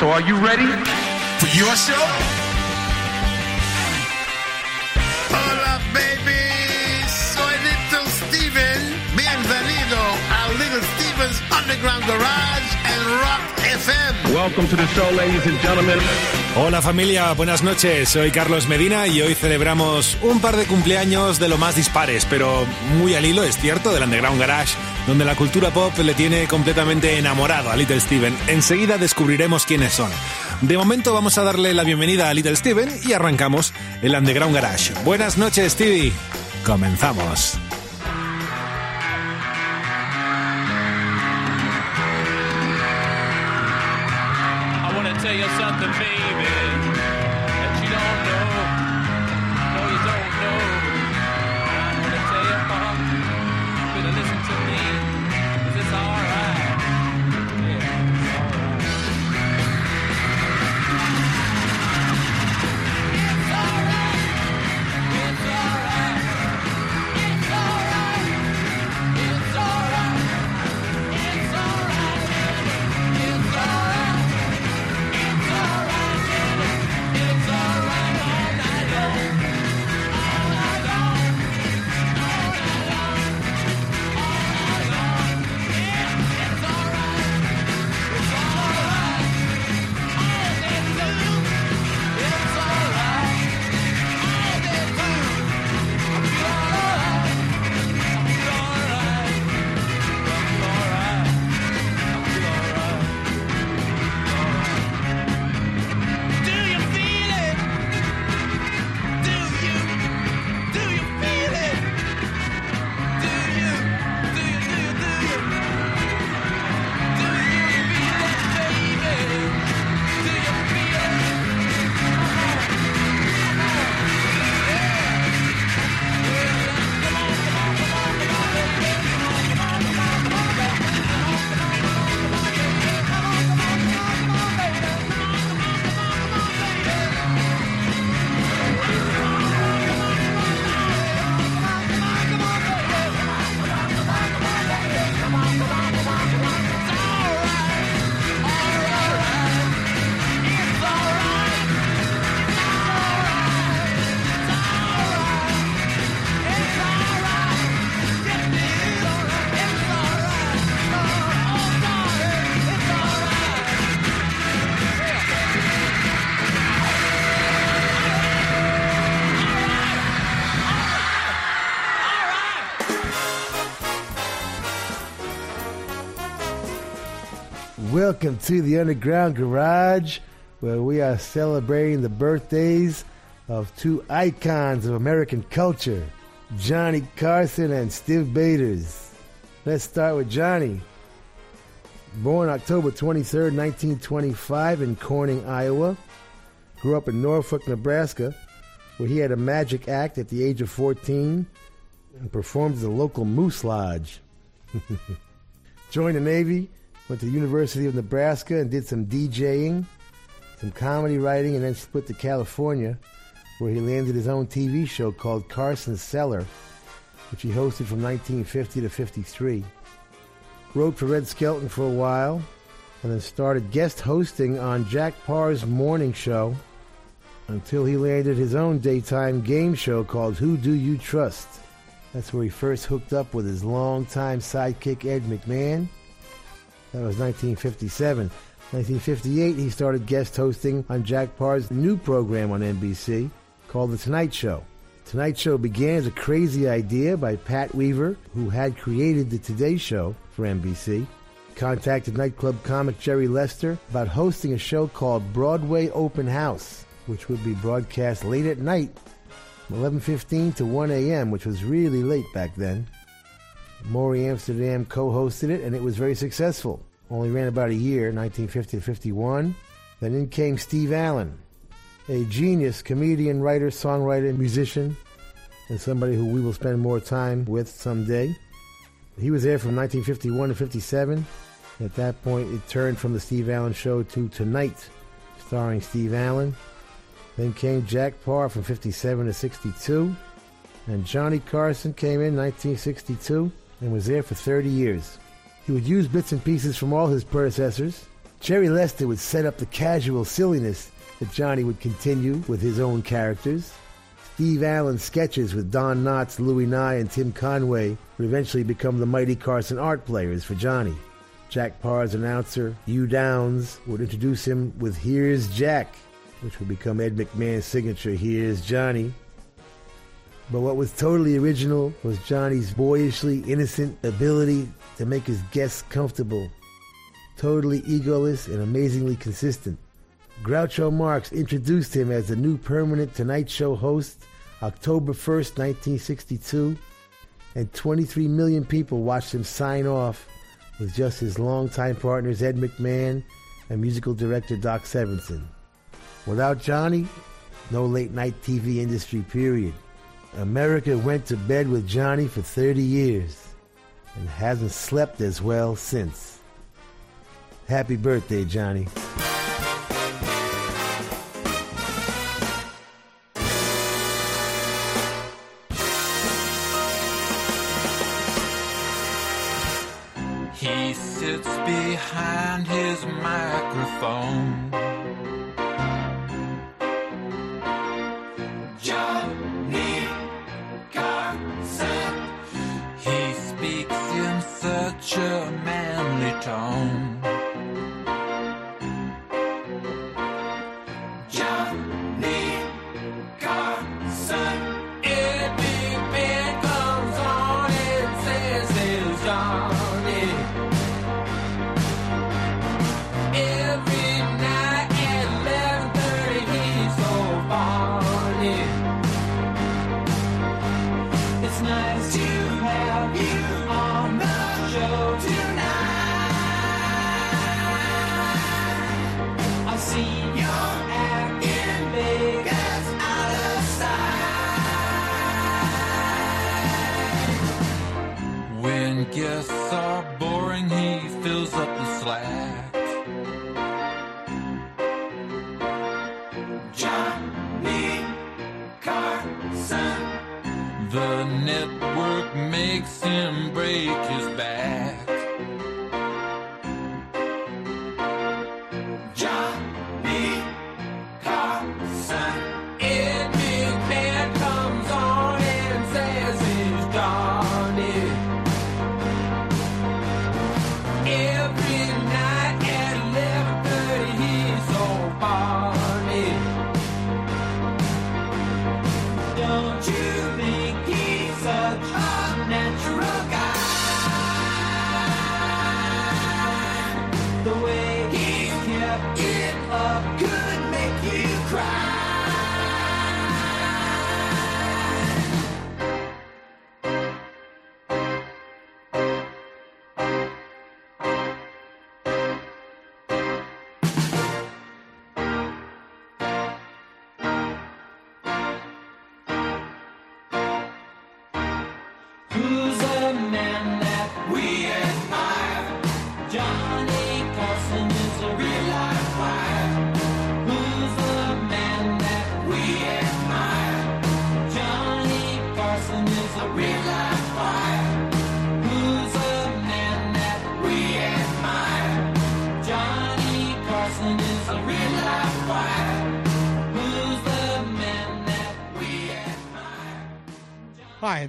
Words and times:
So 0.00 0.08
are 0.08 0.22
you 0.22 0.34
ready? 0.36 0.64
For 0.64 1.50
your 1.60 1.76
show? 1.76 2.04
Hola, 5.28 5.78
baby. 5.92 6.40
Soy 7.06 7.52
Little 7.68 8.08
Steven. 8.08 8.80
Bienvenido 9.14 10.00
a 10.32 10.56
Little 10.56 10.80
Steven's 10.96 11.42
Underground 11.52 12.06
Garage 12.06 12.68
and 12.86 13.02
Rock 13.20 13.44
FM. 13.60 14.34
Welcome 14.34 14.68
to 14.68 14.76
the 14.76 14.86
show, 14.94 15.10
ladies 15.10 15.44
and 15.44 15.60
gentlemen. 15.60 15.98
Hola 16.56 16.80
familia, 16.80 17.32
buenas 17.34 17.62
noches. 17.62 18.08
Soy 18.08 18.30
Carlos 18.32 18.68
Medina 18.68 19.06
y 19.06 19.20
hoy 19.20 19.34
celebramos 19.34 20.16
un 20.22 20.40
par 20.40 20.56
de 20.56 20.64
cumpleaños 20.64 21.38
de 21.38 21.48
lo 21.48 21.58
más 21.58 21.76
dispares, 21.76 22.24
pero 22.24 22.66
muy 22.98 23.14
al 23.14 23.24
hilo, 23.24 23.44
es 23.44 23.56
cierto, 23.56 23.92
del 23.92 24.02
Underground 24.02 24.40
Garage, 24.40 24.74
donde 25.10 25.24
la 25.24 25.34
cultura 25.34 25.70
pop 25.70 25.92
le 25.98 26.14
tiene 26.14 26.46
completamente 26.46 27.18
enamorado 27.18 27.68
a 27.68 27.74
Little 27.74 27.98
Steven. 27.98 28.32
Enseguida 28.46 28.96
descubriremos 28.96 29.66
quiénes 29.66 29.92
son. 29.92 30.08
De 30.60 30.78
momento 30.78 31.12
vamos 31.12 31.36
a 31.36 31.42
darle 31.42 31.74
la 31.74 31.82
bienvenida 31.82 32.30
a 32.30 32.34
Little 32.34 32.54
Steven 32.54 32.88
y 33.02 33.12
arrancamos 33.12 33.74
el 34.02 34.14
Underground 34.14 34.54
Garage. 34.54 34.94
Buenas 35.04 35.36
noches, 35.36 35.72
Stevie. 35.72 36.12
Comenzamos. 36.64 37.58
Welcome 178.10 178.38
to 178.38 178.60
the 178.60 178.80
Underground 178.80 179.36
Garage, 179.36 180.18
where 180.58 180.82
we 180.82 181.00
are 181.00 181.16
celebrating 181.16 182.02
the 182.02 182.08
birthdays 182.08 183.04
of 183.46 183.72
two 183.76 184.04
icons 184.10 184.84
of 184.84 184.96
American 184.96 185.44
culture, 185.44 186.04
Johnny 186.58 187.06
Carson 187.14 187.70
and 187.70 187.92
Steve 187.92 188.34
Bators. 188.34 189.12
Let's 189.64 189.84
start 189.84 190.16
with 190.16 190.28
Johnny. 190.28 190.80
Born 192.16 192.48
October 192.48 192.90
23rd, 192.90 193.54
1925, 193.54 194.82
in 194.82 194.96
Corning, 194.96 195.46
Iowa. 195.46 195.96
Grew 196.80 196.96
up 196.96 197.08
in 197.08 197.22
Norfolk, 197.22 197.68
Nebraska, 197.68 198.34
where 198.96 199.08
he 199.08 199.18
had 199.18 199.30
a 199.30 199.36
magic 199.36 199.86
act 199.86 200.18
at 200.18 200.28
the 200.28 200.42
age 200.42 200.60
of 200.60 200.68
14 200.68 201.46
and 202.18 202.32
performed 202.32 202.74
at 202.74 202.80
the 202.80 202.90
local 202.90 203.24
Moose 203.24 203.62
Lodge. 203.62 204.18
Joined 205.92 206.16
the 206.16 206.20
Navy, 206.20 206.70
went 207.10 207.18
to 207.18 207.26
the 207.26 207.32
University 207.32 207.86
of 207.86 207.94
Nebraska 207.96 208.60
and 208.60 208.70
did 208.70 208.86
some 208.86 209.04
DJing, 209.04 209.84
some 210.60 210.70
comedy 210.70 211.18
writing, 211.18 211.56
and 211.56 211.64
then 211.64 211.74
split 211.74 212.06
to 212.06 212.14
California, 212.14 212.96
where 213.58 213.72
he 213.72 213.80
landed 213.80 214.14
his 214.14 214.28
own 214.28 214.46
TV 214.46 214.88
show 214.88 215.10
called 215.10 215.48
Carson's 215.48 216.00
Cellar, 216.00 216.46
which 217.32 217.42
he 217.42 217.48
hosted 217.48 217.86
from 217.86 218.00
1950 218.00 218.82
to 218.82 218.88
53. 218.88 219.64
Wrote 220.76 220.96
for 220.96 221.06
Red 221.06 221.26
Skelton 221.26 221.68
for 221.68 221.84
a 221.84 221.90
while, 221.90 222.40
and 223.02 223.10
then 223.10 223.20
started 223.20 223.72
guest 223.72 224.00
hosting 224.00 224.60
on 224.60 224.88
Jack 224.88 225.14
Paar's 225.26 225.66
morning 225.66 226.12
show 226.12 226.54
until 227.48 227.84
he 227.84 227.96
landed 227.96 228.36
his 228.36 228.54
own 228.54 228.78
daytime 228.78 229.40
game 229.40 229.74
show 229.74 230.04
called 230.04 230.36
Who 230.36 230.56
Do 230.56 230.74
You 230.74 230.96
Trust? 230.96 231.48
That's 232.14 232.32
where 232.32 232.44
he 232.44 232.50
first 232.50 232.86
hooked 232.86 233.12
up 233.12 233.34
with 233.34 233.46
his 233.46 233.64
longtime 233.64 234.38
sidekick 234.38 235.04
Ed 235.04 235.22
McMahon. 235.22 235.88
That 236.92 237.02
was 237.02 237.18
1957. 237.18 238.30
1958, 238.72 239.56
he 239.56 239.70
started 239.70 240.06
guest 240.06 240.36
hosting 240.36 240.84
on 240.88 241.04
Jack 241.04 241.36
Paar's 241.36 241.70
new 241.70 241.96
program 241.96 242.52
on 242.52 242.60
NBC 242.60 243.30
called 243.68 243.92
The 243.92 243.98
Tonight 243.98 244.34
Show. 244.34 244.64
Tonight 245.04 245.38
Show 245.38 245.58
began 245.58 245.96
as 245.96 246.06
a 246.06 246.12
crazy 246.12 246.68
idea 246.68 247.16
by 247.16 247.36
Pat 247.36 247.74
Weaver, 247.74 248.16
who 248.34 248.48
had 248.48 248.76
created 248.76 249.30
The 249.30 249.38
Today 249.38 249.76
Show 249.76 250.14
for 250.30 250.44
NBC. 250.44 251.06
Contacted 251.56 252.16
nightclub 252.16 252.62
comic 252.62 252.98
Jerry 252.98 253.28
Lester 253.28 253.78
about 253.90 254.08
hosting 254.08 254.52
a 254.52 254.58
show 254.58 254.88
called 254.88 255.32
Broadway 255.32 255.90
Open 255.90 256.26
House, 256.26 256.84
which 257.06 257.28
would 257.28 257.42
be 257.44 257.54
broadcast 257.54 258.24
late 258.24 258.46
at 258.46 258.58
night, 258.58 258.96
11:15 259.70 260.54
to 260.56 260.64
1 260.64 260.90
a.m., 260.90 261.30
which 261.30 261.46
was 261.46 261.64
really 261.64 262.02
late 262.02 262.26
back 262.32 262.54
then. 262.56 262.86
Morey 263.88 264.26
Amsterdam 264.26 264.84
co-hosted 264.84 265.50
it, 265.50 265.62
and 265.62 265.74
it 265.74 265.82
was 265.82 265.96
very 265.96 266.14
successful. 266.14 266.84
Only 267.10 267.30
ran 267.30 267.48
about 267.48 267.70
a 267.70 267.74
year, 267.74 268.12
1950 268.12 268.76
to 268.76 268.82
51. 268.82 269.54
Then 270.00 270.14
in 270.14 270.28
came 270.28 270.56
Steve 270.58 270.92
Allen, 270.92 271.38
a 272.08 272.24
genius 272.24 272.82
comedian, 272.82 273.40
writer, 273.40 273.68
songwriter, 273.68 274.36
musician, 274.36 274.96
and 275.68 275.80
somebody 275.80 276.16
who 276.16 276.26
we 276.26 276.40
will 276.40 276.52
spend 276.52 276.80
more 276.80 277.00
time 277.00 277.44
with 277.44 277.68
someday. 277.68 278.34
He 279.18 279.30
was 279.30 279.42
there 279.42 279.58
from 279.58 279.76
1951 279.76 280.48
to 280.48 280.54
57. 280.54 281.26
At 281.80 281.94
that 281.94 282.22
point, 282.22 282.52
it 282.52 282.66
turned 282.68 282.98
from 282.98 283.12
the 283.12 283.20
Steve 283.20 283.50
Allen 283.50 283.72
Show 283.72 284.02
to 284.02 284.28
Tonight, 284.28 284.88
starring 285.46 285.80
Steve 285.80 286.14
Allen. 286.14 286.54
Then 287.36 287.52
came 287.52 287.86
Jack 287.86 288.22
Paar 288.24 288.48
from 288.48 288.62
57 288.62 289.26
to 289.26 289.32
62. 289.32 290.14
And 290.86 291.04
Johnny 291.04 291.38
Carson 291.38 291.94
came 291.94 292.20
in 292.20 292.36
1962 292.36 293.50
and 293.80 293.92
was 293.92 294.06
there 294.06 294.22
for 294.22 294.34
30 294.34 294.68
years. 294.68 295.18
He 295.66 295.72
would 295.72 295.86
use 295.86 296.08
bits 296.08 296.32
and 296.32 296.42
pieces 296.42 296.76
from 296.76 296.92
all 296.92 297.06
his 297.06 297.24
predecessors, 297.24 298.06
Jerry 298.40 298.70
Lester 298.70 299.06
would 299.06 299.18
set 299.18 299.44
up 299.44 299.58
the 299.58 299.66
casual 299.66 300.24
silliness 300.24 300.90
that 301.18 301.30
Johnny 301.30 301.62
would 301.62 301.78
continue 301.78 302.42
with 302.48 302.62
his 302.62 302.80
own 302.80 303.02
characters. 303.02 303.72
Steve 304.34 304.62
Allen's 304.62 305.02
sketches 305.02 305.54
with 305.54 305.70
Don 305.70 306.02
Knotts, 306.02 306.38
Louis 306.38 306.64
Nye, 306.64 306.94
and 306.94 307.10
Tim 307.10 307.32
Conway 307.32 307.98
would 308.16 308.24
eventually 308.24 308.62
become 308.62 308.98
the 308.98 309.04
Mighty 309.04 309.36
Carson 309.36 309.78
art 309.78 310.06
players 310.06 310.42
for 310.42 310.54
Johnny. 310.54 310.94
Jack 311.50 311.82
Paar's 311.82 312.14
announcer, 312.14 312.74
Hugh 312.86 313.06
Downs, 313.06 313.78
would 313.86 314.00
introduce 314.00 314.46
him 314.46 314.72
with 314.78 314.96
Here's 314.96 315.48
Jack, 315.54 315.94
which 316.40 316.58
would 316.58 316.68
become 316.68 317.00
Ed 317.00 317.16
McMahon's 317.16 317.66
signature 317.66 318.12
Here's 318.12 318.62
Johnny. 318.62 319.12
But 320.50 320.60
what 320.60 320.76
was 320.76 320.92
totally 320.92 321.36
original 321.36 321.94
was 322.02 322.18
Johnny's 322.24 322.72
boyishly 322.74 323.40
innocent 323.40 323.96
ability 324.04 324.68
to 324.96 325.06
make 325.06 325.24
his 325.24 325.40
guests 325.52 325.82
comfortable. 325.82 326.50
Totally 327.36 327.82
egoless 327.82 328.48
and 328.48 328.62
amazingly 328.62 329.14
consistent. 329.14 329.78
Groucho 330.42 330.92
Marx 330.92 331.32
introduced 331.32 331.94
him 331.94 332.10
as 332.10 332.28
the 332.28 332.36
new 332.36 332.56
permanent 332.56 333.14
Tonight 333.14 333.48
Show 333.48 333.76
host 333.76 334.24
October 334.62 335.12
1st, 335.12 335.58
1962, 335.58 336.76
and 337.54 337.72
23 337.72 338.26
million 338.26 338.64
people 338.64 339.02
watched 339.02 339.34
him 339.34 339.44
sign 339.44 339.86
off 339.86 340.26
with 340.80 340.94
just 340.94 341.20
his 341.20 341.38
longtime 341.38 341.94
partners 341.96 342.42
Ed 342.42 342.56
McMahon 342.56 343.22
and 343.68 343.80
musical 343.80 344.14
director 344.14 344.56
Doc 344.56 344.82
Severinsen. 344.82 345.44
Without 346.26 346.60
Johnny, 346.60 347.06
no 347.70 347.84
late 347.86 348.10
night 348.10 348.34
TV 348.42 348.78
industry, 348.78 349.24
period. 349.30 349.74
America 350.36 350.96
went 350.96 351.26
to 351.26 351.36
bed 351.36 351.68
with 351.68 351.88
Johnny 351.88 352.28
for 352.28 352.40
30 352.42 352.80
years 352.80 353.48
and 354.16 354.28
hasn't 354.28 354.70
slept 354.70 355.20
as 355.20 355.42
well 355.42 355.74
since. 355.74 356.38
Happy 357.66 357.96
birthday, 357.96 358.44
Johnny. 358.44 358.86
He 370.54 370.94
sits 370.94 371.48
behind 371.48 372.66
his 372.66 373.04
microphone. 373.06 374.79
Such 385.10 385.18
a 385.18 385.50
manly 385.64 386.40
tone. 386.40 387.09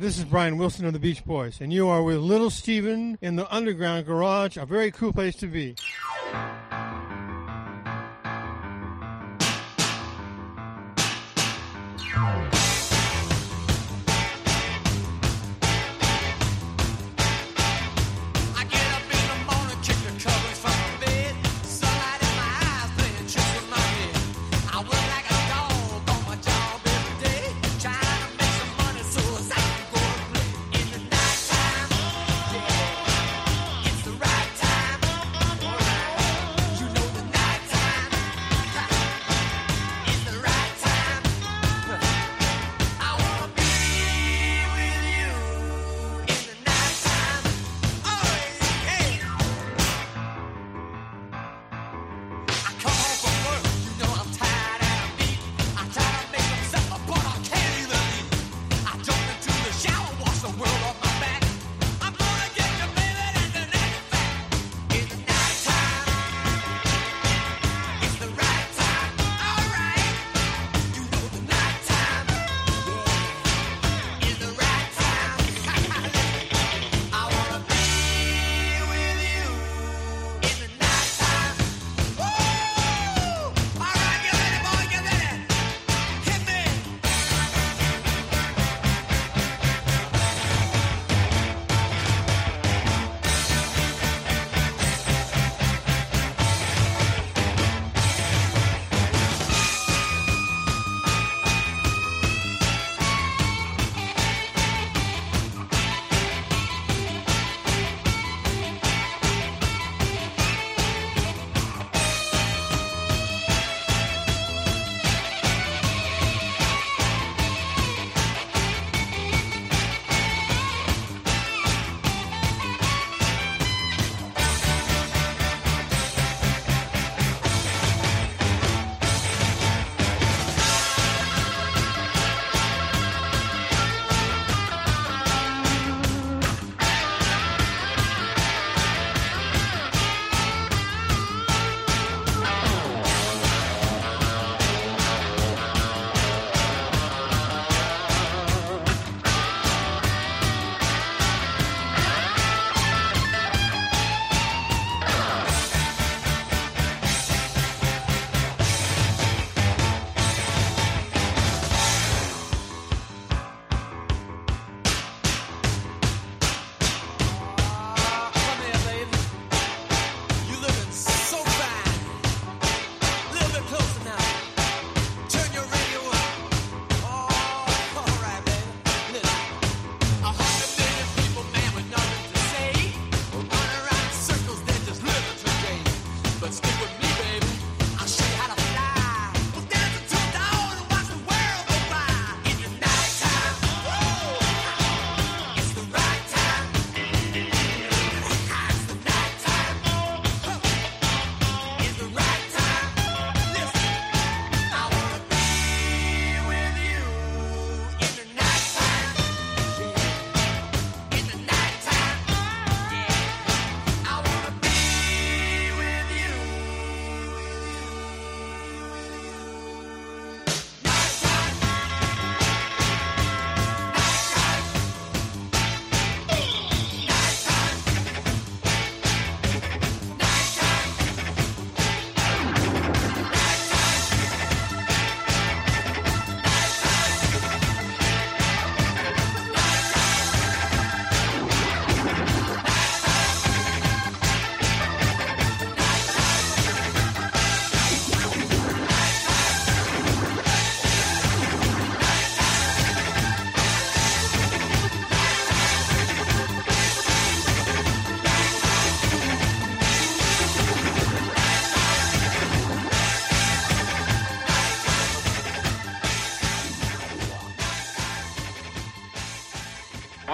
This 0.02 0.18
is 0.18 0.24
Brian 0.24 0.58
Wilson 0.58 0.88
of 0.88 0.94
the 0.94 1.00
Beach 1.00 1.24
Boys, 1.24 1.62
and 1.62 1.72
you 1.72 1.88
are 1.88 2.02
with 2.02 2.18
Little 2.18 2.50
Steven 2.50 3.20
in 3.22 3.36
the 3.36 3.48
Underground 3.54 4.08
Garage, 4.08 4.58
a 4.58 4.66
very 4.66 4.90
cool 4.90 5.14
place 5.14 5.36
to 5.36 5.46
be. 5.46 5.76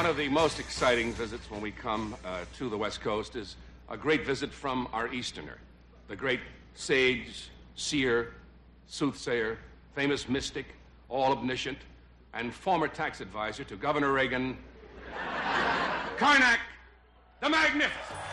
One 0.08 0.12
of 0.12 0.18
the 0.20 0.30
most 0.30 0.62
exciting 0.62 1.12
visits 1.12 1.52
when 1.52 1.60
we 1.60 1.70
come 1.70 2.16
uh, 2.24 2.46
to 2.60 2.70
the 2.70 2.78
West 2.78 3.02
Coast 3.02 3.36
is 3.36 3.58
a 3.90 3.98
great 3.98 4.26
visit 4.26 4.54
from 4.54 4.88
our 4.94 5.14
Easterner, 5.14 5.58
the 6.08 6.16
great 6.16 6.40
sage, 6.76 7.50
seer, 7.76 8.34
soothsayer, 8.88 9.58
famous 9.96 10.30
mystic, 10.30 10.66
all 11.10 11.34
omniscient, 11.34 11.80
and 12.34 12.54
former 12.54 12.88
tax 12.88 13.20
advisor 13.20 13.66
to 13.66 13.76
Governor 13.76 14.14
Reagan, 14.14 14.58
Karnak 16.18 16.60
the 17.42 17.50
Magnificent. 17.50 18.27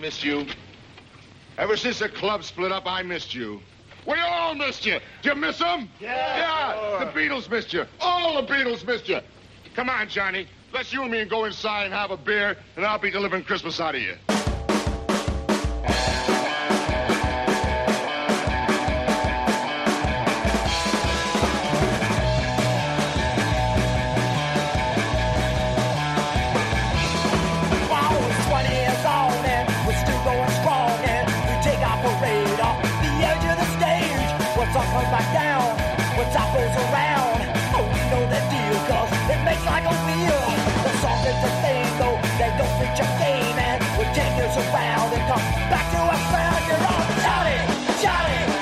Missed 0.00 0.24
you. 0.24 0.46
Ever 1.58 1.76
since 1.76 1.98
the 1.98 2.08
club 2.08 2.42
split 2.44 2.72
up, 2.72 2.84
I 2.86 3.02
missed 3.02 3.34
you. 3.34 3.60
We 4.06 4.18
all 4.18 4.54
missed 4.54 4.86
you. 4.86 4.98
Did 5.22 5.34
you 5.34 5.34
miss 5.34 5.58
them? 5.58 5.88
Yeah. 6.00 6.98
Yeah. 6.98 7.04
The 7.04 7.10
Beatles 7.10 7.50
missed 7.50 7.72
you. 7.72 7.84
All 8.00 8.40
the 8.40 8.48
Beatles 8.50 8.86
missed 8.86 9.08
you. 9.08 9.20
Come 9.74 9.90
on, 9.90 10.08
Johnny. 10.08 10.46
Let's 10.72 10.92
you 10.92 11.02
and 11.02 11.12
me 11.12 11.24
go 11.24 11.44
inside 11.44 11.84
and 11.84 11.92
have 11.92 12.10
a 12.10 12.16
beer, 12.16 12.56
and 12.76 12.86
I'll 12.86 12.98
be 12.98 13.10
delivering 13.10 13.44
Christmas 13.44 13.80
out 13.80 13.94
of 13.94 14.00
you. 14.00 14.14
The 41.40 41.48
thing 41.64 41.86
though, 41.98 42.20
they 42.36 42.52
don't 42.58 42.74
reach 42.80 43.00
a 43.00 43.08
game 43.16 43.56
and 43.56 43.80
we 43.96 44.04
take 44.12 44.36
years 44.36 44.56
around 44.56 45.08
and 45.12 45.24
come 45.24 45.40
back 45.72 45.86
to 45.88 46.00
sound. 46.28 46.60
You're 46.68 46.84
all 46.84 47.04
Johnny, 47.24 47.56
Johnny, 48.02 48.59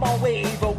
All 0.00 0.18
wave, 0.18 0.60
but 0.60 0.76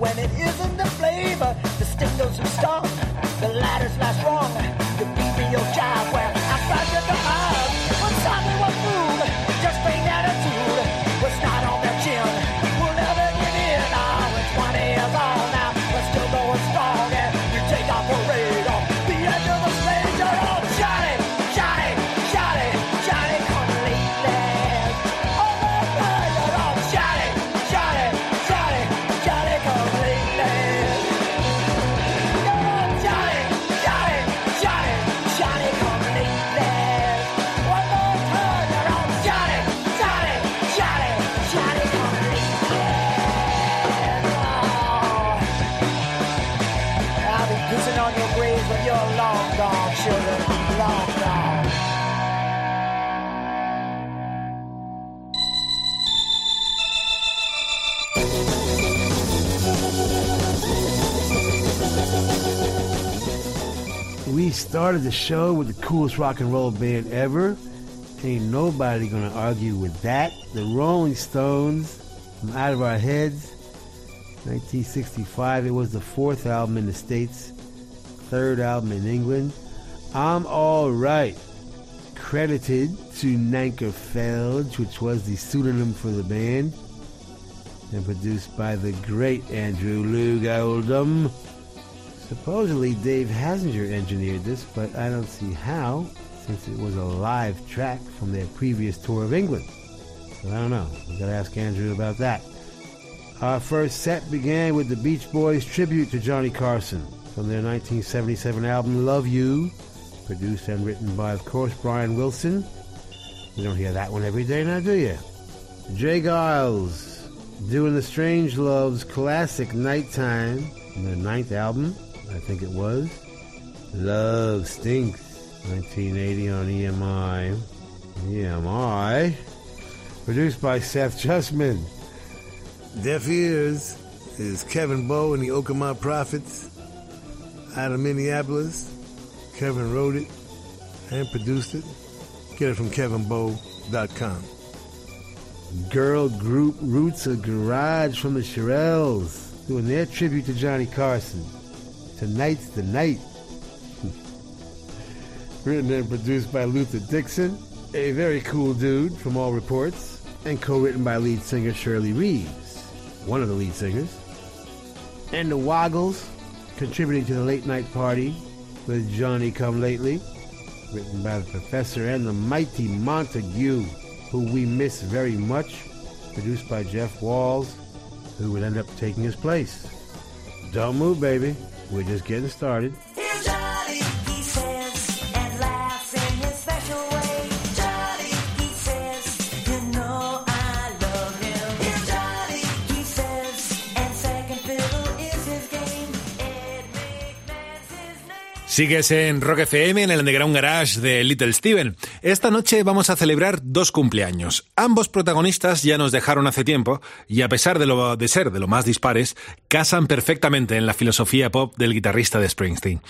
started 64.60 65.04
the 65.04 65.12
show 65.12 65.54
with 65.54 65.74
the 65.74 65.82
coolest 65.82 66.18
rock 66.18 66.42
and 66.42 66.52
roll 66.52 66.70
band 66.70 67.12
ever. 67.14 67.56
Ain't 68.24 68.52
nobody 68.52 69.08
gonna 69.08 69.34
argue 69.34 69.76
with 69.76 70.02
that. 70.02 70.34
The 70.54 70.64
Rolling 70.64 71.16
Stones, 71.16 71.96
from 72.40 72.52
Out 72.58 72.74
of 72.74 72.82
Our 72.82 72.98
Heads, 72.98 73.52
1965. 74.44 75.66
It 75.66 75.72
was 75.72 75.94
the 75.94 76.02
fourth 76.02 76.46
album 76.46 76.78
in 76.78 76.86
the 76.86 76.94
States, 76.94 77.54
third 78.30 78.60
album 78.60 78.92
in 78.92 79.08
England. 79.08 79.54
I'm 80.14 80.46
All 80.46 80.92
Right, 80.92 81.38
credited 82.16 82.90
to 83.16 83.38
Nanker 83.38 83.94
Phelge, 83.94 84.78
which 84.78 85.02
was 85.02 85.24
the 85.24 85.38
pseudonym 85.38 85.94
for 85.94 86.10
the 86.10 86.24
band, 86.24 86.74
and 87.94 88.04
produced 88.04 88.56
by 88.58 88.76
the 88.76 88.92
great 89.08 89.50
Andrew 89.50 90.04
Loog 90.04 90.46
Oldham. 90.46 91.32
Supposedly, 92.30 92.94
Dave 92.94 93.28
Hassinger 93.28 93.92
engineered 93.92 94.44
this, 94.44 94.64
but 94.64 94.96
I 94.96 95.10
don't 95.10 95.26
see 95.26 95.52
how, 95.52 96.06
since 96.46 96.68
it 96.68 96.78
was 96.78 96.96
a 96.96 97.04
live 97.04 97.68
track 97.68 98.00
from 98.20 98.32
their 98.32 98.46
previous 98.46 99.00
tour 99.00 99.24
of 99.24 99.34
England. 99.34 99.66
So 100.44 100.50
I 100.50 100.54
don't 100.54 100.70
know. 100.70 100.88
We 101.10 101.18
gotta 101.18 101.32
ask 101.32 101.58
Andrew 101.58 101.92
about 101.92 102.18
that. 102.20 102.44
Our 103.42 103.60
first 103.60 104.02
set 104.02 104.30
began 104.30 104.76
with 104.76 104.90
the 104.90 104.96
Beach 104.98 105.32
Boys 105.32 105.66
tribute 105.66 106.12
to 106.12 106.20
Johnny 106.20 106.52
Carson 106.52 107.02
from 107.34 107.50
their 107.50 107.64
1977 107.64 108.64
album 108.64 109.08
Love 109.08 109.26
You, 109.26 109.72
produced 110.28 110.68
and 110.68 110.86
written 110.86 111.16
by, 111.16 111.34
of 111.34 111.44
course, 111.46 111.74
Brian 111.82 112.16
Wilson. 112.16 112.64
You 113.56 113.64
don't 113.64 113.76
hear 113.76 113.92
that 113.94 114.12
one 114.12 114.24
every 114.24 114.44
day 114.44 114.64
now, 114.64 114.80
do 114.80 114.94
you? 114.94 115.18
J. 115.96 116.22
Geils 116.22 117.28
doing 117.72 117.96
the 117.96 118.02
Strangeloves 118.02 119.04
classic 119.04 119.74
Nighttime, 119.74 120.70
their 120.98 121.16
ninth 121.16 121.52
album, 121.52 121.96
I 122.30 122.40
think 122.40 122.62
it 122.62 122.70
was. 122.70 123.10
Love 123.94 124.68
Stinks, 124.68 125.22
1980 125.70 126.50
on 126.50 126.68
EMI. 126.68 127.60
EMI. 128.28 129.36
Produced 130.26 130.62
by 130.62 130.80
Seth 130.80 131.22
Justman. 131.22 131.84
Deaf 133.04 133.28
Ears 133.28 133.98
is 134.38 134.64
Kevin 134.64 135.08
Bowe 135.08 135.34
and 135.34 135.42
the 135.42 135.50
Okemah 135.50 136.00
Prophets 136.00 136.70
out 137.76 137.92
of 137.92 138.00
Minneapolis. 138.00 138.94
Kevin 139.56 139.94
wrote 139.94 140.16
it 140.16 140.28
and 141.12 141.30
produced 141.32 141.76
it. 141.76 141.84
Get 142.58 142.70
it 142.70 142.76
from 142.76 142.90
kevinbowe.com. 142.90 144.44
Girl 145.90 146.30
group 146.30 146.76
Roots 146.82 147.28
of 147.28 147.42
Garage 147.42 148.20
from 148.20 148.34
the 148.34 148.42
Shirelles 148.42 149.68
doing 149.68 149.88
their 149.88 150.06
tribute 150.06 150.46
to 150.46 150.54
Johnny 150.54 150.86
Carson. 150.86 151.46
Tonight's 152.20 152.68
the 152.72 152.84
night. 152.84 153.18
Written 155.64 155.90
and 155.90 156.10
produced 156.10 156.52
by 156.52 156.66
Luther 156.66 157.00
Dixon, 157.00 157.58
a 157.94 158.12
very 158.12 158.42
cool 158.42 158.74
dude 158.74 159.18
from 159.18 159.38
all 159.38 159.54
reports, 159.54 160.22
and 160.44 160.62
co-written 160.62 161.02
by 161.02 161.16
lead 161.16 161.42
singer 161.42 161.74
Shirley 161.74 162.12
Reeves. 162.12 162.84
one 163.26 163.42
of 163.42 163.48
the 163.48 163.54
lead 163.54 163.74
singers. 163.74 164.14
And 165.32 165.50
the 165.50 165.56
Woggles, 165.58 166.28
contributing 166.76 167.24
to 167.28 167.36
the 167.36 167.44
late 167.44 167.66
night 167.66 167.90
party 167.94 168.36
with 168.86 169.10
Johnny 169.14 169.50
Come 169.50 169.80
Lately, 169.80 170.20
written 170.94 171.24
by 171.24 171.40
the 171.40 171.50
Professor 171.50 172.10
and 172.10 172.28
the 172.28 172.34
Mighty 172.34 172.90
Montague, 172.90 173.84
who 174.30 174.52
we 174.52 174.66
miss 174.66 175.04
very 175.04 175.38
much, 175.38 175.86
produced 176.34 176.68
by 176.68 176.84
Jeff 176.84 177.22
Walls, 177.22 177.74
who 178.38 178.52
would 178.52 178.64
end 178.64 178.78
up 178.78 178.94
taking 178.98 179.24
his 179.24 179.38
place. 179.38 179.88
Don't 180.74 180.98
move, 180.98 181.22
baby. 181.22 181.56
We're 181.92 182.04
just 182.04 182.26
getting 182.26 182.50
started. 182.50 182.94
Sigues 198.80 199.12
en 199.12 199.42
Rock 199.42 199.60
FM 199.60 200.04
en 200.04 200.10
el 200.10 200.20
Underground 200.20 200.56
Garage 200.56 201.02
de 201.02 201.22
Little 201.26 201.52
Steven. 201.52 201.98
Esta 202.22 202.50
noche 202.50 202.82
vamos 202.84 203.10
a 203.10 203.18
celebrar 203.18 203.60
dos 203.62 203.92
cumpleaños. 203.92 204.70
Ambos 204.78 205.10
protagonistas 205.10 205.84
ya 205.84 205.98
nos 205.98 206.14
dejaron 206.14 206.48
hace 206.48 206.64
tiempo 206.64 207.02
y 207.28 207.42
a 207.42 207.50
pesar 207.50 207.78
de, 207.78 207.86
lo, 207.86 208.16
de 208.16 208.28
ser 208.30 208.52
de 208.52 208.60
lo 208.62 208.70
más 208.70 208.86
dispares, 208.86 209.36
casan 209.68 210.08
perfectamente 210.08 210.78
en 210.78 210.86
la 210.86 210.94
filosofía 210.94 211.52
pop 211.52 211.76
del 211.76 211.92
guitarrista 211.94 212.40
de 212.40 212.48
Springsteen. 212.48 213.02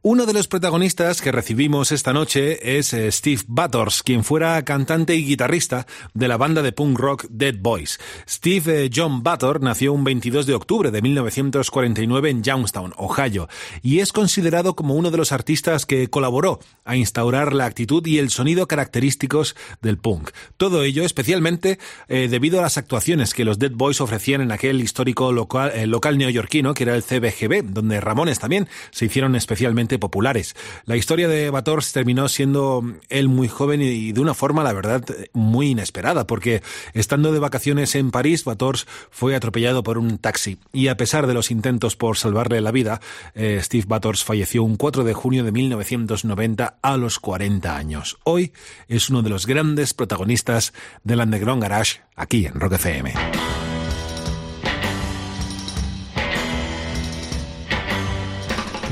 Uno 0.00 0.24
de 0.24 0.32
los 0.32 0.48
protagonistas 0.48 1.20
que 1.20 1.30
recibimos 1.30 1.92
esta 1.92 2.14
noche 2.14 2.78
es 2.78 2.94
eh, 2.94 3.12
Steve 3.12 3.42
Butters, 3.46 4.02
quien 4.02 4.24
fuera 4.24 4.64
cantante 4.64 5.14
y 5.14 5.26
guitarrista 5.26 5.86
de 6.14 6.28
la 6.28 6.38
banda 6.38 6.62
de 6.62 6.72
punk 6.72 6.98
rock 6.98 7.26
Dead 7.28 7.54
Boys. 7.54 8.00
Steve 8.26 8.86
eh, 8.86 8.90
John 8.90 9.22
Butter 9.22 9.60
nació 9.60 9.92
un 9.92 10.04
22 10.04 10.46
de 10.46 10.54
octubre 10.54 10.90
de 10.90 11.02
1949 11.02 12.30
en 12.30 12.42
Youngstown, 12.42 12.94
Ohio, 12.96 13.46
y 13.82 13.98
es 13.98 14.14
considerado 14.14 14.74
como 14.74 14.94
uno 14.94 15.10
de 15.10 15.17
los 15.18 15.32
artistas 15.32 15.84
que 15.84 16.08
colaboró 16.08 16.60
a 16.84 16.96
instaurar 16.96 17.52
la 17.52 17.66
actitud 17.66 18.06
y 18.06 18.18
el 18.18 18.30
sonido 18.30 18.66
característicos 18.66 19.54
del 19.82 19.98
punk. 19.98 20.30
Todo 20.56 20.82
ello 20.82 21.04
especialmente 21.04 21.78
eh, 22.08 22.28
debido 22.28 22.58
a 22.58 22.62
las 22.62 22.78
actuaciones 22.78 23.34
que 23.34 23.44
los 23.44 23.58
Dead 23.58 23.72
Boys 23.72 24.00
ofrecían 24.00 24.40
en 24.40 24.52
aquel 24.52 24.80
histórico 24.80 25.32
local, 25.32 25.72
eh, 25.74 25.86
local 25.86 26.16
neoyorquino 26.16 26.72
que 26.72 26.84
era 26.84 26.94
el 26.94 27.02
CBGB, 27.02 27.64
donde 27.64 28.00
Ramones 28.00 28.38
también 28.38 28.68
se 28.90 29.04
hicieron 29.04 29.36
especialmente 29.36 29.98
populares. 29.98 30.56
La 30.86 30.96
historia 30.96 31.28
de 31.28 31.50
Bators 31.50 31.92
terminó 31.92 32.28
siendo 32.28 32.82
él 33.08 33.28
muy 33.28 33.48
joven 33.48 33.82
y 33.82 34.12
de 34.12 34.20
una 34.20 34.34
forma, 34.34 34.64
la 34.64 34.72
verdad, 34.72 35.04
muy 35.32 35.68
inesperada, 35.68 36.26
porque 36.26 36.62
estando 36.94 37.32
de 37.32 37.38
vacaciones 37.38 37.94
en 37.94 38.10
París, 38.10 38.44
Bators 38.44 38.86
fue 39.10 39.34
atropellado 39.34 39.82
por 39.82 39.98
un 39.98 40.18
taxi 40.18 40.58
y 40.72 40.88
a 40.88 40.96
pesar 40.96 41.26
de 41.26 41.34
los 41.34 41.50
intentos 41.50 41.96
por 41.96 42.16
salvarle 42.16 42.60
la 42.60 42.70
vida, 42.70 43.00
eh, 43.34 43.60
Steve 43.62 43.84
Bators 43.86 44.24
falleció 44.24 44.62
un 44.62 44.76
4 44.76 45.04
de 45.04 45.07
junio 45.14 45.44
de 45.44 45.52
1990 45.52 46.78
a 46.82 46.96
los 46.96 47.18
40 47.18 47.76
años. 47.76 48.18
Hoy 48.24 48.52
es 48.88 49.10
uno 49.10 49.22
de 49.22 49.30
los 49.30 49.46
grandes 49.46 49.94
protagonistas 49.94 50.72
del 51.04 51.20
Underground 51.20 51.62
Garage 51.62 52.00
aquí 52.16 52.46
en 52.46 52.60
Rock 52.60 52.74
FM. 52.74 53.14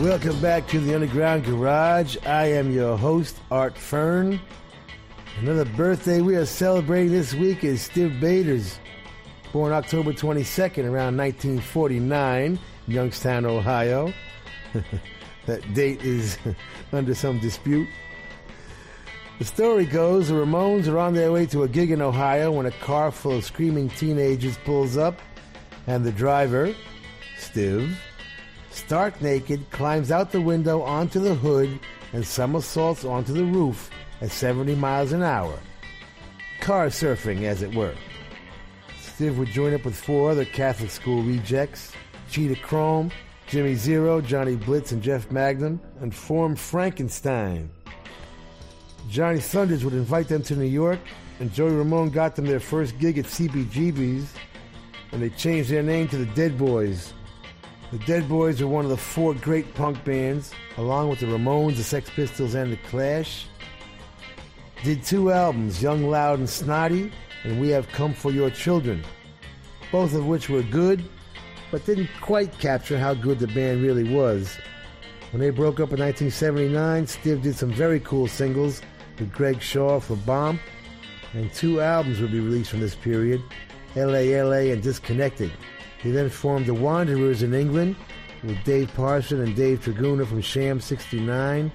Welcome 0.01 0.41
back 0.43 0.69
to 0.69 0.79
the 0.79 0.95
Underground 0.95 1.45
Garage. 1.45 2.19
I 2.27 2.53
am 2.53 2.71
your 2.71 2.99
host, 2.99 3.39
Art 3.51 3.79
Fern. 3.79 4.39
Another 5.41 5.65
birthday 5.65 6.21
we 6.21 6.37
are 6.37 6.45
celebrating 6.45 7.13
this 7.13 7.33
week 7.33 7.65
is 7.65 7.81
Steve 7.81 8.21
Bader's, 8.21 8.79
born 9.53 9.73
October 9.73 10.13
22nd, 10.13 10.85
around 10.85 11.17
1949, 11.17 12.59
Youngstown, 12.87 13.47
Ohio. 13.47 14.13
that 15.47 15.75
date 15.75 16.03
is 16.03 16.39
under 16.93 17.15
some 17.15 17.39
dispute. 17.39 17.89
The 19.39 19.45
story 19.45 19.85
goes 19.85 20.29
the 20.29 20.35
Ramones 20.35 20.89
are 20.89 20.99
on 20.99 21.13
their 21.15 21.31
way 21.31 21.45
to 21.47 21.63
a 21.63 21.69
gig 21.69 21.91
in 21.91 22.01
Ohio 22.01 22.51
when 22.53 22.67
a 22.67 22.71
car 22.71 23.11
full 23.11 23.37
of 23.37 23.45
screaming 23.45 23.91
teenagers 23.91 24.57
pulls 24.65 24.97
up, 24.97 25.21
and 25.87 26.05
the 26.05 26.13
driver, 26.13 26.75
Stiv, 27.39 27.95
stark 28.71 29.21
naked, 29.21 29.71
climbs 29.71 30.11
out 30.11 30.33
the 30.33 30.41
window 30.41 30.81
onto 30.81 31.21
the 31.21 31.35
hood 31.35 31.79
and 32.13 32.27
somersaults 32.27 33.05
onto 33.05 33.35
the 33.35 33.45
roof 33.45 33.91
at 34.23 34.31
70 34.31 34.75
miles 34.77 35.13
an 35.13 35.23
hour. 35.23 35.59
Car 36.61 36.87
surfing, 36.87 37.43
as 37.43 37.61
it 37.61 37.75
were. 37.75 37.95
Stiv 38.99 39.37
would 39.37 39.49
join 39.49 39.75
up 39.75 39.85
with 39.85 39.95
four 39.95 40.31
other 40.31 40.47
Catholic 40.47 40.91
school 40.91 41.23
rejects 41.23 41.93
Cheetah 42.31 42.57
Chrome, 42.63 43.11
Jimmy 43.49 43.77
Zero, 43.77 44.21
Johnny 44.21 44.57
Blitz, 44.57 44.91
and 44.91 45.03
Jeff 45.03 45.31
Magnum, 45.31 45.81
and 46.01 46.13
form 46.13 46.57
Frankenstein. 46.57 47.71
Johnny 49.09 49.39
Thunders 49.39 49.85
would 49.85 49.95
invite 49.95 50.29
them 50.29 50.43
to 50.43 50.57
New 50.57 50.65
York, 50.65 50.99
and 51.39 51.53
Joey 51.53 51.73
Ramone 51.73 52.11
got 52.11 52.35
them 52.35 52.47
their 52.47 52.59
first 52.59 52.99
gig 52.99 53.19
at 53.19 53.27
CBGB's, 53.27 54.33
and 55.13 55.23
they 55.23 55.31
changed 55.31 55.71
their 55.71 55.83
name 55.83 56.09
to 56.09 56.17
the 56.17 56.27
Dead 56.35 56.59
Boys. 56.59 57.13
The 57.93 57.99
Dead 58.01 58.29
Boys 58.29 58.61
are 58.61 58.67
one 58.67 58.85
of 58.85 58.91
the 58.91 58.97
four 58.97 59.33
great 59.35 59.73
punk 59.75 60.03
bands, 60.05 60.51
along 60.77 61.09
with 61.09 61.21
the 61.21 61.27
Ramones, 61.27 61.77
the 61.77 61.85
Sex 61.85 62.11
Pistols, 62.11 62.55
and 62.55 62.73
the 62.73 62.79
Clash. 62.89 63.47
Did 64.83 65.05
two 65.05 65.31
albums, 65.31 65.81
Young, 65.81 66.11
Loud, 66.11 66.41
and 66.41 66.51
Snotty, 66.51 67.13
and 67.45 67.61
We 67.61 67.69
Have 67.69 67.87
Come 67.89 68.13
for 68.13 68.33
Your 68.33 68.51
Children, 68.51 69.05
both 69.93 70.15
of 70.15 70.27
which 70.27 70.49
were 70.49 70.63
good, 70.63 71.09
but 71.77 71.85
didn't 71.85 72.09
quite 72.23 72.59
capture 72.59 72.99
how 72.99 73.12
good 73.12 73.39
the 73.39 73.47
band 73.49 73.83
really 73.83 74.11
was. 74.11 74.57
When 75.31 75.43
they 75.43 75.51
broke 75.51 75.75
up 75.75 75.93
in 75.93 76.01
1979, 76.01 77.07
Steve 77.07 77.43
did 77.43 77.55
some 77.55 77.71
very 77.71 78.01
cool 78.01 78.27
singles 78.27 78.81
with 79.19 79.31
Greg 79.31 79.61
Shaw 79.61 80.01
for 80.01 80.17
Bomp, 80.17 80.59
and 81.35 81.53
two 81.53 81.83
albums 81.83 82.19
would 82.19 82.33
be 82.33 82.41
released 82.41 82.71
from 82.71 82.81
this 82.81 82.95
period, 82.95 83.43
LA 83.95 84.21
LA 84.43 84.73
and 84.73 84.83
Disconnected. 84.83 85.53
He 86.03 86.11
then 86.11 86.31
formed 86.31 86.65
the 86.65 86.73
Wanderers 86.73 87.43
in 87.43 87.53
England 87.53 87.97
with 88.43 88.65
Dave 88.65 88.91
Parson 88.95 89.43
and 89.43 89.55
Dave 89.55 89.85
Tregunna 89.85 90.27
from 90.27 90.41
Sham 90.41 90.81
69 90.81 91.71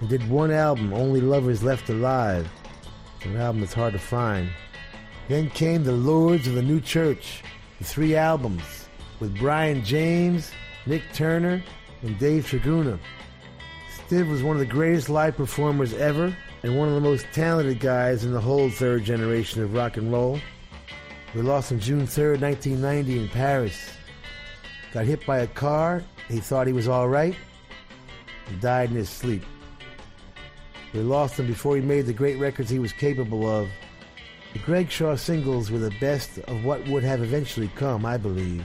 and 0.00 0.08
did 0.08 0.26
one 0.30 0.52
album, 0.52 0.94
Only 0.94 1.20
Lovers 1.20 1.62
Left 1.62 1.90
Alive, 1.90 2.48
an 3.24 3.36
album 3.36 3.60
that's 3.60 3.74
hard 3.74 3.92
to 3.92 3.98
find. 3.98 4.48
Then 5.28 5.50
came 5.50 5.84
the 5.84 5.92
Lords 5.92 6.46
of 6.46 6.54
the 6.54 6.62
New 6.62 6.80
Church, 6.80 7.42
the 7.78 7.84
three 7.84 8.16
albums 8.16 8.83
with 9.20 9.36
Brian 9.38 9.84
James, 9.84 10.50
Nick 10.86 11.02
Turner, 11.12 11.62
and 12.02 12.18
Dave 12.18 12.46
Tregunna. 12.46 12.98
Steve 14.06 14.28
was 14.28 14.42
one 14.42 14.56
of 14.56 14.60
the 14.60 14.66
greatest 14.66 15.08
live 15.08 15.36
performers 15.36 15.94
ever 15.94 16.36
and 16.62 16.78
one 16.78 16.88
of 16.88 16.94
the 16.94 17.00
most 17.00 17.26
talented 17.32 17.80
guys 17.80 18.24
in 18.24 18.32
the 18.32 18.40
whole 18.40 18.70
third 18.70 19.04
generation 19.04 19.62
of 19.62 19.74
rock 19.74 19.96
and 19.96 20.12
roll. 20.12 20.38
We 21.34 21.42
lost 21.42 21.72
him 21.72 21.80
June 21.80 22.06
3rd, 22.06 22.40
1990 22.40 23.18
in 23.18 23.28
Paris. 23.28 23.90
Got 24.92 25.06
hit 25.06 25.26
by 25.26 25.38
a 25.38 25.46
car. 25.46 26.02
He 26.28 26.40
thought 26.40 26.66
he 26.66 26.72
was 26.72 26.88
all 26.88 27.08
right. 27.08 27.34
Died 28.60 28.90
in 28.90 28.96
his 28.96 29.08
sleep. 29.08 29.42
We 30.92 31.00
lost 31.00 31.40
him 31.40 31.46
before 31.46 31.74
he 31.74 31.82
made 31.82 32.06
the 32.06 32.12
great 32.12 32.38
records 32.38 32.70
he 32.70 32.78
was 32.78 32.92
capable 32.92 33.48
of. 33.48 33.68
The 34.52 34.60
Greg 34.60 34.90
Shaw 34.90 35.16
singles 35.16 35.70
were 35.70 35.80
the 35.80 35.94
best 35.98 36.38
of 36.38 36.64
what 36.64 36.86
would 36.86 37.02
have 37.02 37.22
eventually 37.22 37.68
come, 37.74 38.06
I 38.06 38.16
believe. 38.16 38.64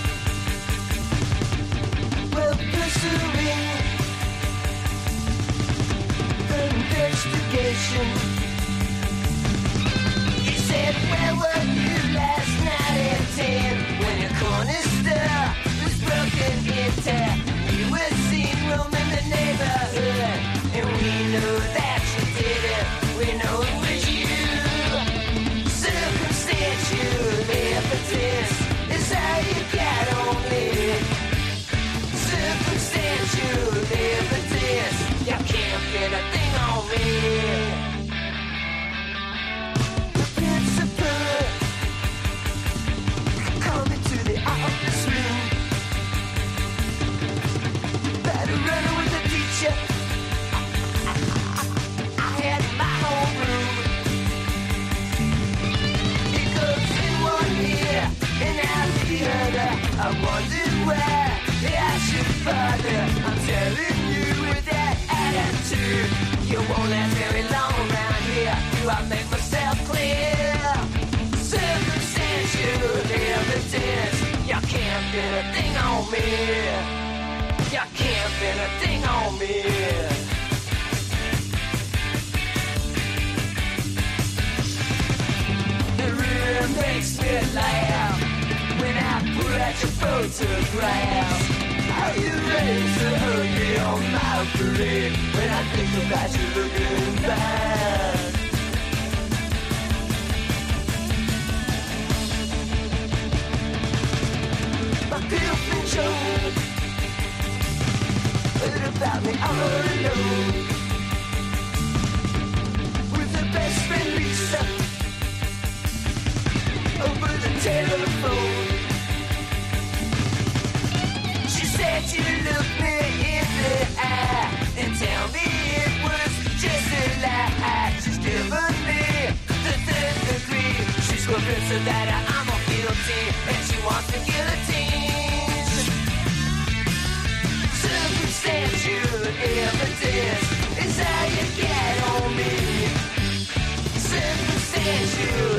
investigation. 7.71 8.07
He 10.43 10.55
said, 10.57 10.93
Where 11.11 11.33
were 11.35 11.63
you 11.63 11.97
last 12.13 12.53
night 12.67 12.97
at 13.15 13.23
10 13.35 14.03
when 14.03 14.15
your 14.21 14.33
corner 14.41 14.83
was 15.83 15.95
broken 16.03 16.55
into? 16.83 17.17
You 17.77 17.85
were 17.91 18.13
seen 18.29 18.57
roaming 18.69 19.09
the 19.15 19.23
neighborhood, 19.35 20.39
and 20.75 20.85
we 20.99 21.11
know 21.33 21.53
that 21.77 22.01
you 22.13 22.23
did 22.39 22.63
it. 22.77 22.85
We 23.17 23.27
know 23.39 23.55
it 23.61 23.75
was 23.83 24.01
you. 24.11 24.35
Circumstantial 25.69 27.25
evidence 27.75 28.55
is 28.95 29.07
how 29.11 29.37
you 29.39 29.61
got 29.71 30.05
on 30.27 30.35
me. 30.49 30.65
Circumstantial 32.29 33.81
I 36.13 36.30
makes 87.31 87.55
laugh 87.55 88.21
when 88.81 88.95
I 88.97 89.19
pull 89.35 89.53
out 89.65 89.81
your 89.81 89.93
photograph. 90.03 91.41
How 91.95 92.11
you 92.23 92.33
raise 92.51 92.97
a 93.03 93.11
hoodie 93.23 93.77
on 93.79 94.01
my 94.17 94.47
parade 94.55 95.15
when 95.35 95.49
I 95.49 95.63
think 95.73 95.91
about 96.05 96.29
you 96.35 96.45
looking 96.57 97.15
bad. 97.23 98.17
My 105.09 105.19
girlfriend 105.29 105.87
Joan 105.93 106.51
heard 108.59 108.83
about 108.95 109.19
me 109.25 109.33
all 109.47 109.71
alone 109.93 110.53
with 113.11 113.31
her 113.35 113.47
best 113.53 113.77
friend 113.87 114.09
Lisa 114.15 114.80
the. 117.63 118.31
She 121.47 121.65
said 121.65 122.01
she 122.09 122.17
looked 122.45 122.77
me 122.81 122.97
in 123.37 123.47
the 123.61 123.77
eye 124.01 124.49
and 124.77 124.91
tell 124.97 125.27
me 125.29 125.45
it 125.85 125.93
was 126.01 126.31
just 126.57 126.89
a 126.89 127.05
lie. 127.21 127.93
She's 128.01 128.17
given 128.17 128.73
me 128.89 129.03
the 129.45 129.75
third 129.85 130.17
degree. 130.25 130.73
She's 131.05 131.25
convinced 131.25 131.85
that 131.85 132.07
I'm 132.33 132.49
a 132.49 132.57
guilty 132.65 133.23
and 133.49 133.61
she 133.69 133.77
wants 133.85 134.09
me 134.09 134.19
guillotine. 134.25 135.69
Circumstantial 137.85 139.21
evidence 139.37 140.47
is 140.81 140.97
how 140.97 141.25
you 141.35 141.45
get 141.61 141.95
on 142.09 142.27
me. 142.37 142.53
Circumstantial 144.09 145.50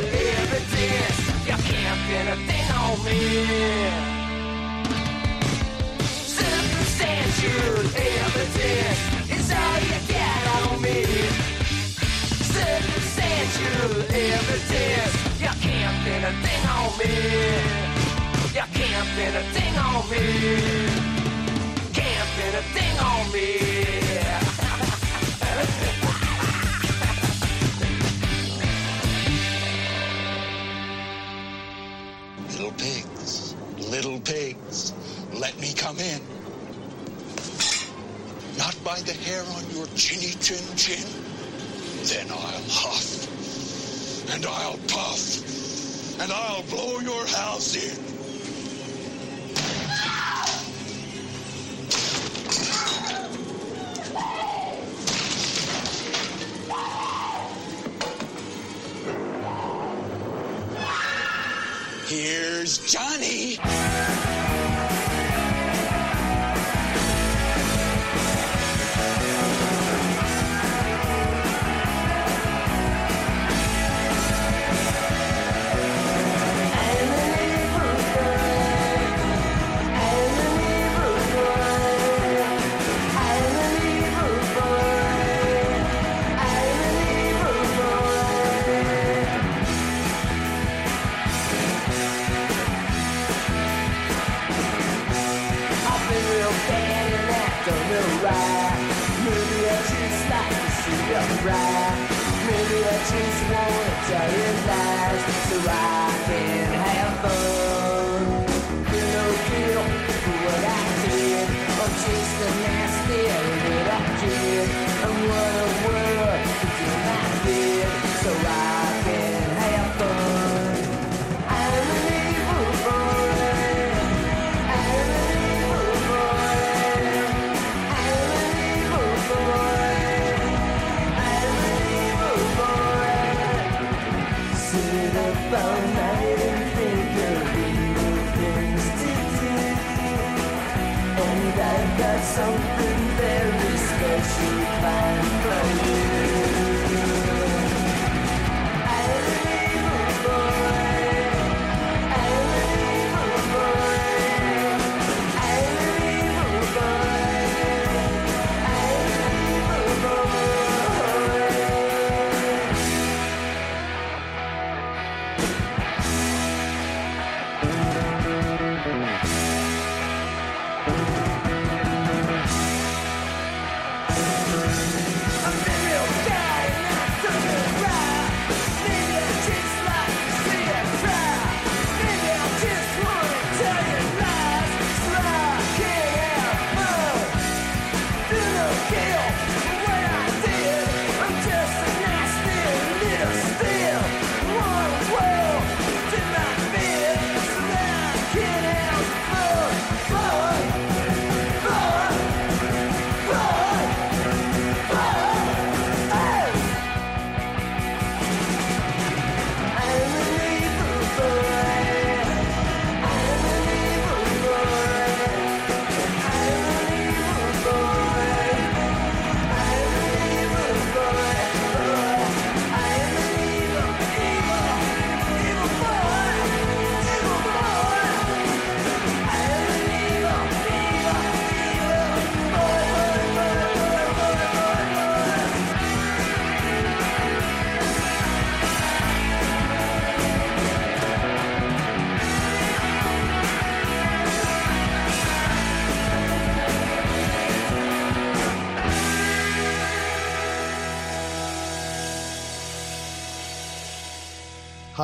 pin 2.12 2.28
a 2.28 2.36
thing 2.48 2.68
on 2.82 2.94
me. 3.06 3.20
Circumstantial 6.38 7.78
evidence 8.18 9.00
is 9.36 9.48
all 9.60 9.78
you 9.90 10.00
get 10.12 10.42
on 10.58 10.82
me. 10.84 10.98
Circumstantial 12.56 13.92
evidence, 14.30 15.14
you 15.44 15.52
can't 15.64 15.96
pin 16.04 16.22
a 16.30 16.32
thing 16.44 16.64
on 16.76 16.88
me. 17.00 17.14
You 18.56 18.66
can't 18.78 19.08
pin 19.16 19.32
a 19.42 19.44
thing 19.54 19.74
on 19.88 20.00
me. 20.12 20.24
Can't 21.98 22.30
pin 22.36 22.52
a 22.60 22.64
thing 22.74 22.96
on 23.10 23.22
me. 23.32 24.01
Little 33.92 34.20
pigs, 34.20 34.94
let 35.34 35.60
me 35.60 35.70
come 35.76 35.98
in. 35.98 36.22
Not 38.56 38.74
by 38.82 38.98
the 39.00 39.12
hair 39.12 39.42
on 39.42 39.68
your 39.70 39.84
chinny 39.94 40.32
chin 40.40 40.64
chin. 40.76 41.06
Then 42.04 42.30
I'll 42.30 42.64
huff, 42.70 43.28
and 44.34 44.46
I'll 44.46 44.78
puff, 44.88 46.22
and 46.22 46.32
I'll 46.32 46.62
blow 46.70 47.00
your 47.00 47.26
house 47.26 47.76
in. 47.76 48.11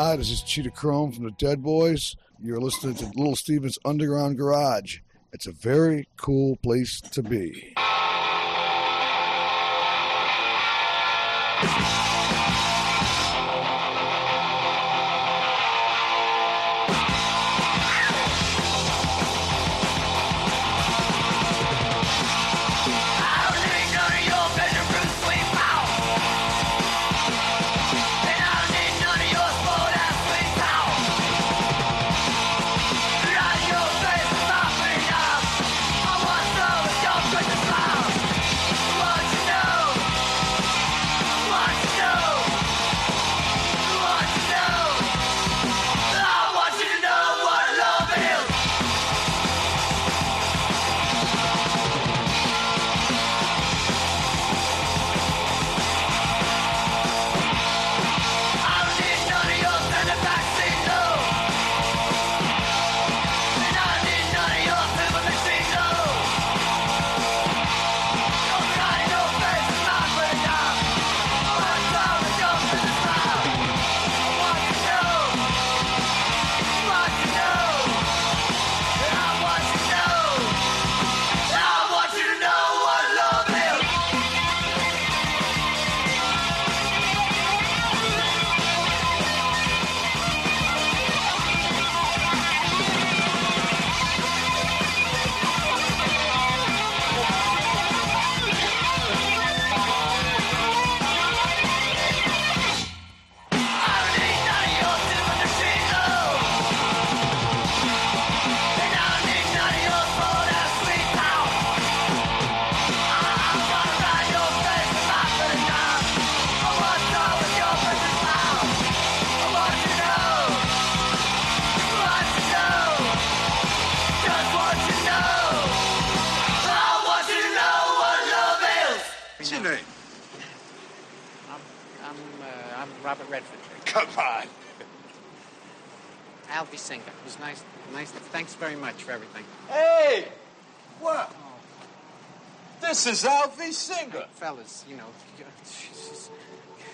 Hi, 0.09 0.17
this 0.17 0.31
is 0.31 0.41
Cheetah 0.41 0.71
Chrome 0.71 1.13
from 1.13 1.25
the 1.25 1.33
Dead 1.33 1.63
Boys. 1.63 2.17
You're 2.43 2.63
listening 2.63 2.95
to 2.95 3.05
Little 3.09 3.37
Steven's 3.37 3.79
Underground 3.85 4.39
Garage. 4.39 5.01
It's 5.35 5.47
a 5.47 5.53
very 5.53 6.09
cool 6.17 6.57
place 6.63 7.03
to 7.03 7.23
be. 7.23 7.75
This 142.99 143.21
is 143.21 143.25
Alfie 143.27 143.71
Singer. 143.71 144.25
Fellas, 144.33 144.85
you 144.91 144.97
know. 144.97 145.05
Jesus. 145.65 146.31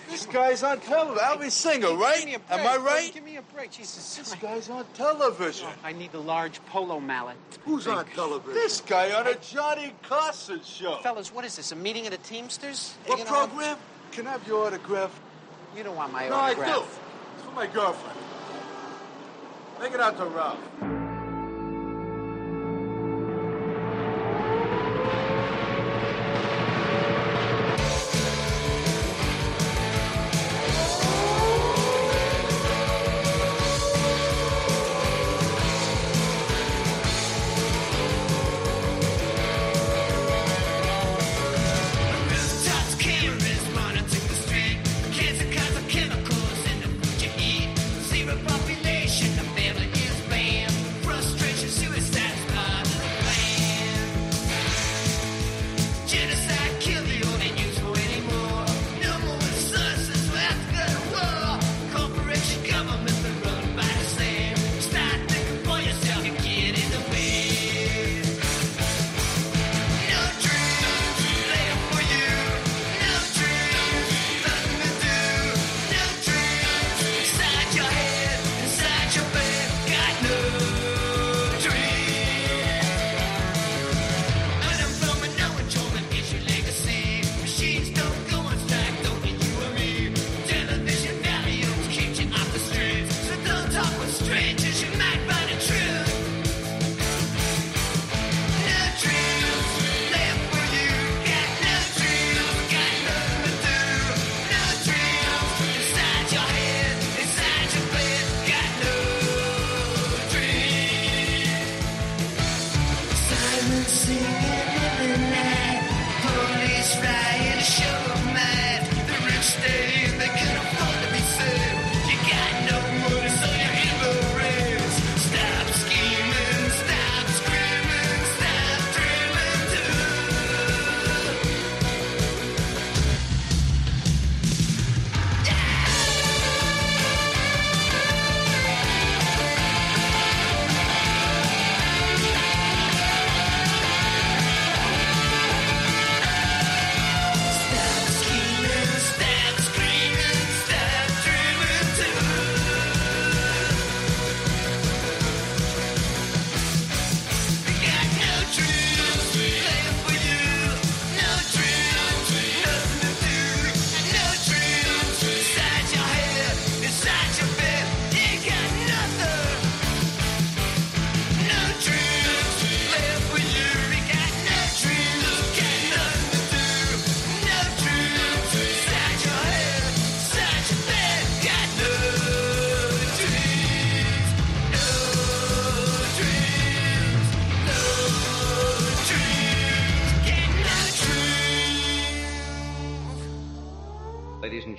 This 0.07 0.27
guy's 0.27 0.61
on 0.61 0.79
television. 0.79 1.19
Alfie 1.25 1.49
Singer, 1.49 1.95
right? 1.95 2.17
Give 2.19 2.25
me 2.27 2.35
a 2.35 2.39
break. 2.39 2.59
Am 2.59 2.67
I 2.67 2.75
Oh, 2.75 2.83
right? 2.83 3.11
Give 3.11 3.23
me 3.23 3.37
a 3.37 3.41
break. 3.41 3.71
Jesus. 3.71 4.15
This 4.15 4.35
guy's 4.35 4.69
on 4.69 4.85
television. 4.93 5.67
Oh, 5.67 5.75
I 5.83 5.93
need 5.93 6.11
the 6.11 6.19
large 6.19 6.63
polo 6.67 6.99
mallet. 6.99 7.37
Who's 7.63 7.87
on 7.87 8.05
television? 8.13 8.53
This 8.53 8.81
guy 8.81 9.19
on 9.19 9.25
a 9.25 9.33
Johnny 9.39 9.93
Carson 10.03 10.61
show. 10.63 10.99
Fellas, 11.01 11.33
what 11.33 11.43
is 11.43 11.55
this? 11.55 11.71
A 11.71 11.75
meeting 11.75 12.05
of 12.05 12.11
the 12.11 12.19
Teamsters? 12.19 12.93
What 13.07 13.17
You 13.17 13.25
know, 13.25 13.31
program? 13.31 13.77
Can 14.11 14.27
I 14.27 14.33
have 14.33 14.47
your 14.47 14.67
autograph? 14.67 15.19
You 15.75 15.81
don't 15.81 15.95
want 15.95 16.13
my 16.13 16.29
no, 16.29 16.35
I 16.35 16.53
do. 16.53 16.61
It's 16.61 17.43
for 17.43 17.51
my 17.55 17.65
girlfriend. 17.65 18.19
Make 19.81 19.91
it 19.95 19.99
out 19.99 20.17
to 20.17 20.25
Ralph. 20.25 21.04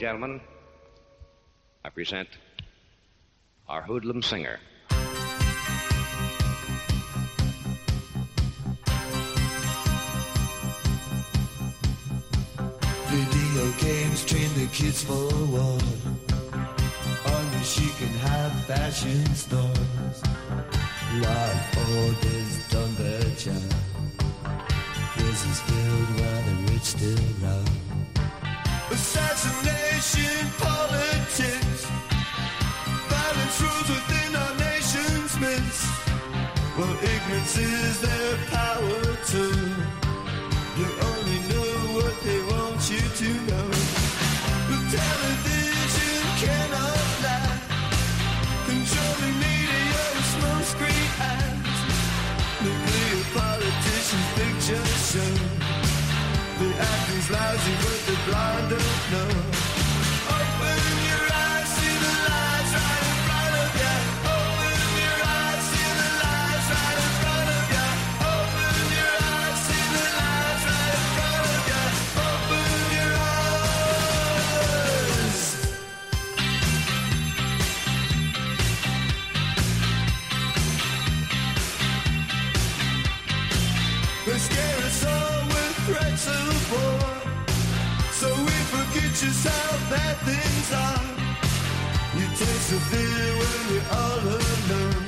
Gentlemen, 0.06 0.40
I 1.84 1.88
present 1.88 2.28
our 3.68 3.82
hoodlum 3.82 4.22
singer. 4.22 4.60
Video 13.10 13.64
games 13.80 14.24
train 14.24 14.48
the 14.54 14.68
kids 14.72 15.02
for 15.02 15.26
war. 15.54 15.80
Only 17.34 17.62
she 17.64 17.88
can 17.98 18.14
have 18.28 18.52
fashion 18.66 19.26
stores. 19.34 20.18
Law 21.24 21.50
orders 21.98 22.52
done 22.68 22.94
their 22.94 23.26
job. 23.42 23.70
Prisons 25.16 25.60
filled 25.62 26.10
while 26.20 26.42
the 26.48 26.72
rich 26.72 26.84
still 26.94 27.18
rob. 27.42 27.85
Assassination 29.16 30.46
politics. 30.58 31.86
Rules 33.58 33.88
within 33.88 34.36
our 34.36 34.54
nation's 34.58 35.32
midst. 35.40 35.86
Well, 36.76 36.92
ignorance 37.02 37.56
is 37.56 38.00
their 38.02 38.36
power 38.52 39.02
too. 39.32 39.56
You 40.76 40.88
only 41.08 41.40
know 41.48 41.72
what 41.96 42.14
they 42.22 42.40
want 42.52 42.80
you 42.90 43.00
to 43.00 43.30
know. 43.48 43.68
The 44.68 44.78
television 44.92 46.22
cannot 46.42 47.08
lie. 47.24 47.60
Controlling 48.68 49.36
media 49.40 50.02
with 50.12 50.28
smoke 50.36 50.66
screen 50.74 51.08
eyes. 51.32 51.80
Nuclear 52.62 53.24
politicians 53.32 54.28
picture 54.36 54.84
show. 55.10 55.45
The 57.28 57.32
you 57.32 57.74
but 57.82 58.06
the 58.06 58.30
blind 58.30 58.70
don't. 59.10 59.45
Just 89.20 89.48
how 89.48 89.90
bad 89.90 90.16
things 90.28 90.72
are. 90.72 91.08
You 92.18 92.26
taste 92.36 92.70
the 92.70 92.80
fear 92.90 93.28
when 93.40 93.60
you're 93.72 93.90
all 94.00 94.20
alone. 94.36 95.06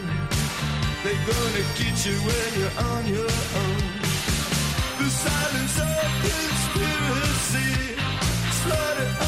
They're 1.04 1.24
gonna 1.28 1.64
get 1.76 1.96
you 2.06 2.16
when 2.28 2.50
you're 2.58 2.76
on 2.90 3.02
your 3.06 3.32
own. 3.62 3.82
The 4.98 5.08
silence 5.10 5.76
of 5.88 6.08
conspiracy. 6.24 7.70
Slaughter 8.60 9.27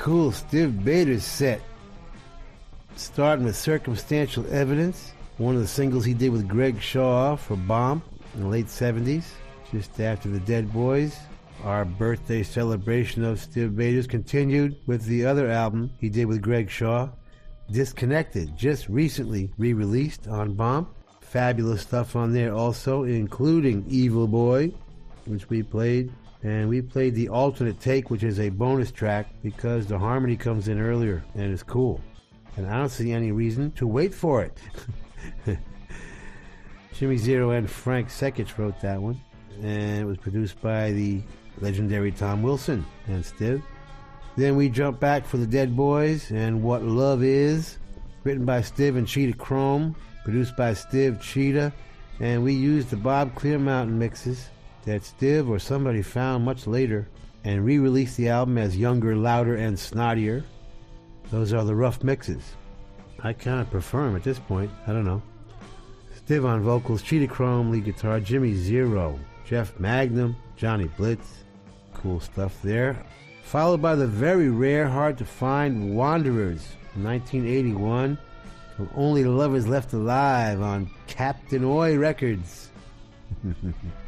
cool 0.00 0.30
Stiv 0.30 0.82
Bators 0.82 1.22
set, 1.22 1.60
starting 2.96 3.44
with 3.44 3.54
Circumstantial 3.54 4.46
Evidence, 4.50 5.12
one 5.36 5.54
of 5.54 5.60
the 5.60 5.68
singles 5.68 6.06
he 6.06 6.14
did 6.14 6.30
with 6.30 6.48
Greg 6.48 6.80
Shaw 6.80 7.36
for 7.36 7.54
Bomp 7.54 8.02
in 8.34 8.40
the 8.40 8.48
late 8.48 8.68
70s, 8.68 9.24
just 9.70 10.00
after 10.00 10.30
the 10.30 10.40
Dead 10.40 10.72
Boys. 10.72 11.18
Our 11.64 11.84
birthday 11.84 12.42
celebration 12.42 13.22
of 13.24 13.40
Stiv 13.40 13.76
Bators' 13.76 14.06
continued 14.06 14.78
with 14.86 15.04
the 15.04 15.26
other 15.26 15.50
album 15.50 15.90
he 15.98 16.08
did 16.08 16.24
with 16.24 16.40
Greg 16.40 16.70
Shaw, 16.70 17.10
Disconnected, 17.70 18.56
just 18.56 18.88
recently 18.88 19.52
re 19.58 19.74
released 19.74 20.28
on 20.28 20.54
Bomp. 20.54 20.88
Fabulous 21.20 21.82
stuff 21.82 22.16
on 22.16 22.32
there 22.32 22.54
also, 22.54 23.02
including 23.04 23.84
Evil 23.86 24.26
Boy, 24.26 24.72
which 25.26 25.50
we 25.50 25.62
played. 25.62 26.10
And 26.42 26.68
we 26.68 26.80
played 26.80 27.14
the 27.14 27.28
alternate 27.28 27.80
take, 27.80 28.10
which 28.10 28.22
is 28.22 28.40
a 28.40 28.48
bonus 28.48 28.90
track 28.90 29.26
because 29.42 29.86
the 29.86 29.98
harmony 29.98 30.36
comes 30.36 30.68
in 30.68 30.80
earlier 30.80 31.22
and 31.34 31.52
it's 31.52 31.62
cool. 31.62 32.00
And 32.56 32.66
I 32.66 32.78
don't 32.78 32.88
see 32.88 33.12
any 33.12 33.30
reason 33.30 33.72
to 33.72 33.86
wait 33.86 34.14
for 34.14 34.42
it. 34.42 34.58
Jimmy 36.94 37.18
Zero 37.18 37.50
and 37.50 37.70
Frank 37.70 38.08
Secich 38.08 38.56
wrote 38.58 38.80
that 38.80 39.00
one. 39.00 39.20
And 39.62 40.00
it 40.00 40.04
was 40.04 40.16
produced 40.16 40.60
by 40.62 40.92
the 40.92 41.22
legendary 41.60 42.12
Tom 42.12 42.42
Wilson 42.42 42.84
and 43.06 43.22
Stiv. 43.22 43.62
Then 44.36 44.56
we 44.56 44.70
jump 44.70 45.00
back 45.00 45.26
for 45.26 45.36
the 45.36 45.46
Dead 45.46 45.76
Boys 45.76 46.30
and 46.30 46.62
What 46.62 46.82
Love 46.82 47.22
Is, 47.22 47.78
written 48.24 48.46
by 48.46 48.60
Stiv 48.60 48.96
and 48.96 49.06
Cheetah 49.06 49.36
Chrome, 49.36 49.94
produced 50.24 50.56
by 50.56 50.72
Stiv 50.72 51.20
Cheetah, 51.20 51.72
and 52.20 52.42
we 52.42 52.54
used 52.54 52.90
the 52.90 52.96
Bob 52.96 53.34
Clearmountain 53.34 53.90
mixes 53.90 54.48
that 54.84 55.02
Stiv 55.02 55.48
or 55.48 55.58
somebody 55.58 56.02
found 56.02 56.44
much 56.44 56.66
later 56.66 57.08
and 57.44 57.64
re 57.64 57.78
released 57.78 58.16
the 58.16 58.28
album 58.28 58.58
as 58.58 58.76
Younger, 58.76 59.16
Louder, 59.16 59.56
and 59.56 59.76
Snottier. 59.76 60.42
Those 61.30 61.52
are 61.52 61.64
the 61.64 61.74
rough 61.74 62.02
mixes. 62.02 62.42
I 63.22 63.32
kind 63.32 63.60
of 63.60 63.70
prefer 63.70 64.04
them 64.04 64.16
at 64.16 64.22
this 64.22 64.38
point. 64.38 64.70
I 64.86 64.92
don't 64.92 65.04
know. 65.04 65.22
Stiv 66.26 66.46
on 66.46 66.62
vocals, 66.62 67.02
Cheetah 67.02 67.28
Chrome, 67.28 67.70
lead 67.70 67.84
guitar, 67.84 68.20
Jimmy 68.20 68.54
Zero, 68.54 69.18
Jeff 69.46 69.78
Magnum, 69.78 70.36
Johnny 70.56 70.88
Blitz. 70.96 71.44
Cool 71.94 72.20
stuff 72.20 72.60
there. 72.62 73.04
Followed 73.42 73.82
by 73.82 73.94
the 73.94 74.06
very 74.06 74.48
rare, 74.48 74.88
hard 74.88 75.18
to 75.18 75.24
find 75.24 75.96
Wanderers, 75.96 76.66
1981, 76.94 78.16
from 78.76 78.90
Only 78.94 79.24
Lovers 79.24 79.66
Left 79.66 79.92
Alive 79.92 80.62
on 80.62 80.88
Captain 81.06 81.64
Oi 81.64 81.98
Records. 81.98 82.70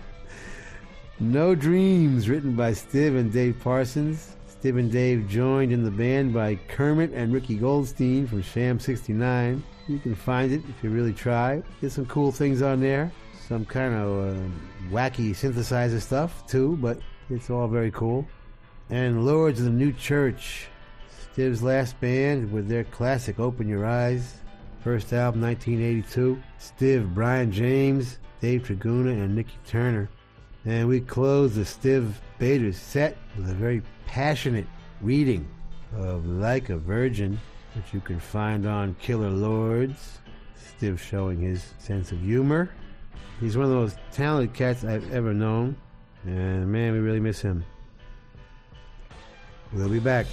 no 1.23 1.55
Dreams, 1.55 2.29
written 2.29 2.57
by 2.57 2.73
Stiv 2.73 3.17
and 3.17 3.33
Dave 3.33 3.57
Parsons. 3.61 4.35
Stiv 4.49 4.79
and 4.79 4.91
Dave 4.91 5.29
joined 5.29 5.73
in 5.73 5.85
the 5.85 5.91
band 5.91 6.35
by 6.35 6.57
Kermit 6.69 7.13
and 7.13 7.33
Ricky 7.33 7.55
Goldstein 7.55 8.27
from 8.27 8.43
Sham 8.43 8.81
69. 8.81 9.63
You 9.87 9.99
can 9.99 10.15
find 10.15 10.53
it 10.53 10.63
if 10.69 10.83
you 10.83 10.91
really 10.91 11.13
try. 11.13 11.63
There's 11.81 11.93
some 11.93 12.07
cool 12.07 12.33
things 12.33 12.61
on 12.61 12.81
there. 12.81 13.13
Some 13.47 13.65
kind 13.65 13.95
of 13.95 14.37
uh, 14.37 14.41
wacky 14.91 15.31
synthesizer 15.31 16.01
stuff 16.01 16.47
too, 16.47 16.77
but 16.81 16.99
it's 17.31 17.51
all 17.51 17.69
very 17.69 17.93
cool. 17.93 18.27
And 18.91 19.25
Lords 19.25 19.61
of 19.61 19.67
the 19.67 19.71
New 19.71 19.93
Church, 19.93 20.67
Stiv's 21.35 21.63
last 21.63 22.01
band 22.01 22.51
with 22.51 22.69
their 22.69 22.85
classic 22.85 23.39
Open 23.39 23.69
Your 23.69 23.87
Eyes. 23.87 24.39
First 24.83 25.13
album 25.13 25.43
1982. 25.43 26.43
Stiv, 26.59 27.15
Brian 27.15 27.53
James, 27.53 28.19
Dave 28.41 28.65
Tregunna, 28.65 29.13
and 29.13 29.37
Nicky 29.37 29.59
Turner. 29.67 30.09
And 30.65 30.89
we 30.89 31.01
close 31.01 31.57
the 31.57 31.63
Stiv 31.63 32.13
Bators 32.39 32.77
set 32.77 33.17
with 33.37 33.51
a 33.51 33.55
very 33.55 33.83
passionate 34.07 34.67
reading 35.01 35.49
of 35.97 36.25
Like 36.27 36.71
a 36.71 36.77
Virgin, 36.77 37.41
which 37.75 37.93
you 37.93 38.01
can 38.01 38.21
find 38.21 38.67
on 38.67 38.95
Killer 39.01 39.31
Lords. 39.31 40.19
Stiv 40.81 40.99
showing 40.99 41.41
his 41.41 41.73
sense 41.79 42.13
of 42.13 42.21
humor. 42.21 42.71
He's 43.41 43.57
one 43.57 43.65
of 43.65 43.71
the 43.71 43.77
most 43.77 43.99
talented 44.13 44.55
cats 44.55 44.85
I've 44.85 45.13
ever 45.13 45.35
known. 45.35 45.77
And 46.25 46.71
man, 46.71 46.93
we 46.93 47.01
really 47.01 47.21
miss 47.21 47.41
him. 47.41 47.65
We'll 49.73 49.89
be 49.89 49.99
back. 49.99 50.27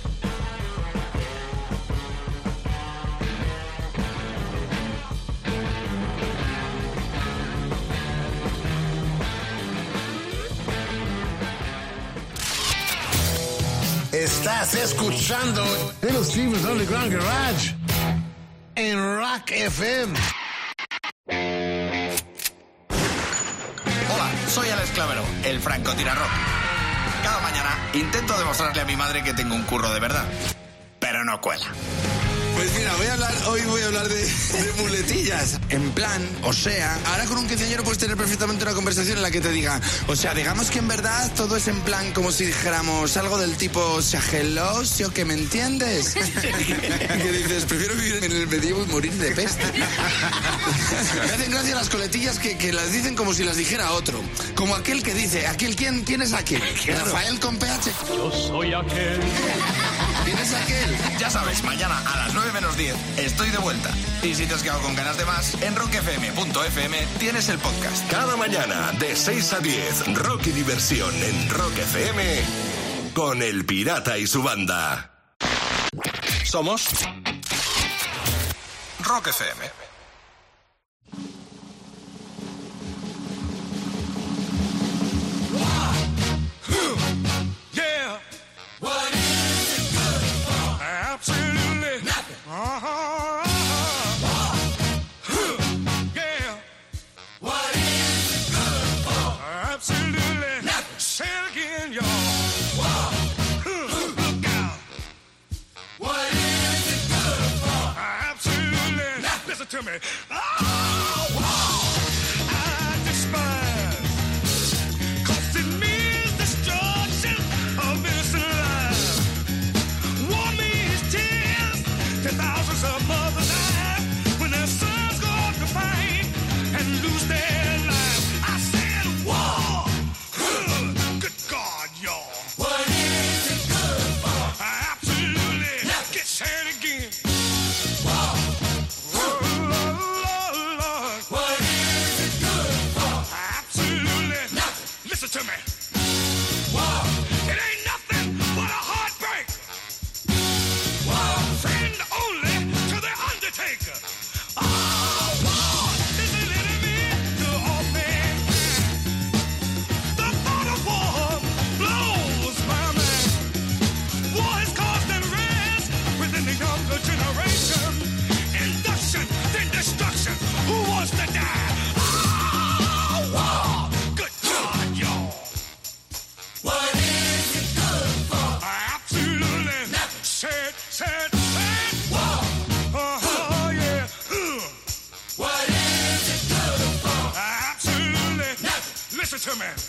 Estás 14.11 14.73
escuchando 14.73 15.63
Little 16.01 16.23
Steven's 16.23 16.65
Underground 16.65 17.13
Garage 17.13 17.75
en 18.73 18.97
Rock 18.97 19.51
FM. 19.51 20.19
Hola, 24.11 24.31
soy 24.47 24.67
Alex 24.69 24.89
Clavero, 24.91 25.23
el 25.43 25.59
francotirarrock. 25.59 26.31
Cada 27.23 27.39
mañana 27.41 27.77
intento 27.93 28.35
demostrarle 28.39 28.81
a 28.81 28.85
mi 28.85 28.95
madre 28.95 29.23
que 29.23 29.35
tengo 29.35 29.53
un 29.53 29.63
curro 29.63 29.91
de 29.93 29.99
verdad, 29.99 30.25
pero 30.99 31.23
no 31.23 31.39
cuela. 31.39 31.67
Pues 32.59 32.73
mira, 32.77 32.93
voy 32.97 33.07
a 33.07 33.13
hablar, 33.13 33.33
hoy 33.47 33.61
voy 33.61 33.81
a 33.83 33.85
hablar 33.85 34.09
de, 34.09 34.17
de 34.17 34.73
muletillas. 34.79 35.57
En 35.69 35.91
plan, 35.91 36.21
o 36.43 36.51
sea, 36.51 36.99
ahora 37.05 37.23
con 37.23 37.37
un 37.37 37.47
quinceañero 37.47 37.85
puedes 37.85 37.99
tener 37.99 38.17
perfectamente 38.17 38.65
una 38.65 38.73
conversación 38.73 39.15
en 39.15 39.23
la 39.23 39.31
que 39.31 39.39
te 39.39 39.49
diga, 39.49 39.79
o 40.07 40.15
sea, 40.17 40.33
digamos 40.33 40.69
que 40.69 40.79
en 40.79 40.89
verdad 40.89 41.31
todo 41.37 41.55
es 41.55 41.69
en 41.69 41.79
plan 41.83 42.11
como 42.11 42.33
si 42.33 42.43
dijéramos 42.45 43.15
algo 43.15 43.37
del 43.37 43.55
tipo, 43.55 43.79
o 43.79 44.01
sea, 44.01 44.21
hello, 44.33 44.83
¿sí 44.83 45.05
o 45.05 45.13
que 45.13 45.23
me 45.23 45.35
entiendes? 45.35 46.15
que 47.21 47.31
dices, 47.31 47.63
prefiero 47.63 47.95
vivir 47.95 48.25
en 48.25 48.31
el 48.33 48.45
medievo 48.47 48.83
y 48.83 48.87
morir 48.87 49.13
de 49.13 49.31
peste. 49.31 49.63
me 49.71 51.31
hacen 51.31 51.51
gracia 51.51 51.75
las 51.75 51.89
coletillas 51.89 52.39
que, 52.39 52.57
que 52.57 52.73
las 52.73 52.91
dicen 52.91 53.15
como 53.15 53.33
si 53.33 53.45
las 53.45 53.55
dijera 53.55 53.93
otro. 53.93 54.21
Como 54.55 54.75
aquel 54.75 55.01
que 55.01 55.13
dice, 55.13 55.47
aquel, 55.47 55.77
¿quién, 55.77 56.03
quién 56.03 56.21
es 56.21 56.33
aquel? 56.33 56.61
Rafael 56.87 57.39
con 57.39 57.55
PH. 57.55 57.89
Yo 58.09 58.29
soy 58.31 58.73
aquel. 58.73 59.21
¿Quién 60.39 60.53
es 60.53 60.53
aquel? 60.53 61.19
Ya 61.19 61.29
sabes, 61.29 61.63
mañana 61.63 61.99
a 62.05 62.15
las 62.15 62.33
9 62.33 62.53
menos 62.53 62.77
10 62.77 62.95
estoy 63.17 63.49
de 63.49 63.57
vuelta. 63.57 63.89
Y 64.23 64.33
si 64.35 64.45
te 64.45 64.53
has 64.53 64.63
quedado 64.63 64.81
con 64.81 64.95
ganas 64.95 65.17
de 65.17 65.25
más, 65.25 65.61
en 65.61 65.75
rockfm.fm 65.75 67.07
tienes 67.19 67.49
el 67.49 67.57
podcast. 67.59 68.09
Cada 68.09 68.37
mañana 68.37 68.93
de 68.99 69.17
6 69.17 69.53
a 69.53 69.59
10, 69.59 70.15
rock 70.15 70.47
y 70.47 70.51
diversión 70.51 71.13
en 71.13 71.49
Rock 71.49 71.79
FM 71.79 72.23
con 73.13 73.41
El 73.41 73.65
Pirata 73.65 74.17
y 74.17 74.27
su 74.27 74.41
banda. 74.41 75.11
Somos 76.45 76.87
Rock 79.03 79.27
FM. 79.27 79.78
Me. 109.81 109.99
Oh, 110.31 110.68
to 145.29 145.43
me! 145.43 145.68
fisherman. 189.49 189.88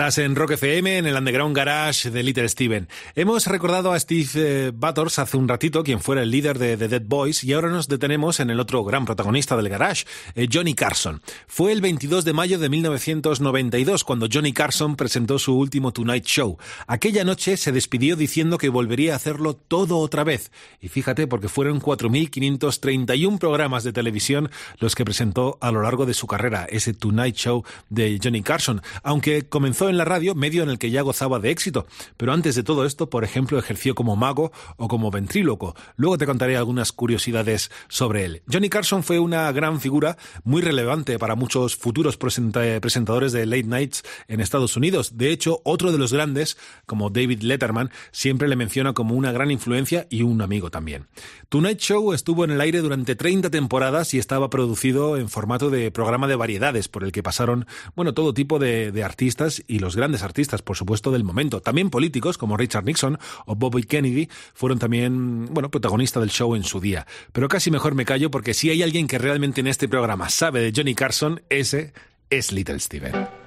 Estás 0.00 0.16
en 0.16 0.34
Rock 0.34 0.52
FM, 0.52 0.96
en 0.96 1.06
el 1.06 1.14
Underground 1.14 1.54
Garage 1.54 2.10
de 2.10 2.22
Little 2.22 2.48
Steven. 2.48 2.88
Hemos 3.14 3.46
recordado 3.46 3.92
a 3.92 4.00
Steve 4.00 4.30
eh, 4.34 4.72
Butters 4.74 5.18
hace 5.18 5.36
un 5.36 5.46
ratito, 5.46 5.84
quien 5.84 6.00
fuera 6.00 6.22
el 6.22 6.30
líder 6.30 6.58
de 6.58 6.78
The 6.78 6.88
Dead 6.88 7.02
Boys, 7.04 7.44
y 7.44 7.52
ahora 7.52 7.68
nos 7.68 7.86
detenemos 7.86 8.40
en 8.40 8.48
el 8.48 8.60
otro 8.60 8.82
gran 8.82 9.04
protagonista 9.04 9.58
del 9.58 9.68
garage, 9.68 10.06
eh, 10.36 10.48
Johnny 10.50 10.72
Carson. 10.72 11.20
Fue 11.46 11.72
el 11.72 11.82
22 11.82 12.24
de 12.24 12.32
mayo 12.32 12.58
de 12.58 12.70
1992 12.70 14.02
cuando 14.04 14.26
Johnny 14.32 14.54
Carson 14.54 14.96
presentó 14.96 15.38
su 15.38 15.54
último 15.54 15.92
Tonight 15.92 16.24
Show. 16.24 16.56
Aquella 16.86 17.22
noche 17.22 17.58
se 17.58 17.70
despidió 17.70 18.16
diciendo 18.16 18.56
que 18.56 18.70
volvería 18.70 19.12
a 19.12 19.16
hacerlo 19.16 19.52
todo 19.52 19.98
otra 19.98 20.24
vez. 20.24 20.50
Y 20.80 20.88
fíjate, 20.88 21.26
porque 21.26 21.50
fueron 21.50 21.78
4.531 21.78 23.38
programas 23.38 23.84
de 23.84 23.92
televisión 23.92 24.50
los 24.78 24.94
que 24.94 25.04
presentó 25.04 25.58
a 25.60 25.70
lo 25.70 25.82
largo 25.82 26.06
de 26.06 26.14
su 26.14 26.26
carrera, 26.26 26.66
ese 26.70 26.94
Tonight 26.94 27.36
Show 27.36 27.64
de 27.90 28.18
Johnny 28.24 28.40
Carson, 28.40 28.80
aunque 29.02 29.42
comenzó 29.46 29.89
en 29.90 29.96
la 29.98 30.04
radio, 30.04 30.34
medio 30.34 30.62
en 30.62 30.70
el 30.70 30.78
que 30.78 30.90
ya 30.90 31.02
gozaba 31.02 31.38
de 31.38 31.50
éxito. 31.50 31.86
Pero 32.16 32.32
antes 32.32 32.54
de 32.54 32.62
todo 32.62 32.84
esto, 32.86 33.10
por 33.10 33.24
ejemplo, 33.24 33.58
ejerció 33.58 33.94
como 33.94 34.16
mago 34.16 34.52
o 34.76 34.88
como 34.88 35.10
ventríloco. 35.10 35.74
Luego 35.96 36.16
te 36.18 36.26
contaré 36.26 36.56
algunas 36.56 36.92
curiosidades 36.92 37.70
sobre 37.88 38.24
él. 38.24 38.42
Johnny 38.50 38.68
Carson 38.68 39.02
fue 39.02 39.18
una 39.18 39.50
gran 39.52 39.80
figura, 39.80 40.16
muy 40.44 40.62
relevante 40.62 41.18
para 41.18 41.34
muchos 41.34 41.76
futuros 41.76 42.16
presenta- 42.18 42.80
presentadores 42.80 43.32
de 43.32 43.46
late 43.46 43.64
nights 43.64 44.02
en 44.28 44.40
Estados 44.40 44.76
Unidos. 44.76 45.16
De 45.16 45.30
hecho, 45.30 45.60
otro 45.64 45.92
de 45.92 45.98
los 45.98 46.12
grandes, 46.12 46.56
como 46.86 47.10
David 47.10 47.42
Letterman, 47.42 47.90
siempre 48.12 48.48
le 48.48 48.56
menciona 48.56 48.92
como 48.92 49.14
una 49.14 49.32
gran 49.32 49.50
influencia 49.50 50.06
y 50.10 50.22
un 50.22 50.42
amigo 50.42 50.70
también. 50.70 51.06
Tonight 51.48 51.78
Show 51.80 52.12
estuvo 52.12 52.44
en 52.44 52.50
el 52.52 52.60
aire 52.60 52.80
durante 52.80 53.16
30 53.16 53.50
temporadas 53.50 54.14
y 54.14 54.18
estaba 54.18 54.50
producido 54.50 55.16
en 55.16 55.28
formato 55.28 55.70
de 55.70 55.90
programa 55.90 56.28
de 56.28 56.36
variedades, 56.36 56.88
por 56.88 57.04
el 57.04 57.12
que 57.12 57.22
pasaron, 57.22 57.66
bueno, 57.96 58.14
todo 58.14 58.34
tipo 58.34 58.58
de 58.58 59.02
artistas 59.04 59.62
y 59.70 59.78
los 59.78 59.96
grandes 59.96 60.22
artistas, 60.22 60.62
por 60.62 60.76
supuesto, 60.76 61.10
del 61.12 61.24
momento. 61.24 61.60
También 61.60 61.90
políticos 61.90 62.36
como 62.36 62.56
Richard 62.56 62.84
Nixon 62.84 63.18
o 63.46 63.54
Bobby 63.54 63.84
Kennedy 63.84 64.28
fueron 64.52 64.78
también, 64.78 65.46
bueno, 65.46 65.70
protagonistas 65.70 66.20
del 66.22 66.30
show 66.30 66.54
en 66.54 66.64
su 66.64 66.80
día. 66.80 67.06
Pero 67.32 67.48
casi 67.48 67.70
mejor 67.70 67.94
me 67.94 68.04
callo 68.04 68.30
porque 68.30 68.54
si 68.54 68.70
hay 68.70 68.82
alguien 68.82 69.06
que 69.06 69.18
realmente 69.18 69.60
en 69.60 69.68
este 69.68 69.88
programa 69.88 70.28
sabe 70.28 70.60
de 70.60 70.72
Johnny 70.74 70.94
Carson, 70.94 71.42
ese 71.48 71.92
es 72.30 72.52
Little 72.52 72.80
Steven. 72.80 73.39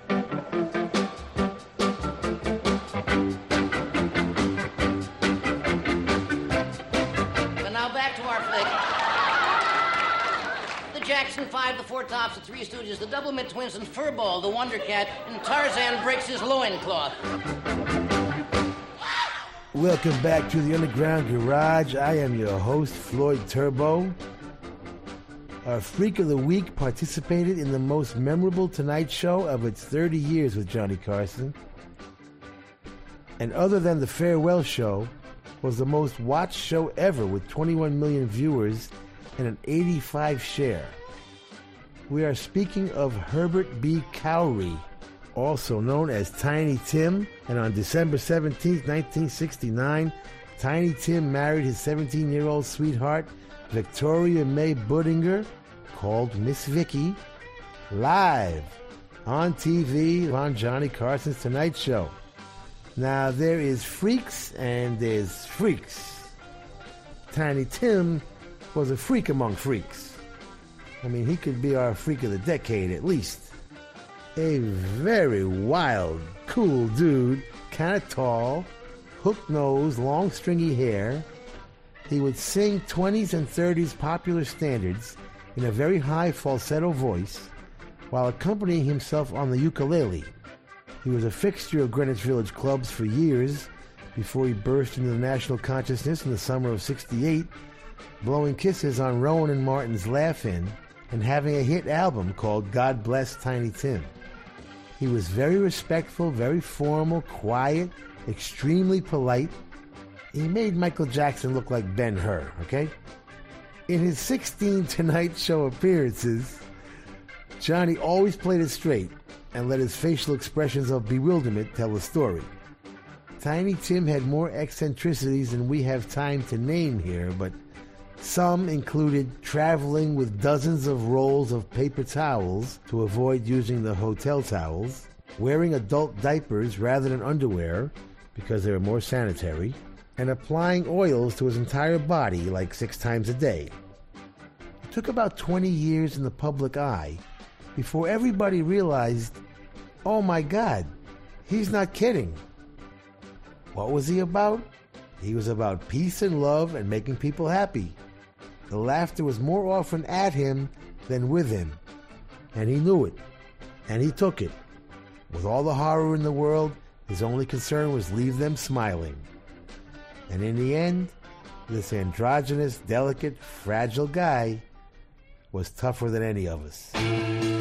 Tops, 12.03 12.35
the 12.35 12.41
Three 12.41 12.63
Stooges, 12.63 12.99
the 12.99 13.05
Doublemint 13.05 13.49
Twins, 13.49 13.75
and 13.75 13.85
Furball, 13.85 14.41
the 14.41 14.49
Wonder 14.49 14.77
Cat, 14.77 15.07
and 15.27 15.43
Tarzan 15.43 16.03
breaks 16.03 16.27
his 16.27 16.41
loincloth. 16.41 17.13
Welcome 19.73 20.21
back 20.21 20.49
to 20.51 20.61
the 20.61 20.75
Underground 20.75 21.29
Garage. 21.29 21.95
I 21.95 22.17
am 22.17 22.37
your 22.37 22.59
host, 22.59 22.93
Floyd 22.93 23.47
Turbo. 23.47 24.13
Our 25.65 25.81
Freak 25.81 26.19
of 26.19 26.27
the 26.27 26.37
Week 26.37 26.75
participated 26.75 27.57
in 27.57 27.71
the 27.71 27.79
most 27.79 28.15
memorable 28.15 28.67
Tonight 28.67 29.09
Show 29.09 29.47
of 29.47 29.65
its 29.65 29.83
30 29.83 30.17
years 30.17 30.55
with 30.55 30.67
Johnny 30.67 30.97
Carson. 30.97 31.53
And 33.39 33.53
other 33.53 33.79
than 33.79 33.99
the 33.99 34.07
Farewell 34.07 34.63
Show, 34.63 35.07
was 35.63 35.77
the 35.77 35.85
most 35.85 36.19
watched 36.19 36.59
show 36.59 36.89
ever 36.97 37.25
with 37.25 37.47
21 37.47 37.97
million 37.97 38.27
viewers 38.27 38.89
and 39.37 39.47
an 39.47 39.57
85 39.63 40.43
share. 40.43 40.85
We 42.09 42.25
are 42.25 42.35
speaking 42.35 42.91
of 42.91 43.15
Herbert 43.15 43.81
B. 43.81 44.03
Khaury, 44.11 44.77
also 45.35 45.79
known 45.79 46.09
as 46.09 46.31
Tiny 46.31 46.77
Tim, 46.85 47.25
and 47.47 47.57
on 47.57 47.71
December 47.71 48.17
17, 48.17 48.73
1969, 48.85 50.11
Tiny 50.59 50.93
Tim 50.93 51.31
married 51.31 51.63
his 51.63 51.79
17 51.79 52.31
year 52.31 52.47
old 52.47 52.65
sweetheart, 52.65 53.25
Victoria 53.69 54.43
May 54.43 54.75
Budinger, 54.75 55.45
called 55.95 56.35
Miss 56.35 56.65
Vicky, 56.65 57.15
live 57.89 58.63
on 59.25 59.53
TV 59.53 60.31
on 60.33 60.55
Johnny 60.55 60.89
Carson's 60.89 61.41
Tonight 61.41 61.77
Show. 61.77 62.09
Now, 62.97 63.31
there 63.31 63.59
is 63.59 63.83
freaks 63.83 64.51
and 64.53 64.99
there's 64.99 65.45
freaks. 65.45 66.27
Tiny 67.31 67.65
Tim 67.65 68.21
was 68.75 68.91
a 68.91 68.97
freak 68.97 69.29
among 69.29 69.55
freaks. 69.55 70.02
I 71.03 71.09
mean, 71.09 71.25
he 71.25 71.35
could 71.35 71.61
be 71.61 71.75
our 71.75 71.93
freak 71.93 72.23
of 72.23 72.31
the 72.31 72.37
decade 72.39 72.91
at 72.91 73.03
least. 73.03 73.39
A 74.37 74.59
very 74.59 75.43
wild, 75.43 76.21
cool 76.47 76.87
dude, 76.89 77.43
kind 77.71 77.97
of 77.97 78.07
tall, 78.07 78.65
hook 79.21 79.49
nose, 79.49 79.99
long 79.99 80.31
stringy 80.31 80.73
hair. 80.73 81.23
He 82.09 82.21
would 82.21 82.37
sing 82.37 82.79
20s 82.81 83.33
and 83.33 83.47
30s 83.47 83.97
popular 83.97 84.45
standards 84.45 85.17
in 85.57 85.65
a 85.65 85.71
very 85.71 85.99
high 85.99 86.31
falsetto 86.31 86.91
voice 86.91 87.49
while 88.09 88.27
accompanying 88.27 88.85
himself 88.85 89.33
on 89.33 89.51
the 89.51 89.59
ukulele. 89.59 90.23
He 91.03 91.09
was 91.09 91.25
a 91.25 91.31
fixture 91.31 91.81
of 91.81 91.91
Greenwich 91.91 92.21
Village 92.21 92.53
clubs 92.53 92.89
for 92.89 93.05
years 93.05 93.67
before 94.15 94.47
he 94.47 94.53
burst 94.53 94.97
into 94.97 95.09
the 95.09 95.17
national 95.17 95.57
consciousness 95.57 96.23
in 96.23 96.31
the 96.31 96.37
summer 96.37 96.71
of 96.71 96.81
68, 96.81 97.45
blowing 98.21 98.55
kisses 98.55 98.99
on 98.99 99.19
Rowan 99.19 99.49
and 99.49 99.65
Martin's 99.65 100.07
Laugh 100.07 100.45
In 100.45 100.65
and 101.13 101.21
having 101.21 101.55
a 101.57 101.61
hit 101.61 101.85
album 101.85 102.33
called 102.33 102.71
God 102.71 103.03
Bless 103.03 103.35
Tiny 103.35 103.69
Tim. 103.69 104.03
He 104.99 105.05
was 105.05 105.27
very 105.27 105.57
respectful, 105.57 106.31
very 106.31 106.59
formal, 106.59 107.21
quiet, 107.21 107.91
extremely 108.27 108.99
polite. 108.99 109.51
He 110.33 110.47
made 110.47 110.75
Michael 110.75 111.05
Jackson 111.05 111.53
look 111.53 111.69
like 111.69 111.95
Ben 111.95 112.17
Hur, 112.17 112.51
okay? 112.61 112.89
In 113.89 113.99
his 113.99 114.17
16 114.17 114.87
Tonight 114.87 115.37
Show 115.37 115.67
appearances, 115.67 116.59
Johnny 117.59 117.95
always 117.95 118.35
played 118.35 118.61
it 118.61 118.69
straight 118.69 119.11
and 119.53 119.69
let 119.69 119.79
his 119.79 119.95
facial 119.95 120.33
expressions 120.33 120.89
of 120.89 121.07
bewilderment 121.07 121.75
tell 121.75 121.93
the 121.93 122.01
story. 122.01 122.41
Tiny 123.39 123.75
Tim 123.75 124.07
had 124.07 124.23
more 124.23 124.49
eccentricities 124.49 125.51
than 125.51 125.67
we 125.67 125.83
have 125.83 126.09
time 126.09 126.41
to 126.45 126.57
name 126.57 126.97
here, 126.97 127.31
but 127.37 127.53
some 128.23 128.69
included 128.69 129.29
traveling 129.41 130.15
with 130.15 130.41
dozens 130.41 130.87
of 130.87 131.09
rolls 131.09 131.51
of 131.51 131.69
paper 131.71 132.03
towels 132.03 132.79
to 132.87 133.03
avoid 133.03 133.45
using 133.45 133.83
the 133.83 133.93
hotel 133.93 134.41
towels, 134.41 135.07
wearing 135.39 135.73
adult 135.73 136.19
diapers 136.21 136.79
rather 136.79 137.09
than 137.09 137.21
underwear 137.21 137.91
because 138.33 138.63
they 138.63 138.71
were 138.71 138.79
more 138.79 139.01
sanitary, 139.01 139.73
and 140.17 140.29
applying 140.29 140.85
oils 140.87 141.35
to 141.35 141.45
his 141.45 141.57
entire 141.57 141.99
body 141.99 142.43
like 142.43 142.73
six 142.73 142.97
times 142.97 143.27
a 143.27 143.33
day. 143.33 143.69
It 144.83 144.91
took 144.91 145.09
about 145.09 145.37
20 145.37 145.67
years 145.67 146.15
in 146.15 146.23
the 146.23 146.31
public 146.31 146.77
eye 146.77 147.17
before 147.75 148.07
everybody 148.07 148.61
realized, 148.61 149.37
oh 150.05 150.21
my 150.21 150.41
God, 150.41 150.85
he's 151.45 151.71
not 151.71 151.93
kidding. 151.93 152.33
What 153.73 153.91
was 153.91 154.07
he 154.07 154.19
about? 154.19 154.61
He 155.21 155.35
was 155.35 155.49
about 155.49 155.87
peace 155.89 156.21
and 156.21 156.41
love 156.41 156.75
and 156.75 156.89
making 156.89 157.17
people 157.17 157.47
happy. 157.47 157.93
The 158.69 158.77
laughter 158.77 159.23
was 159.23 159.39
more 159.39 159.71
often 159.71 160.05
at 160.05 160.33
him 160.33 160.69
than 161.07 161.29
with 161.29 161.49
him, 161.49 161.71
and 162.55 162.69
he 162.69 162.77
knew 162.77 163.05
it, 163.05 163.13
and 163.89 164.01
he 164.01 164.11
took 164.11 164.41
it. 164.41 164.51
With 165.31 165.45
all 165.45 165.63
the 165.63 165.73
horror 165.73 166.15
in 166.15 166.23
the 166.23 166.31
world, 166.31 166.73
his 167.07 167.21
only 167.21 167.45
concern 167.45 167.93
was 167.93 168.11
leave 168.11 168.37
them 168.37 168.55
smiling. 168.55 169.15
And 170.29 170.43
in 170.43 170.55
the 170.55 170.75
end, 170.75 171.09
this 171.69 171.93
androgynous, 171.93 172.77
delicate, 172.77 173.37
fragile 173.37 174.07
guy 174.07 174.61
was 175.51 175.69
tougher 175.69 176.09
than 176.09 176.23
any 176.23 176.47
of 176.47 176.65
us. 176.65 177.52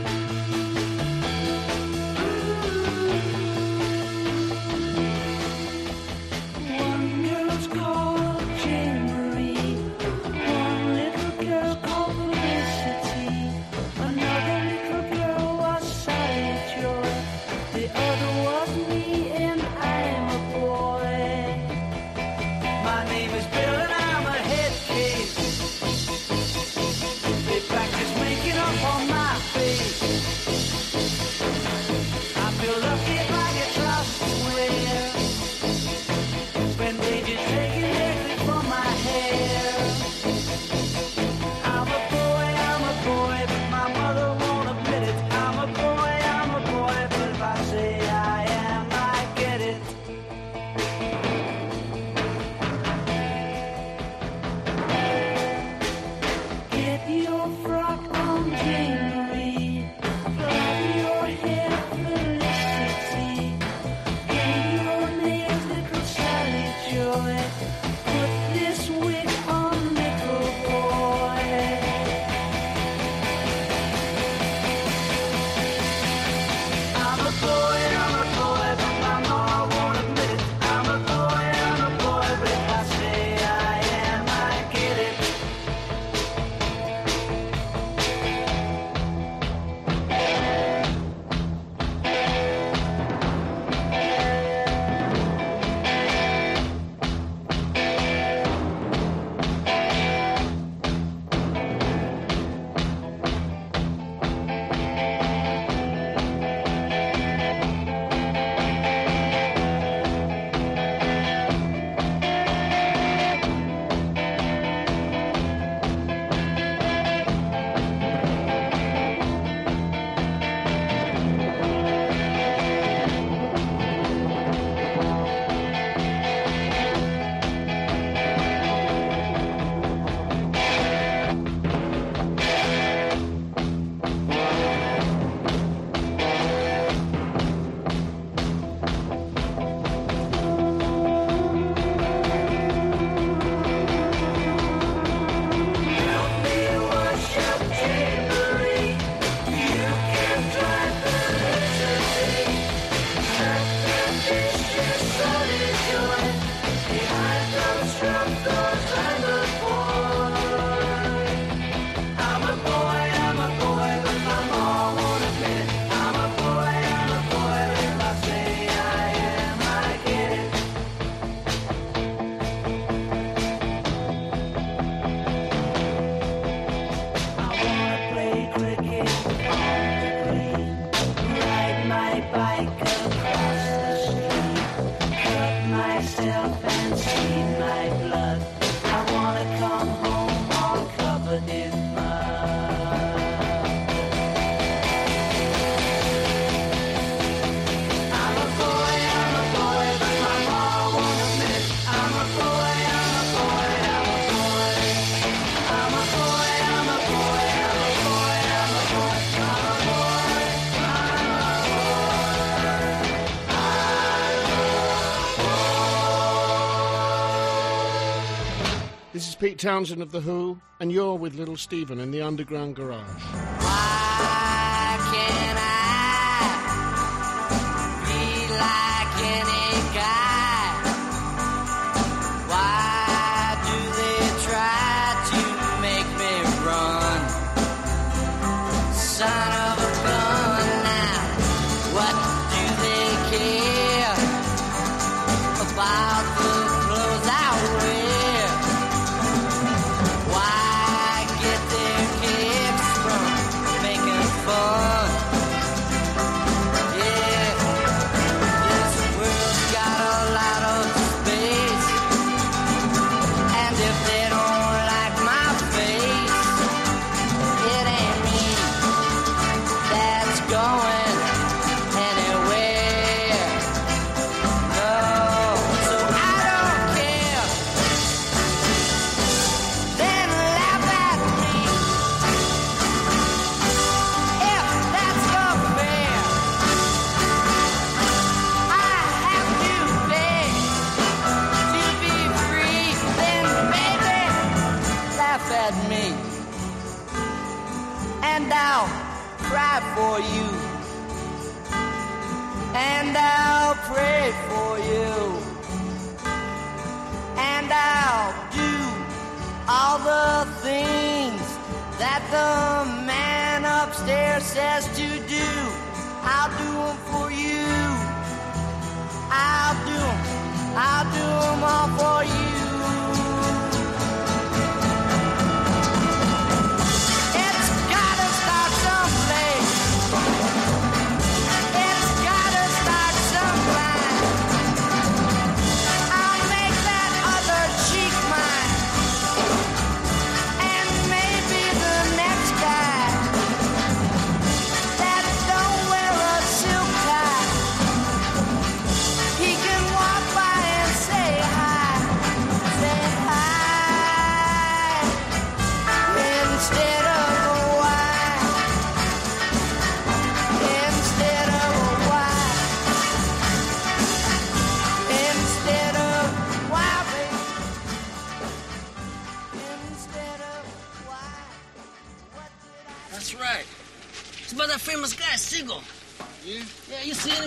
Townshend 219.63 220.03
of 220.03 220.11
The 220.11 220.21
Who, 220.21 220.59
and 220.81 220.91
you're 220.91 221.15
with 221.15 221.37
Little 221.37 221.57
Steven 221.57 222.01
in 222.01 222.11
the 222.11 222.21
Underground 222.21 222.75
Garage. 222.75 223.23
Why 223.61 224.99
can 225.15 225.57
I? 225.57 225.82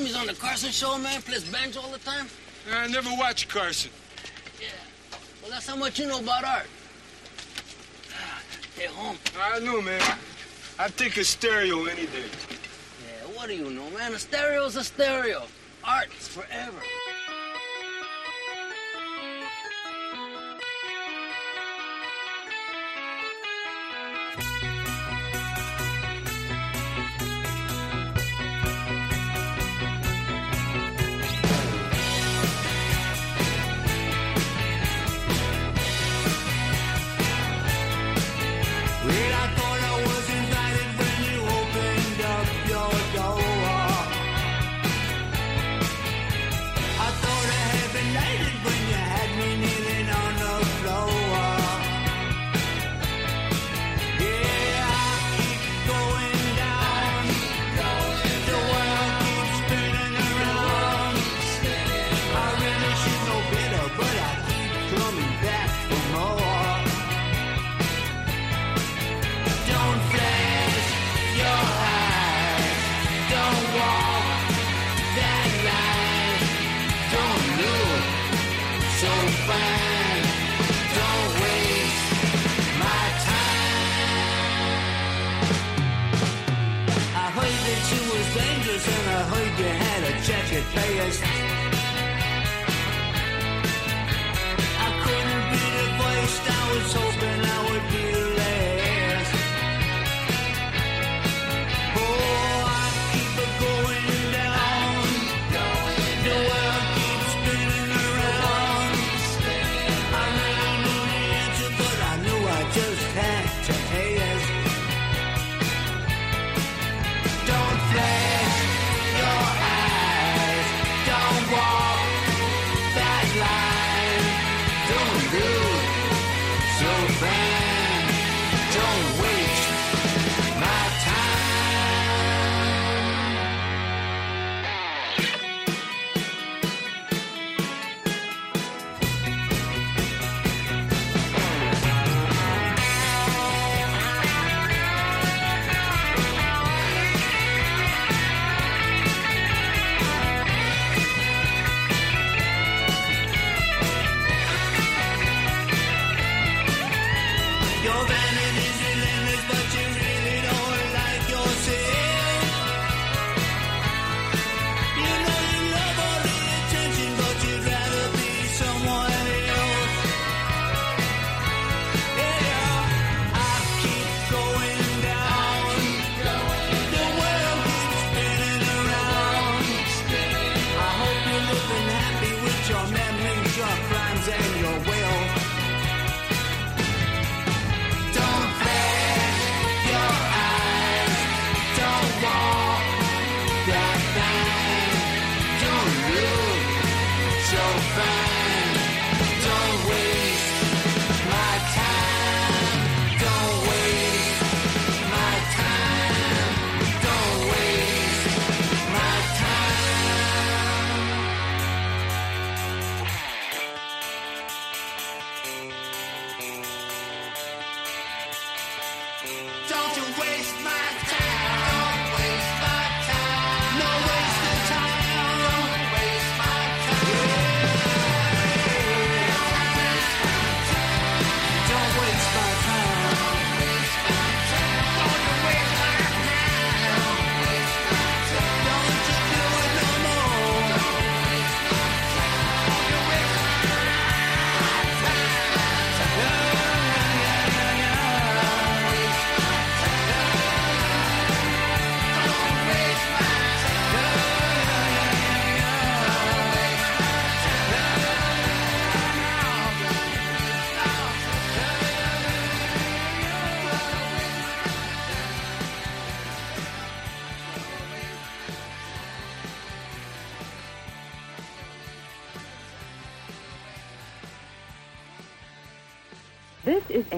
He's 0.03 0.15
on 0.15 0.27
the 0.27 0.33
Carson 0.33 0.71
show, 0.71 0.97
man? 0.97 1.21
Plays 1.21 1.43
banjo 1.45 1.81
all 1.81 1.91
the 1.91 1.99
time? 1.99 2.27
I 2.71 2.87
never 2.87 3.09
watched 3.17 3.49
Carson. 3.49 3.91
Yeah. 4.59 4.67
Well, 5.41 5.51
that's 5.51 5.67
how 5.67 5.75
much 5.75 5.99
you 5.99 6.07
know 6.07 6.19
about 6.19 6.43
art. 6.43 6.67
Ah, 8.13 8.41
hey, 8.77 8.87
home. 8.87 9.17
I 9.39 9.59
know, 9.59 9.81
man. 9.81 10.01
I 10.77 10.89
take 10.89 11.17
a 11.17 11.23
stereo 11.23 11.85
any 11.85 12.07
day. 12.07 12.25
Yeah, 13.05 13.35
what 13.35 13.47
do 13.47 13.55
you 13.55 13.69
know, 13.69 13.89
man? 13.91 14.13
A 14.13 14.19
stereo's 14.19 14.75
a 14.75 14.83
stereo. 14.83 15.43
Art's 15.83 16.27
forever. 16.27 16.77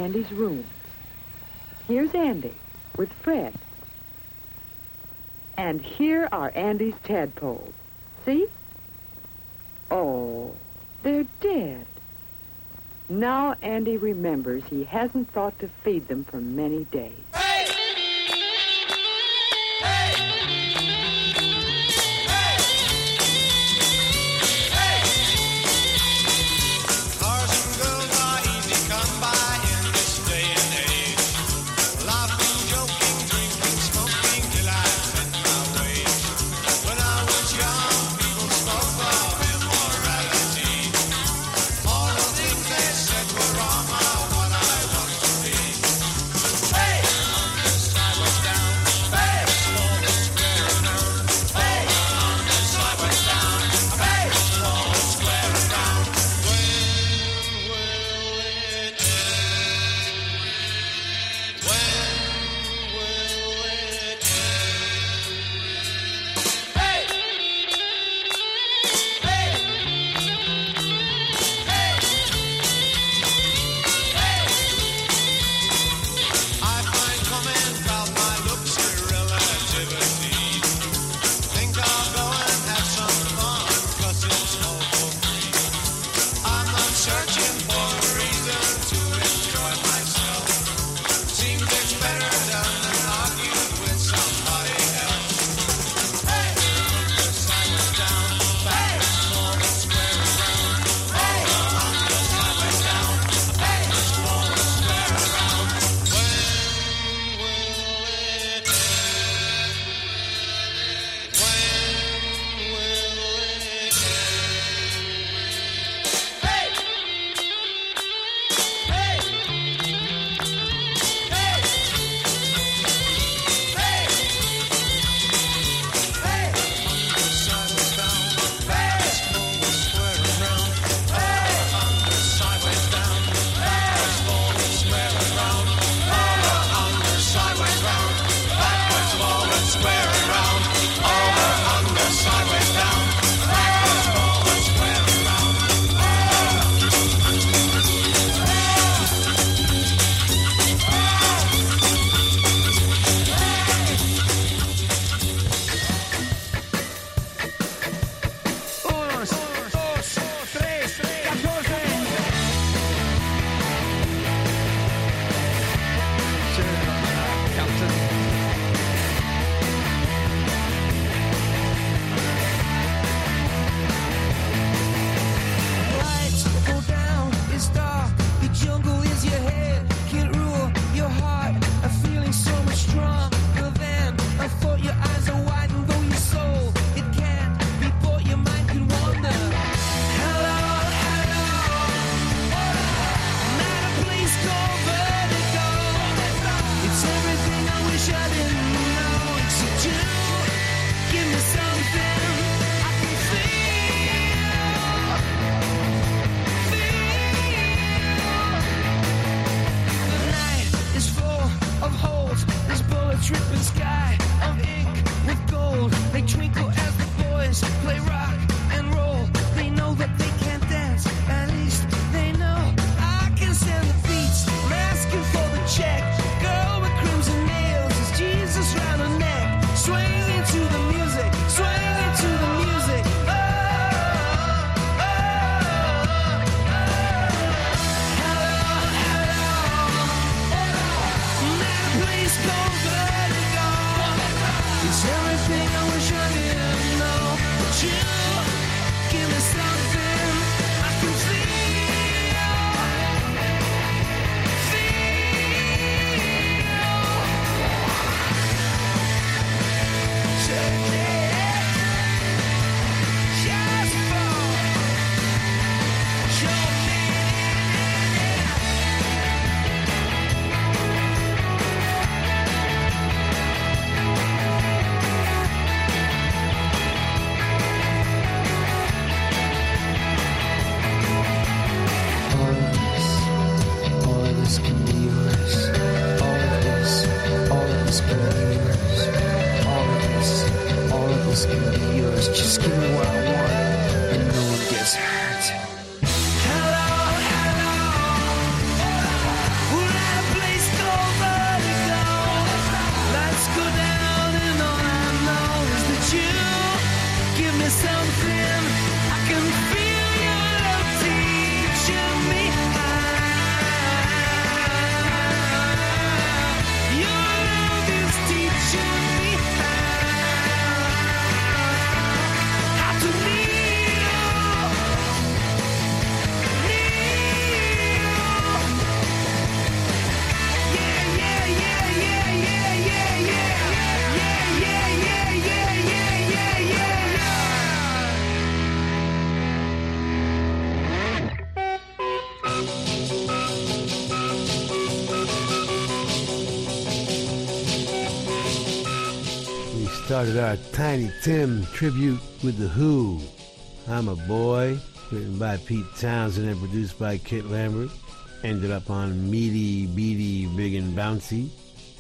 Andy's 0.07 0.31
room. 0.31 0.63
Here's 1.85 2.15
Andy 2.15 2.53
with 2.95 3.11
Fred. 3.11 3.53
And 5.57 5.81
here 5.81 6.29
are 6.31 6.49
Andy's 6.55 6.93
tadpoles. 7.03 7.73
See? 8.23 8.47
Oh, 9.91 10.55
they're 11.03 11.25
dead. 11.41 11.85
Now 13.09 13.57
Andy 13.61 13.97
remembers 13.97 14.63
he 14.69 14.85
hasn't 14.85 15.29
thought 15.33 15.59
to 15.59 15.67
feed 15.83 16.07
them 16.07 16.23
for 16.23 16.37
many 16.37 16.85
days. 16.85 17.19
Hey! 17.35 17.67
Hey! 19.81 20.66
Started 350.17 350.39
our 350.39 350.57
Tiny 350.71 351.11
Tim 351.21 351.63
tribute 351.73 352.19
with 352.43 352.57
The 352.57 352.67
Who. 352.67 353.21
I'm 353.87 354.07
a 354.07 354.15
Boy, 354.15 354.79
written 355.11 355.37
by 355.37 355.57
Pete 355.57 355.85
Townshend 355.95 356.49
and 356.49 356.59
produced 356.59 356.97
by 356.97 357.19
Kit 357.19 357.45
Lambert. 357.45 357.91
Ended 358.43 358.71
up 358.71 358.89
on 358.89 359.29
Meaty, 359.29 359.85
Beaty, 359.85 360.47
Big 360.57 360.73
and 360.73 360.97
Bouncy, 360.97 361.49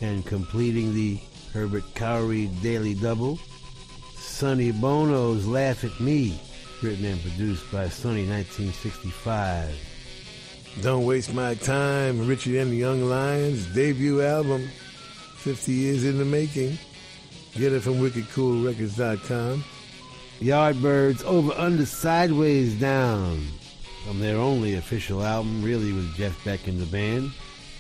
and 0.01 0.25
completing 0.25 0.95
the 0.95 1.19
Herbert 1.53 1.83
Khaury 1.93 2.49
Daily 2.63 2.95
Double. 2.95 3.37
Sonny 4.15 4.71
Bono's 4.71 5.45
Laugh 5.45 5.83
at 5.83 5.99
Me, 5.99 6.41
written 6.81 7.05
and 7.05 7.21
produced 7.21 7.71
by 7.71 7.87
Sonny 7.87 8.27
1965. 8.27 9.75
Don't 10.81 11.05
Waste 11.05 11.35
My 11.35 11.53
Time, 11.53 12.27
Richard 12.27 12.55
and 12.55 12.71
the 12.71 12.77
Young 12.77 13.03
Lions 13.03 13.67
debut 13.75 14.23
album, 14.23 14.67
50 15.35 15.71
years 15.71 16.03
in 16.03 16.17
the 16.17 16.25
making. 16.25 16.79
Get 17.57 17.73
it 17.73 17.81
from 17.81 17.95
wickedcoolrecords.com. 17.95 19.63
Yardbirds 20.39 21.23
Over 21.23 21.53
Under 21.53 21.87
Sideways 21.87 22.79
Down 22.79 23.43
from 24.05 24.19
their 24.19 24.37
only 24.37 24.75
official 24.75 25.23
album, 25.23 25.63
really 25.63 25.91
with 25.91 26.15
Jeff 26.15 26.45
Beck 26.45 26.67
in 26.67 26.79
the 26.79 26.85
band. 26.85 27.31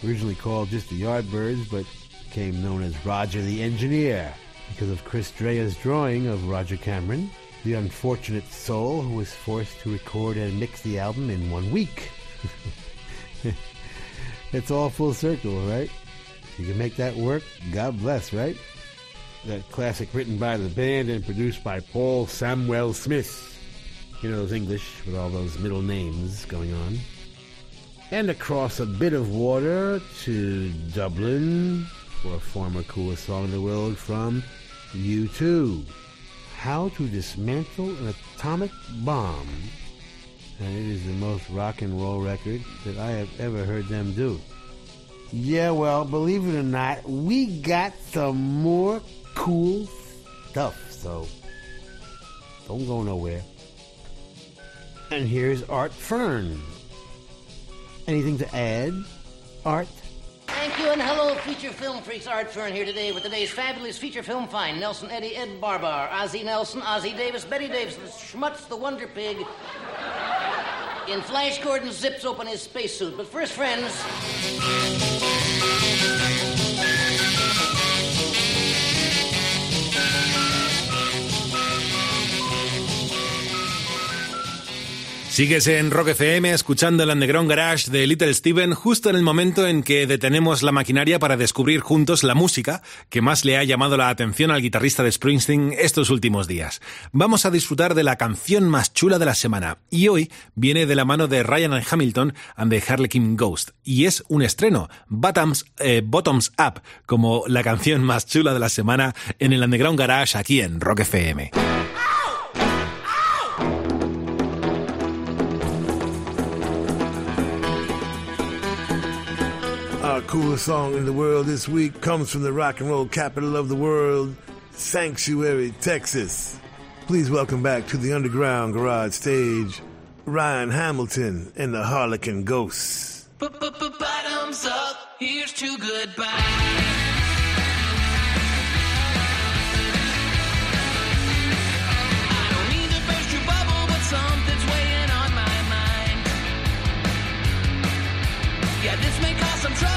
Originally 0.03 0.33
called 0.33 0.69
just 0.69 0.89
the 0.89 0.99
Yardbirds, 0.99 1.69
but 1.69 1.85
became 2.27 2.63
known 2.63 2.81
as 2.81 3.05
Roger 3.05 3.39
the 3.39 3.61
Engineer 3.61 4.33
because 4.69 4.89
of 4.89 5.05
Chris 5.05 5.31
Dreja's 5.31 5.75
drawing 5.77 6.25
of 6.25 6.49
Roger 6.49 6.77
Cameron, 6.77 7.29
the 7.63 7.75
unfortunate 7.75 8.51
soul 8.51 9.03
who 9.03 9.13
was 9.13 9.31
forced 9.31 9.79
to 9.81 9.93
record 9.93 10.37
and 10.37 10.59
mix 10.59 10.81
the 10.81 10.97
album 10.97 11.29
in 11.29 11.51
one 11.51 11.69
week. 11.69 12.09
it's 14.53 14.71
all 14.71 14.89
full 14.89 15.13
circle, 15.13 15.55
right? 15.67 15.91
If 16.41 16.55
you 16.57 16.65
can 16.65 16.79
make 16.79 16.95
that 16.95 17.15
work, 17.15 17.43
God 17.71 17.99
bless, 17.99 18.33
right? 18.33 18.57
That 19.47 19.71
classic 19.71 20.13
written 20.13 20.37
by 20.37 20.57
the 20.57 20.67
band 20.67 21.09
and 21.09 21.23
produced 21.23 21.63
by 21.63 21.79
Paul 21.79 22.25
Samwell-Smith. 22.25 23.57
You 24.21 24.29
know, 24.29 24.37
those 24.39 24.51
English 24.51 25.05
with 25.05 25.15
all 25.15 25.29
those 25.29 25.57
middle 25.57 25.81
names 25.81 26.43
going 26.43 26.73
on. 26.73 26.99
And 28.11 28.29
across 28.29 28.81
a 28.81 28.85
bit 28.85 29.13
of 29.13 29.33
water 29.33 30.01
to 30.23 30.69
Dublin 30.93 31.85
for 32.21 32.35
a 32.35 32.39
former 32.41 32.83
coolest 32.83 33.23
song 33.23 33.45
in 33.45 33.51
the 33.51 33.61
world 33.61 33.97
from 33.97 34.43
U2. 34.91 35.85
How 36.57 36.89
to 36.89 37.07
Dismantle 37.07 37.91
an 37.91 38.13
Atomic 38.35 38.71
Bomb. 39.05 39.47
And 40.59 40.77
it 40.77 40.91
is 40.91 41.05
the 41.05 41.13
most 41.13 41.49
rock 41.51 41.81
and 41.81 42.01
roll 42.01 42.19
record 42.19 42.61
that 42.83 42.97
I 42.97 43.11
have 43.11 43.39
ever 43.39 43.63
heard 43.63 43.87
them 43.87 44.11
do. 44.11 44.41
Yeah, 45.31 45.71
well, 45.71 46.05
believe 46.05 46.45
it 46.47 46.57
or 46.57 46.63
not, 46.63 47.07
we 47.09 47.59
got 47.61 47.93
some 48.11 48.37
more 48.37 49.01
cool 49.37 49.87
stuff, 50.49 50.91
so 50.91 51.27
don't 52.67 52.85
go 52.85 53.03
nowhere. 53.03 53.41
And 55.11 55.27
here's 55.27 55.63
Art 55.63 55.93
Fern. 55.93 56.59
Anything 58.07 58.37
to 58.39 58.55
add, 58.55 58.93
Art? 59.63 59.87
Thank 60.47 60.79
you 60.79 60.89
and 60.89 61.01
hello, 61.01 61.35
feature 61.35 61.71
film 61.71 62.01
freaks. 62.01 62.27
Art 62.27 62.51
Fern 62.51 62.73
here 62.73 62.83
today 62.83 63.11
with 63.11 63.23
today's 63.23 63.51
fabulous 63.51 63.97
feature 63.97 64.23
film 64.23 64.47
find. 64.47 64.79
Nelson 64.79 65.09
Eddy, 65.11 65.35
Ed 65.35 65.61
Barbar, 65.61 66.09
Ozzie 66.11 66.43
Nelson, 66.43 66.81
Ozzie 66.81 67.13
Davis, 67.13 67.45
Bette 67.45 67.67
Davis, 67.67 67.95
Schmutz 68.19 68.67
the 68.67 68.75
Wonder 68.75 69.07
Pig. 69.07 69.37
In 71.07 71.21
Flash 71.21 71.63
Gordon 71.63 71.91
zips 71.91 72.25
open 72.25 72.47
his 72.47 72.61
spacesuit. 72.61 73.15
But 73.15 73.27
first, 73.27 73.53
friends. 73.53 74.03
Sigues 85.37 85.67
en 85.67 85.91
Rock 85.91 86.07
FM 86.07 86.51
escuchando 86.51 87.03
el 87.03 87.11
Underground 87.11 87.47
Garage 87.47 87.91
de 87.91 88.07
Little 88.07 88.33
Steven 88.33 88.73
justo 88.73 89.11
en 89.11 89.15
el 89.15 89.21
momento 89.21 89.67
en 89.67 89.83
que 89.83 90.07
detenemos 90.07 90.63
la 90.63 90.71
maquinaria 90.71 91.19
para 91.19 91.37
descubrir 91.37 91.81
juntos 91.81 92.23
la 92.23 92.33
música 92.33 92.81
que 93.11 93.21
más 93.21 93.45
le 93.45 93.55
ha 93.55 93.63
llamado 93.63 93.97
la 93.97 94.09
atención 94.09 94.49
al 94.49 94.63
guitarrista 94.63 95.03
de 95.03 95.11
Springsteen 95.11 95.75
estos 95.77 96.09
últimos 96.09 96.47
días. 96.47 96.81
Vamos 97.11 97.45
a 97.45 97.51
disfrutar 97.51 97.93
de 97.93 98.03
la 98.03 98.15
canción 98.15 98.67
más 98.67 98.93
chula 98.93 99.19
de 99.19 99.25
la 99.27 99.35
semana 99.35 99.77
y 99.91 100.07
hoy 100.07 100.31
viene 100.55 100.87
de 100.87 100.95
la 100.95 101.05
mano 101.05 101.27
de 101.27 101.43
Ryan 101.43 101.83
Hamilton 101.87 102.33
and 102.55 102.71
the 102.71 102.81
Harlequin 102.91 103.37
Ghost 103.37 103.73
y 103.83 104.05
es 104.05 104.23
un 104.29 104.41
estreno, 104.41 104.89
Bottoms, 105.07 105.65
eh, 105.77 106.01
Bottoms 106.03 106.51
Up, 106.57 106.81
como 107.05 107.43
la 107.45 107.61
canción 107.61 108.03
más 108.03 108.25
chula 108.25 108.55
de 108.55 108.59
la 108.59 108.69
semana 108.69 109.13
en 109.37 109.53
el 109.53 109.61
Underground 109.61 109.99
Garage 109.99 110.35
aquí 110.35 110.61
en 110.61 110.81
Rock 110.81 111.01
FM. 111.01 111.51
Our 120.17 120.23
coolest 120.23 120.65
song 120.65 120.95
in 120.95 121.05
the 121.05 121.13
world 121.13 121.45
this 121.45 121.67
week 121.67 122.01
comes 122.01 122.31
from 122.31 122.41
the 122.41 122.51
rock 122.51 122.79
and 122.79 122.89
roll 122.89 123.05
capital 123.05 123.55
of 123.55 123.69
the 123.69 123.75
world, 123.75 124.35
Sanctuary, 124.71 125.75
Texas. 125.79 126.59
Please 127.05 127.29
welcome 127.29 127.61
back 127.61 127.85
to 127.89 127.97
the 127.97 128.13
Underground 128.13 128.73
Garage 128.73 129.13
stage, 129.13 129.79
Ryan 130.25 130.71
Hamilton 130.71 131.53
and 131.55 131.71
the 131.71 131.83
Harlequin 131.83 132.45
Ghosts. 132.45 133.29
Bottoms 133.37 134.65
up, 134.65 134.97
here's 135.19 135.53
to 135.53 135.77
goodbye. 135.77 136.25
I 149.69 149.81
don't 149.81 149.96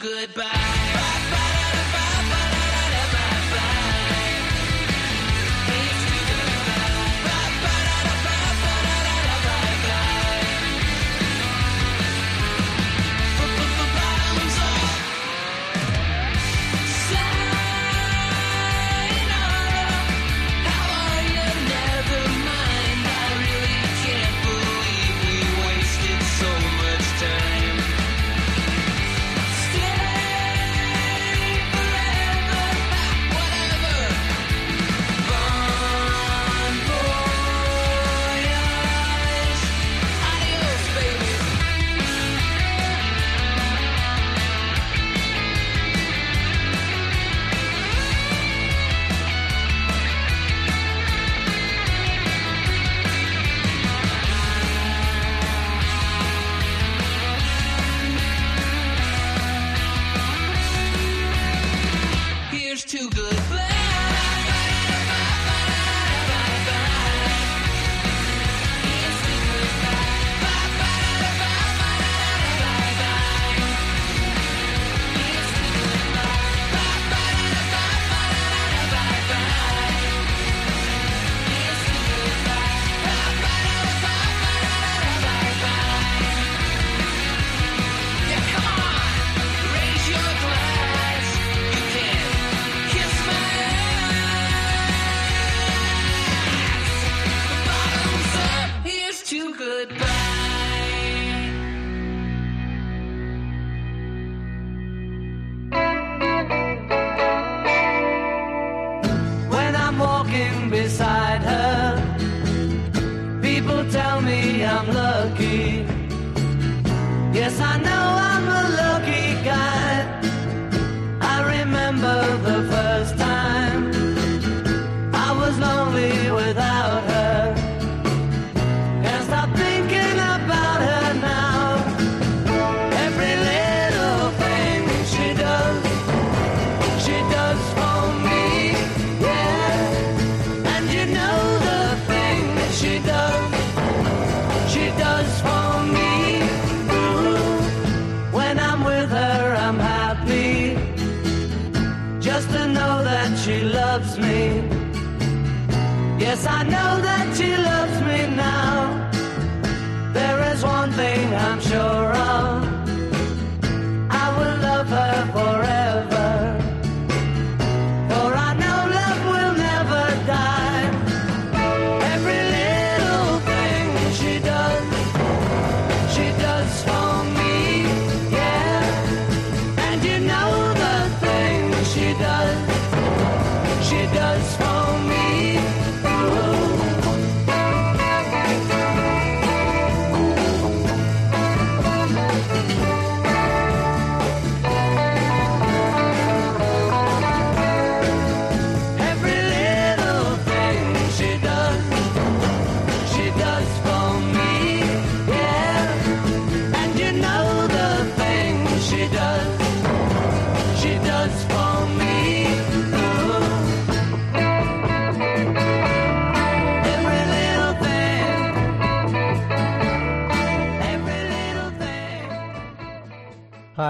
goodbye. 0.00 0.89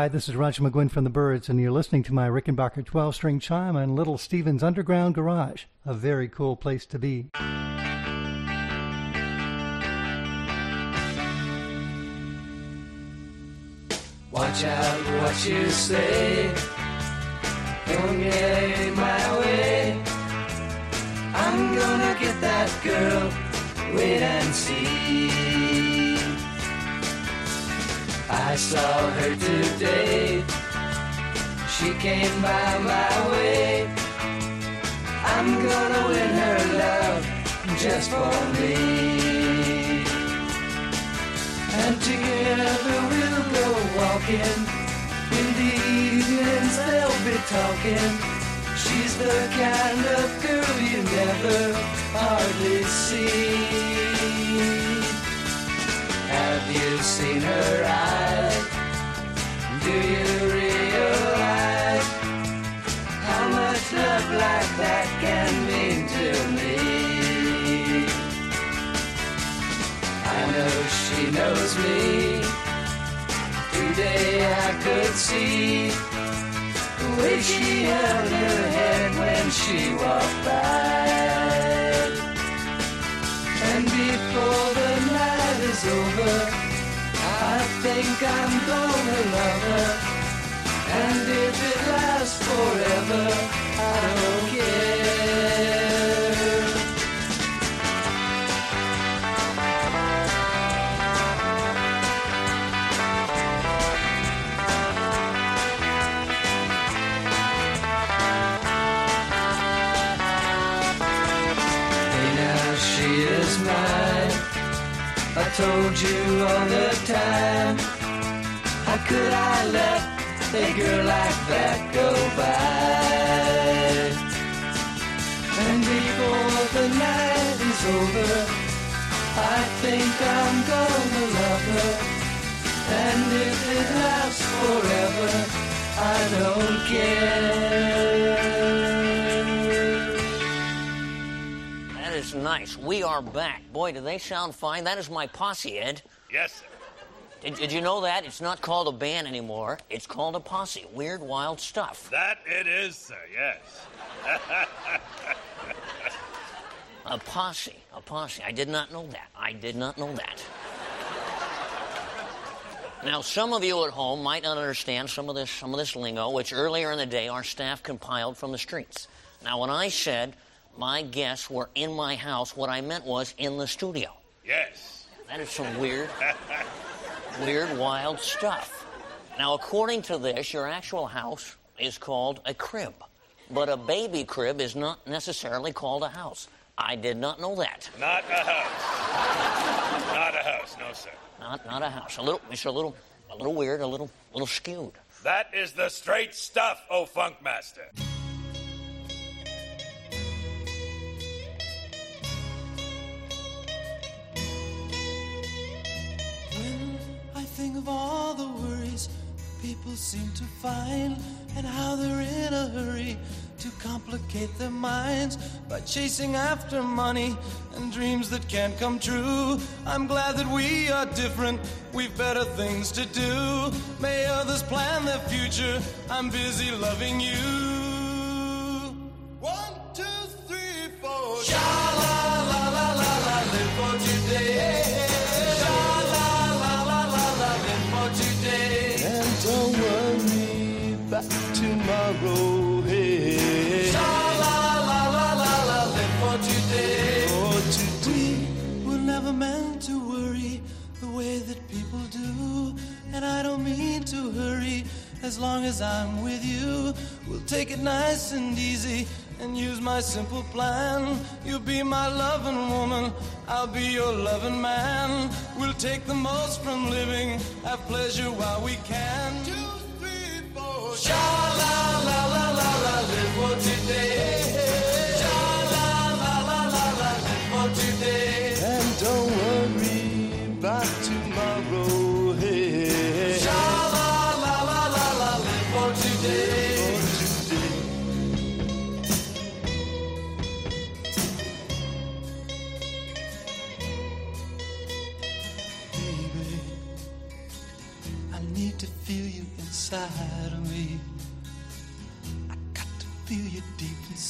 Hi, 0.01 0.09
this 0.09 0.31
is 0.31 0.35
Roger 0.35 0.63
McGuinn 0.63 0.91
from 0.91 1.05
the 1.05 1.11
Byrds, 1.11 1.51
and 1.51 1.61
you're 1.61 1.71
listening 1.71 2.03
to 2.05 2.15
my 2.15 2.27
Rickenbacker 2.27 2.87
12 2.87 3.15
string 3.15 3.39
chime 3.39 3.77
on 3.77 3.95
Little 3.95 4.17
Steven's 4.17 4.63
Underground 4.63 5.15
Garage. 5.15 5.65
A 5.85 5.93
very 5.93 6.27
cool 6.27 6.57
place 6.57 6.87
to 6.87 6.99
be. 6.99 7.27
Watch 14.31 14.65
out 14.65 15.23
what 15.23 15.47
you 15.47 15.69
say. 15.69 16.80
Saw 28.71 29.11
her 29.19 29.35
today. 29.35 30.45
She 31.75 31.91
came 31.95 32.37
by 32.41 32.79
my 32.79 33.13
way. 33.31 33.91
I'm 35.35 35.49
gonna 35.67 36.03
win 36.11 36.33
her 36.45 36.61
love 36.85 37.23
just 37.83 38.11
for 38.13 38.37
me. 38.55 38.75
And 41.83 41.95
together 42.11 42.99
we'll 43.11 43.47
go 43.59 43.67
walking. 43.99 44.59
In 45.39 45.47
the 45.61 45.73
evenings 46.03 46.75
they'll 46.79 47.21
be 47.27 47.39
talking. 47.57 48.11
She's 48.83 49.15
the 49.19 49.37
kind 49.65 50.03
of 50.19 50.27
girl 50.45 50.77
you 50.91 51.01
never 51.19 51.61
hardly 52.15 52.83
see. 52.85 54.90
Have 56.51 56.69
you 56.73 56.99
seen 56.99 57.41
her 57.43 57.85
eyes? 57.87 58.65
Do 59.85 59.95
you 60.15 60.31
realize 60.59 62.09
how 63.29 63.45
much 63.61 63.83
love 63.93 64.29
like 64.45 64.71
that 64.83 65.07
can 65.25 65.53
mean 65.71 66.01
to 66.17 66.29
me? 66.57 66.75
I 70.37 70.41
know 70.53 70.75
she 71.03 71.21
knows 71.39 71.73
me. 71.85 72.43
Today 73.77 74.31
I 74.67 74.71
could 74.85 75.15
see 75.15 75.91
the 76.99 77.09
way 77.23 77.41
she 77.41 77.85
held 77.85 78.29
her 78.29 78.63
head 78.77 79.11
when 79.23 79.45
she 79.51 79.79
walked 80.03 80.41
by. 80.45 80.91
And 83.71 83.85
before 83.85 84.69
the 84.79 84.90
is 85.83 85.93
over, 85.93 86.51
I 87.17 87.59
think 87.83 88.23
I'm 88.23 88.67
gonna 88.67 89.21
love 89.37 89.63
her. 89.69 89.89
And 90.93 91.29
if 91.29 91.57
it 91.71 91.89
lasts 91.89 92.43
forever, 92.47 93.29
I 93.79 94.15
don't 94.21 94.51
care. 94.51 94.90
Told 115.61 116.01
you 116.01 116.21
all 116.49 116.67
the 116.77 116.89
time. 117.17 117.77
How 118.87 118.99
could 119.09 119.33
I 119.53 119.57
let 119.79 120.01
a 120.63 120.67
girl 120.79 121.03
like 121.15 121.41
that 121.53 121.81
go 121.99 122.09
by? 122.41 123.21
And 125.65 125.81
before 125.95 126.63
the 126.77 126.87
night 127.05 127.59
is 127.71 127.83
over, 127.99 128.33
I 129.55 129.59
think 129.83 130.13
I'm 130.41 130.57
gonna 130.73 131.25
love 131.39 131.65
her. 131.75 131.93
And 133.05 133.23
if 133.47 133.59
it 133.79 133.89
lasts 134.03 134.45
forever, 134.61 135.31
I 136.15 136.21
don't 136.37 136.79
care. 136.93 138.60
Nice, 142.21 142.35
nice. 142.35 142.77
We 142.77 143.03
are 143.03 143.23
back. 143.23 143.63
Boy, 143.73 143.93
do 143.93 144.03
they 144.03 144.19
sound 144.19 144.55
fine. 144.55 144.85
That 144.85 144.99
is 144.99 145.09
my 145.09 145.27
posse, 145.27 145.79
Ed. 145.79 146.03
Yes, 146.31 146.53
sir. 146.53 146.67
Did, 147.41 147.55
did 147.55 147.73
you 147.73 147.81
know 147.81 148.03
that? 148.03 148.27
It's 148.27 148.43
not 148.43 148.61
called 148.61 148.89
a 148.89 148.93
band 148.93 149.27
anymore. 149.27 149.79
It's 149.89 150.07
called 150.07 150.37
a 150.37 150.41
posse. 150.41 150.85
Weird, 150.93 151.23
wild 151.23 151.59
stuff. 151.59 152.11
That 152.11 152.41
it 152.45 152.67
is, 152.67 152.95
sir, 152.95 153.17
yes. 153.33 153.87
A 157.07 157.17
posse. 157.17 157.79
A 157.95 158.03
posse. 158.03 158.43
I 158.47 158.53
did 158.53 158.69
not 158.69 158.93
know 158.93 159.07
that. 159.07 159.31
I 159.35 159.55
did 159.55 159.77
not 159.77 159.97
know 159.97 160.13
that. 160.13 160.45
Now, 163.03 163.23
some 163.23 163.55
of 163.55 163.65
you 163.65 163.83
at 163.87 163.93
home 163.93 164.23
might 164.23 164.43
not 164.43 164.59
understand 164.59 165.09
some 165.09 165.31
of 165.31 165.37
this, 165.37 165.51
some 165.51 165.73
of 165.73 165.79
this 165.79 165.97
lingo, 165.97 166.29
which 166.29 166.53
earlier 166.53 166.93
in 166.93 166.99
the 166.99 167.07
day 167.07 167.29
our 167.29 167.45
staff 167.45 167.83
compiled 167.83 168.37
from 168.37 168.53
the 168.53 168.59
streets. 168.59 169.09
Now, 169.43 169.59
when 169.59 169.71
I 169.71 169.89
said 169.89 170.37
my 170.79 171.03
guests 171.03 171.51
were 171.51 171.69
in 171.75 171.93
my 171.93 172.17
house, 172.17 172.57
what 172.57 172.71
I 172.71 172.81
meant 172.81 173.05
was 173.05 173.35
in 173.39 173.59
the 173.59 173.67
studio. 173.67 174.13
yes. 174.45 174.97
That 175.29 175.39
is 175.39 175.49
some 175.51 175.79
weird, 175.79 176.11
weird, 177.43 177.79
wild 177.79 178.19
stuff. 178.19 178.85
Now, 179.39 179.55
according 179.55 180.03
to 180.03 180.19
this, 180.19 180.53
your 180.53 180.67
actual 180.67 181.07
house 181.07 181.55
is 181.79 181.99
called 181.99 182.41
a 182.47 182.53
crib, 182.53 182.95
but 183.49 183.69
a 183.69 183.77
baby 183.77 184.25
crib 184.25 184.61
is 184.61 184.75
not 184.75 185.07
necessarily 185.07 185.73
called 185.73 186.03
a 186.03 186.09
house. 186.09 186.49
I 186.77 186.97
did 186.97 187.17
not 187.17 187.41
know 187.41 187.55
that. 187.55 187.89
Not 188.01 188.25
a 188.29 188.43
house. 188.43 190.13
Not 190.13 190.35
a 190.35 190.43
house, 190.43 190.77
no, 190.81 190.93
sir. 190.93 191.11
Not, 191.39 191.65
not 191.65 191.83
a 191.83 191.91
house. 191.91 192.17
A 192.17 192.23
little, 192.23 192.41
it's 192.51 192.65
a 192.65 192.71
little, 192.73 192.97
a 193.31 193.37
little 193.37 193.55
weird, 193.55 193.83
a 193.83 193.87
little, 193.87 194.11
little 194.33 194.49
skewed. 194.49 194.95
That 195.23 195.55
is 195.55 195.73
the 195.75 195.89
straight 195.91 196.35
stuff, 196.35 196.83
oh 196.91 197.05
funk 197.07 197.37
master. 197.41 197.89
Think 207.61 207.77
of 207.77 207.89
all 207.91 208.33
the 208.33 208.49
worries 208.63 209.11
people 209.61 209.93
seem 209.93 210.27
to 210.33 210.45
find 210.65 211.15
and 211.57 211.67
how 211.67 211.95
they're 211.95 212.23
in 212.23 212.55
a 212.55 212.67
hurry 212.69 213.19
to 213.59 213.69
complicate 213.73 214.49
their 214.57 214.71
minds 214.71 215.37
by 215.69 215.79
chasing 215.81 216.37
after 216.37 216.83
money 216.83 217.37
and 217.75 217.93
dreams 217.93 218.31
that 218.31 218.49
can't 218.49 218.75
come 218.79 218.99
true. 218.99 219.59
I'm 219.85 220.07
glad 220.07 220.39
that 220.39 220.47
we 220.47 220.91
are 220.91 221.05
different. 221.25 221.61
We've 221.93 222.17
better 222.17 222.45
things 222.45 222.91
to 222.93 223.05
do. 223.05 223.71
May 224.01 224.25
others 224.25 224.63
plan 224.63 225.05
their 225.05 225.23
future. 225.35 225.83
I'm 226.09 226.31
busy 226.31 226.71
loving 226.71 227.21
you. 227.21 227.45
One, 229.39 229.75
two, 229.93 230.21
three, 230.49 230.83
four. 231.03 231.45
Sha 231.45 231.69
la 232.01 232.15
la 232.53 232.63
la 232.77 232.87
la 233.01 233.13
la, 233.27 233.37
live 233.53 233.73
for 233.77 233.95
today. 234.09 235.10
Sha 242.21 242.27
la 244.43 244.57
la 244.91 245.01
la 245.09 245.33
la 245.33 245.55
la, 245.71 245.81
live 245.95 246.15
for 246.21 246.37
today. 246.45 247.27
Today, 247.73 248.37
we're 248.85 248.99
never 248.99 249.33
meant 249.33 249.81
to 249.83 249.99
worry 250.07 250.61
the 251.01 251.09
way 251.09 251.39
that 251.39 251.67
people 251.71 251.99
do. 252.11 252.77
And 253.15 253.25
I 253.25 253.43
don't 253.43 253.65
mean 253.65 254.05
to 254.05 254.31
hurry. 254.33 254.85
As 255.23 255.39
long 255.39 255.65
as 255.65 255.81
I'm 255.81 256.23
with 256.23 256.45
you, 256.45 256.93
we'll 257.27 257.47
take 257.47 257.71
it 257.71 257.79
nice 257.79 258.33
and 258.33 258.59
easy 258.59 259.07
and 259.41 259.57
use 259.57 259.81
my 259.81 260.01
simple 260.01 260.43
plan. 260.53 261.19
You'll 261.47 261.61
be 261.61 261.83
my 261.83 262.09
loving 262.09 262.69
woman, 262.69 263.15
I'll 263.49 263.67
be 263.67 263.87
your 263.87 264.13
loving 264.13 264.61
man. 264.61 265.31
We'll 265.59 265.73
take 265.73 266.05
the 266.05 266.15
most 266.15 266.61
from 266.61 266.91
living, 266.91 267.41
have 267.65 267.81
pleasure 267.89 268.31
while 268.31 268.63
we 268.63 268.75
can. 268.85 269.43
Two, 269.47 269.53
three, 270.01 270.43
four. 270.55 270.97
Sha 270.97 271.15
la 271.59 271.90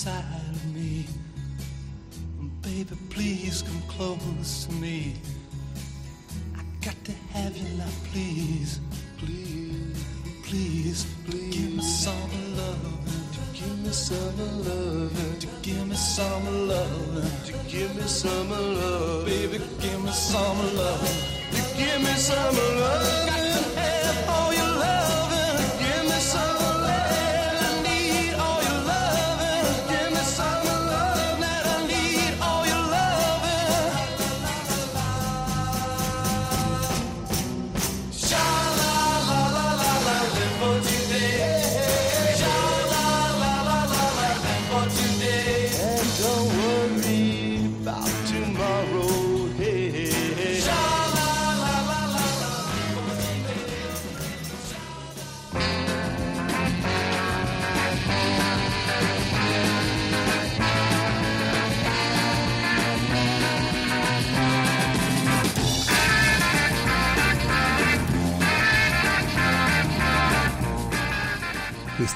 inside 0.01 0.25
of 0.49 0.75
me. 0.75 1.05
Baby, 2.63 2.97
please 3.11 3.61
come 3.61 3.83
close 3.83 4.65
to 4.65 4.73
me. 4.77 5.13
I 6.57 6.63
got 6.83 6.97
to 7.05 7.13
have 7.35 7.55
you 7.55 7.69
now, 7.77 7.85
please. 8.11 8.81
Please, 9.19 10.03
please, 10.43 11.07
please. 11.27 11.55
Give 11.55 11.75
me 11.77 11.83
some 11.83 12.57
love. 12.57 12.81
To 13.35 13.59
give 13.61 13.79
me 13.85 13.91
some 13.91 14.65
love. 14.65 15.41
To 15.41 15.47
give 15.61 15.87
me 15.87 15.97
some 15.97 16.69
love. 16.69 17.45
To 17.45 17.53
give 17.69 17.95
me 17.95 18.03
some 18.05 18.51
love. 18.51 19.27
Baby, 19.27 19.59
give 19.81 20.03
me 20.03 20.13
some 20.13 20.77
love. 20.79 21.01
To 21.53 21.77
give 21.77 22.01
me 22.01 22.15
some 22.15 22.57
love. 22.57 23.50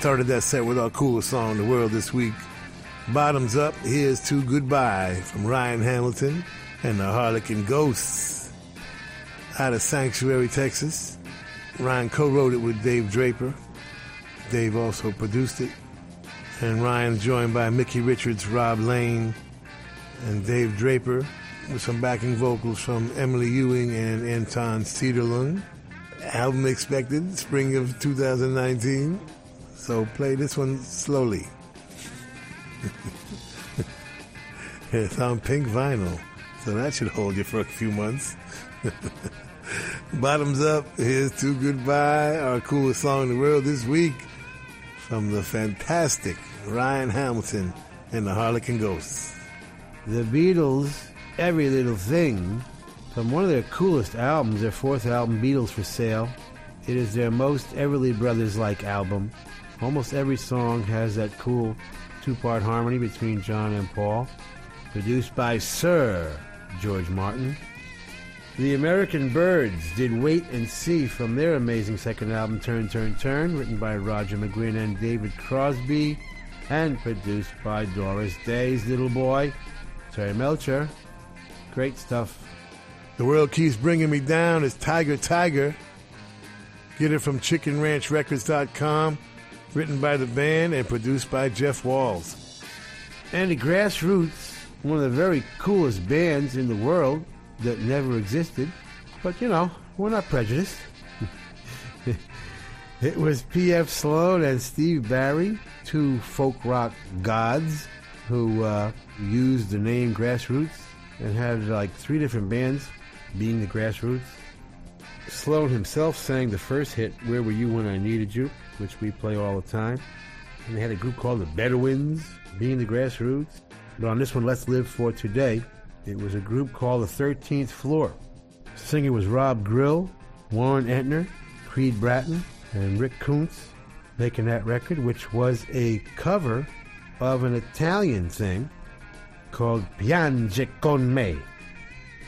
Started 0.05 0.27
that 0.27 0.43
set 0.43 0.63
with 0.67 0.79
our 0.79 0.91
coolest 0.91 1.31
song 1.31 1.53
in 1.53 1.57
the 1.57 1.65
world 1.65 1.91
this 1.91 2.13
week. 2.13 2.35
Bottoms 3.15 3.57
up, 3.57 3.75
here's 3.77 4.21
to 4.29 4.43
goodbye 4.43 5.15
from 5.15 5.47
Ryan 5.47 5.81
Hamilton 5.81 6.45
and 6.83 7.01
the 7.01 7.05
Harlequin 7.05 7.65
Ghosts. 7.65 8.53
Out 9.59 9.73
of 9.73 9.81
Sanctuary, 9.81 10.49
Texas. 10.49 11.17
Ryan 11.79 12.11
co-wrote 12.11 12.53
it 12.53 12.59
with 12.59 12.83
Dave 12.83 13.11
Draper. 13.11 13.55
Dave 14.51 14.77
also 14.77 15.11
produced 15.11 15.63
it. 15.63 15.71
And 16.61 16.83
Ryan's 16.83 17.25
joined 17.25 17.55
by 17.55 17.71
Mickey 17.71 18.03
Richards, 18.03 18.47
Rob 18.47 18.81
Lane, 18.81 19.35
and 20.27 20.47
Dave 20.47 20.77
Draper 20.77 21.27
with 21.73 21.81
some 21.81 22.03
backing 22.03 22.35
vocals 22.35 22.79
from 22.79 23.11
Emily 23.17 23.49
Ewing 23.49 23.97
and 23.97 24.29
Anton 24.29 24.83
Cederlund. 24.83 25.63
Album 26.35 26.67
expected 26.67 27.39
spring 27.39 27.77
of 27.77 27.99
2019. 28.01 29.19
So 29.85 30.06
play 30.15 30.35
this 30.35 30.56
one 30.56 30.78
slowly. 30.78 31.47
it's 34.93 35.20
on 35.20 35.40
pink 35.40 35.66
vinyl, 35.66 36.19
so 36.65 36.70
that 36.70 36.94
should 36.94 37.09
hold 37.09 37.36
you 37.36 37.44
for 37.44 37.61
a 37.61 37.65
few 37.65 37.90
months. 37.90 38.35
Bottoms 40.15 40.62
up, 40.62 40.86
here's 40.97 41.39
to 41.43 41.55
goodbye, 41.56 42.39
our 42.39 42.62
coolest 42.62 43.02
song 43.02 43.24
in 43.24 43.28
the 43.28 43.36
world 43.39 43.65
this 43.65 43.85
week 43.85 44.15
from 44.97 45.31
the 45.32 45.43
fantastic 45.43 46.39
Ryan 46.66 47.11
Hamilton 47.11 47.74
and 48.11 48.27
the 48.27 48.32
Harlequin 48.32 48.78
Ghosts. 48.78 49.36
The 50.06 50.23
Beatles, 50.23 51.09
Every 51.36 51.69
Little 51.69 51.97
Thing, 51.97 52.65
from 53.12 53.31
one 53.31 53.44
of 53.44 53.51
their 53.51 53.65
coolest 53.65 54.15
albums, 54.15 54.62
their 54.62 54.70
fourth 54.70 55.05
album, 55.05 55.43
Beatles 55.43 55.69
for 55.69 55.85
Sale. 55.85 56.31
It 56.86 56.97
is 56.97 57.12
their 57.12 57.31
most 57.31 57.69
Everly 57.74 58.19
Brothers 58.19 58.56
like 58.56 58.82
album. 58.82 59.31
Almost 59.81 60.15
every 60.15 60.37
song 60.37 60.83
has 60.85 61.17
that 61.17 61.37
cool 61.39 61.77
two 62.23 62.35
part 62.37 62.63
harmony 62.63 62.99
between 62.99 63.43
John 63.43 63.73
and 63.73 63.91
Paul. 63.93 64.29
produced 64.95 65.35
by 65.35 65.59
Sir 65.59 66.31
George 66.81 67.09
Martin. 67.09 67.57
The 68.57 68.75
American 68.75 69.31
Byrds 69.31 69.83
did 69.97 70.23
Wait 70.23 70.45
and 70.53 70.71
See 70.71 71.09
from 71.09 71.35
their 71.35 71.57
amazing 71.57 71.97
second 71.97 72.31
album, 72.31 72.61
Turn, 72.61 72.89
Turn, 72.89 73.17
Turn, 73.17 73.59
written 73.59 73.77
by 73.77 73.97
Roger 73.97 74.37
McGuinn 74.37 74.77
and 74.77 74.99
David 75.01 75.37
Crosby, 75.37 76.17
and 76.71 76.97
produced 77.01 77.51
by 77.65 77.87
Doris 77.87 78.35
Day's 78.47 78.87
little 78.87 79.09
boy, 79.09 79.53
Terry 80.13 80.33
Melcher. 80.33 80.89
Great 81.75 81.99
stuff. 81.99 82.49
The 83.17 83.25
world 83.25 83.51
keeps 83.51 83.75
bringing 83.75 84.11
me 84.11 84.21
down 84.21 84.63
is 84.63 84.75
Tiger 84.75 85.17
Tiger. 85.17 85.75
Get 87.01 87.11
it 87.13 87.19
from 87.19 87.41
chickenranchrecords.com, 87.41 89.19
written 89.75 90.01
by 90.01 90.17
the 90.17 90.27
band 90.27 90.75
and 90.75 90.89
produced 90.89 91.31
by 91.31 91.49
Jeff 91.49 91.85
Walls. 91.85 92.63
And 93.33 93.51
the 93.51 93.57
Grassroots, 93.57 94.55
one 94.83 94.99
of 94.99 95.03
the 95.03 95.09
very 95.09 95.43
coolest 95.59 96.07
bands 96.09 96.57
in 96.57 96.69
the 96.69 96.77
world 96.77 97.25
that 97.61 97.79
never 97.81 98.17
existed. 98.17 98.71
But, 99.23 99.41
you 99.41 99.49
know, 99.49 99.71
we're 99.97 100.11
not 100.11 100.25
prejudiced. 100.25 100.77
it 103.01 103.17
was 103.17 103.43
P.F. 103.43 103.89
Sloan 103.89 104.43
and 104.45 104.61
Steve 104.61 105.09
Barri, 105.09 105.59
two 105.85 106.19
folk 106.21 106.57
rock 106.65 106.93
gods 107.23 107.89
who 108.29 108.63
uh, 108.63 108.93
used 109.21 109.71
the 109.71 109.79
name 109.79 110.15
Grassroots 110.15 110.81
and 111.19 111.37
had 111.37 111.69
like 111.69 111.93
three 111.95 112.19
different 112.19 112.49
bands 112.49 112.89
being 113.39 113.61
the 113.61 113.67
Grassroots. 113.67 114.23
Sloan 115.29 115.71
himself 115.71 116.17
sang 116.17 116.51
the 116.51 116.59
first 116.59 116.95
hit, 116.95 117.13
Where 117.27 117.43
Were 117.43 117.51
You 117.51 117.73
When 117.73 117.87
I 117.87 117.97
Needed 117.97 118.35
You, 118.35 118.51
which 118.79 119.01
we 119.01 119.11
play 119.11 119.37
all 119.37 119.61
the 119.61 119.69
time. 119.69 120.01
And 120.67 120.77
they 120.77 120.81
had 120.81 120.91
a 120.91 120.97
group 120.97 121.17
called 121.17 121.41
the 121.41 121.47
Bedouins, 121.47 122.25
being 122.59 122.79
the 122.79 122.87
Grassroots. 122.87 123.61
But 123.99 124.09
on 124.09 124.19
this 124.19 124.35
one, 124.35 124.45
Let's 124.45 124.69
Live 124.69 124.89
for 124.89 125.13
Today, 125.13 125.63
it 126.07 126.17
was 126.17 126.35
a 126.35 126.41
group 126.41 126.73
called 126.73 127.03
the 127.03 127.07
13th 127.07 127.69
Floor. 127.69 128.15
Singer 128.77 129.13
was 129.13 129.27
Rob 129.27 129.65
Grill, 129.65 130.11
Warren 130.51 130.87
Entner, 130.87 131.27
Creed 131.69 132.01
Bratton, 132.01 132.43
and 132.73 132.99
Rick 132.99 133.13
Coonce 133.21 133.69
making 134.19 134.47
that 134.47 134.65
record, 134.65 134.99
which 134.99 135.33
was 135.33 135.65
a 135.73 135.99
cover 136.17 136.67
of 137.21 137.45
an 137.45 137.55
Italian 137.55 138.29
thing 138.29 138.69
called 139.51 139.85
Piange 139.99 140.69
con 140.81 141.13
me, 141.13 141.39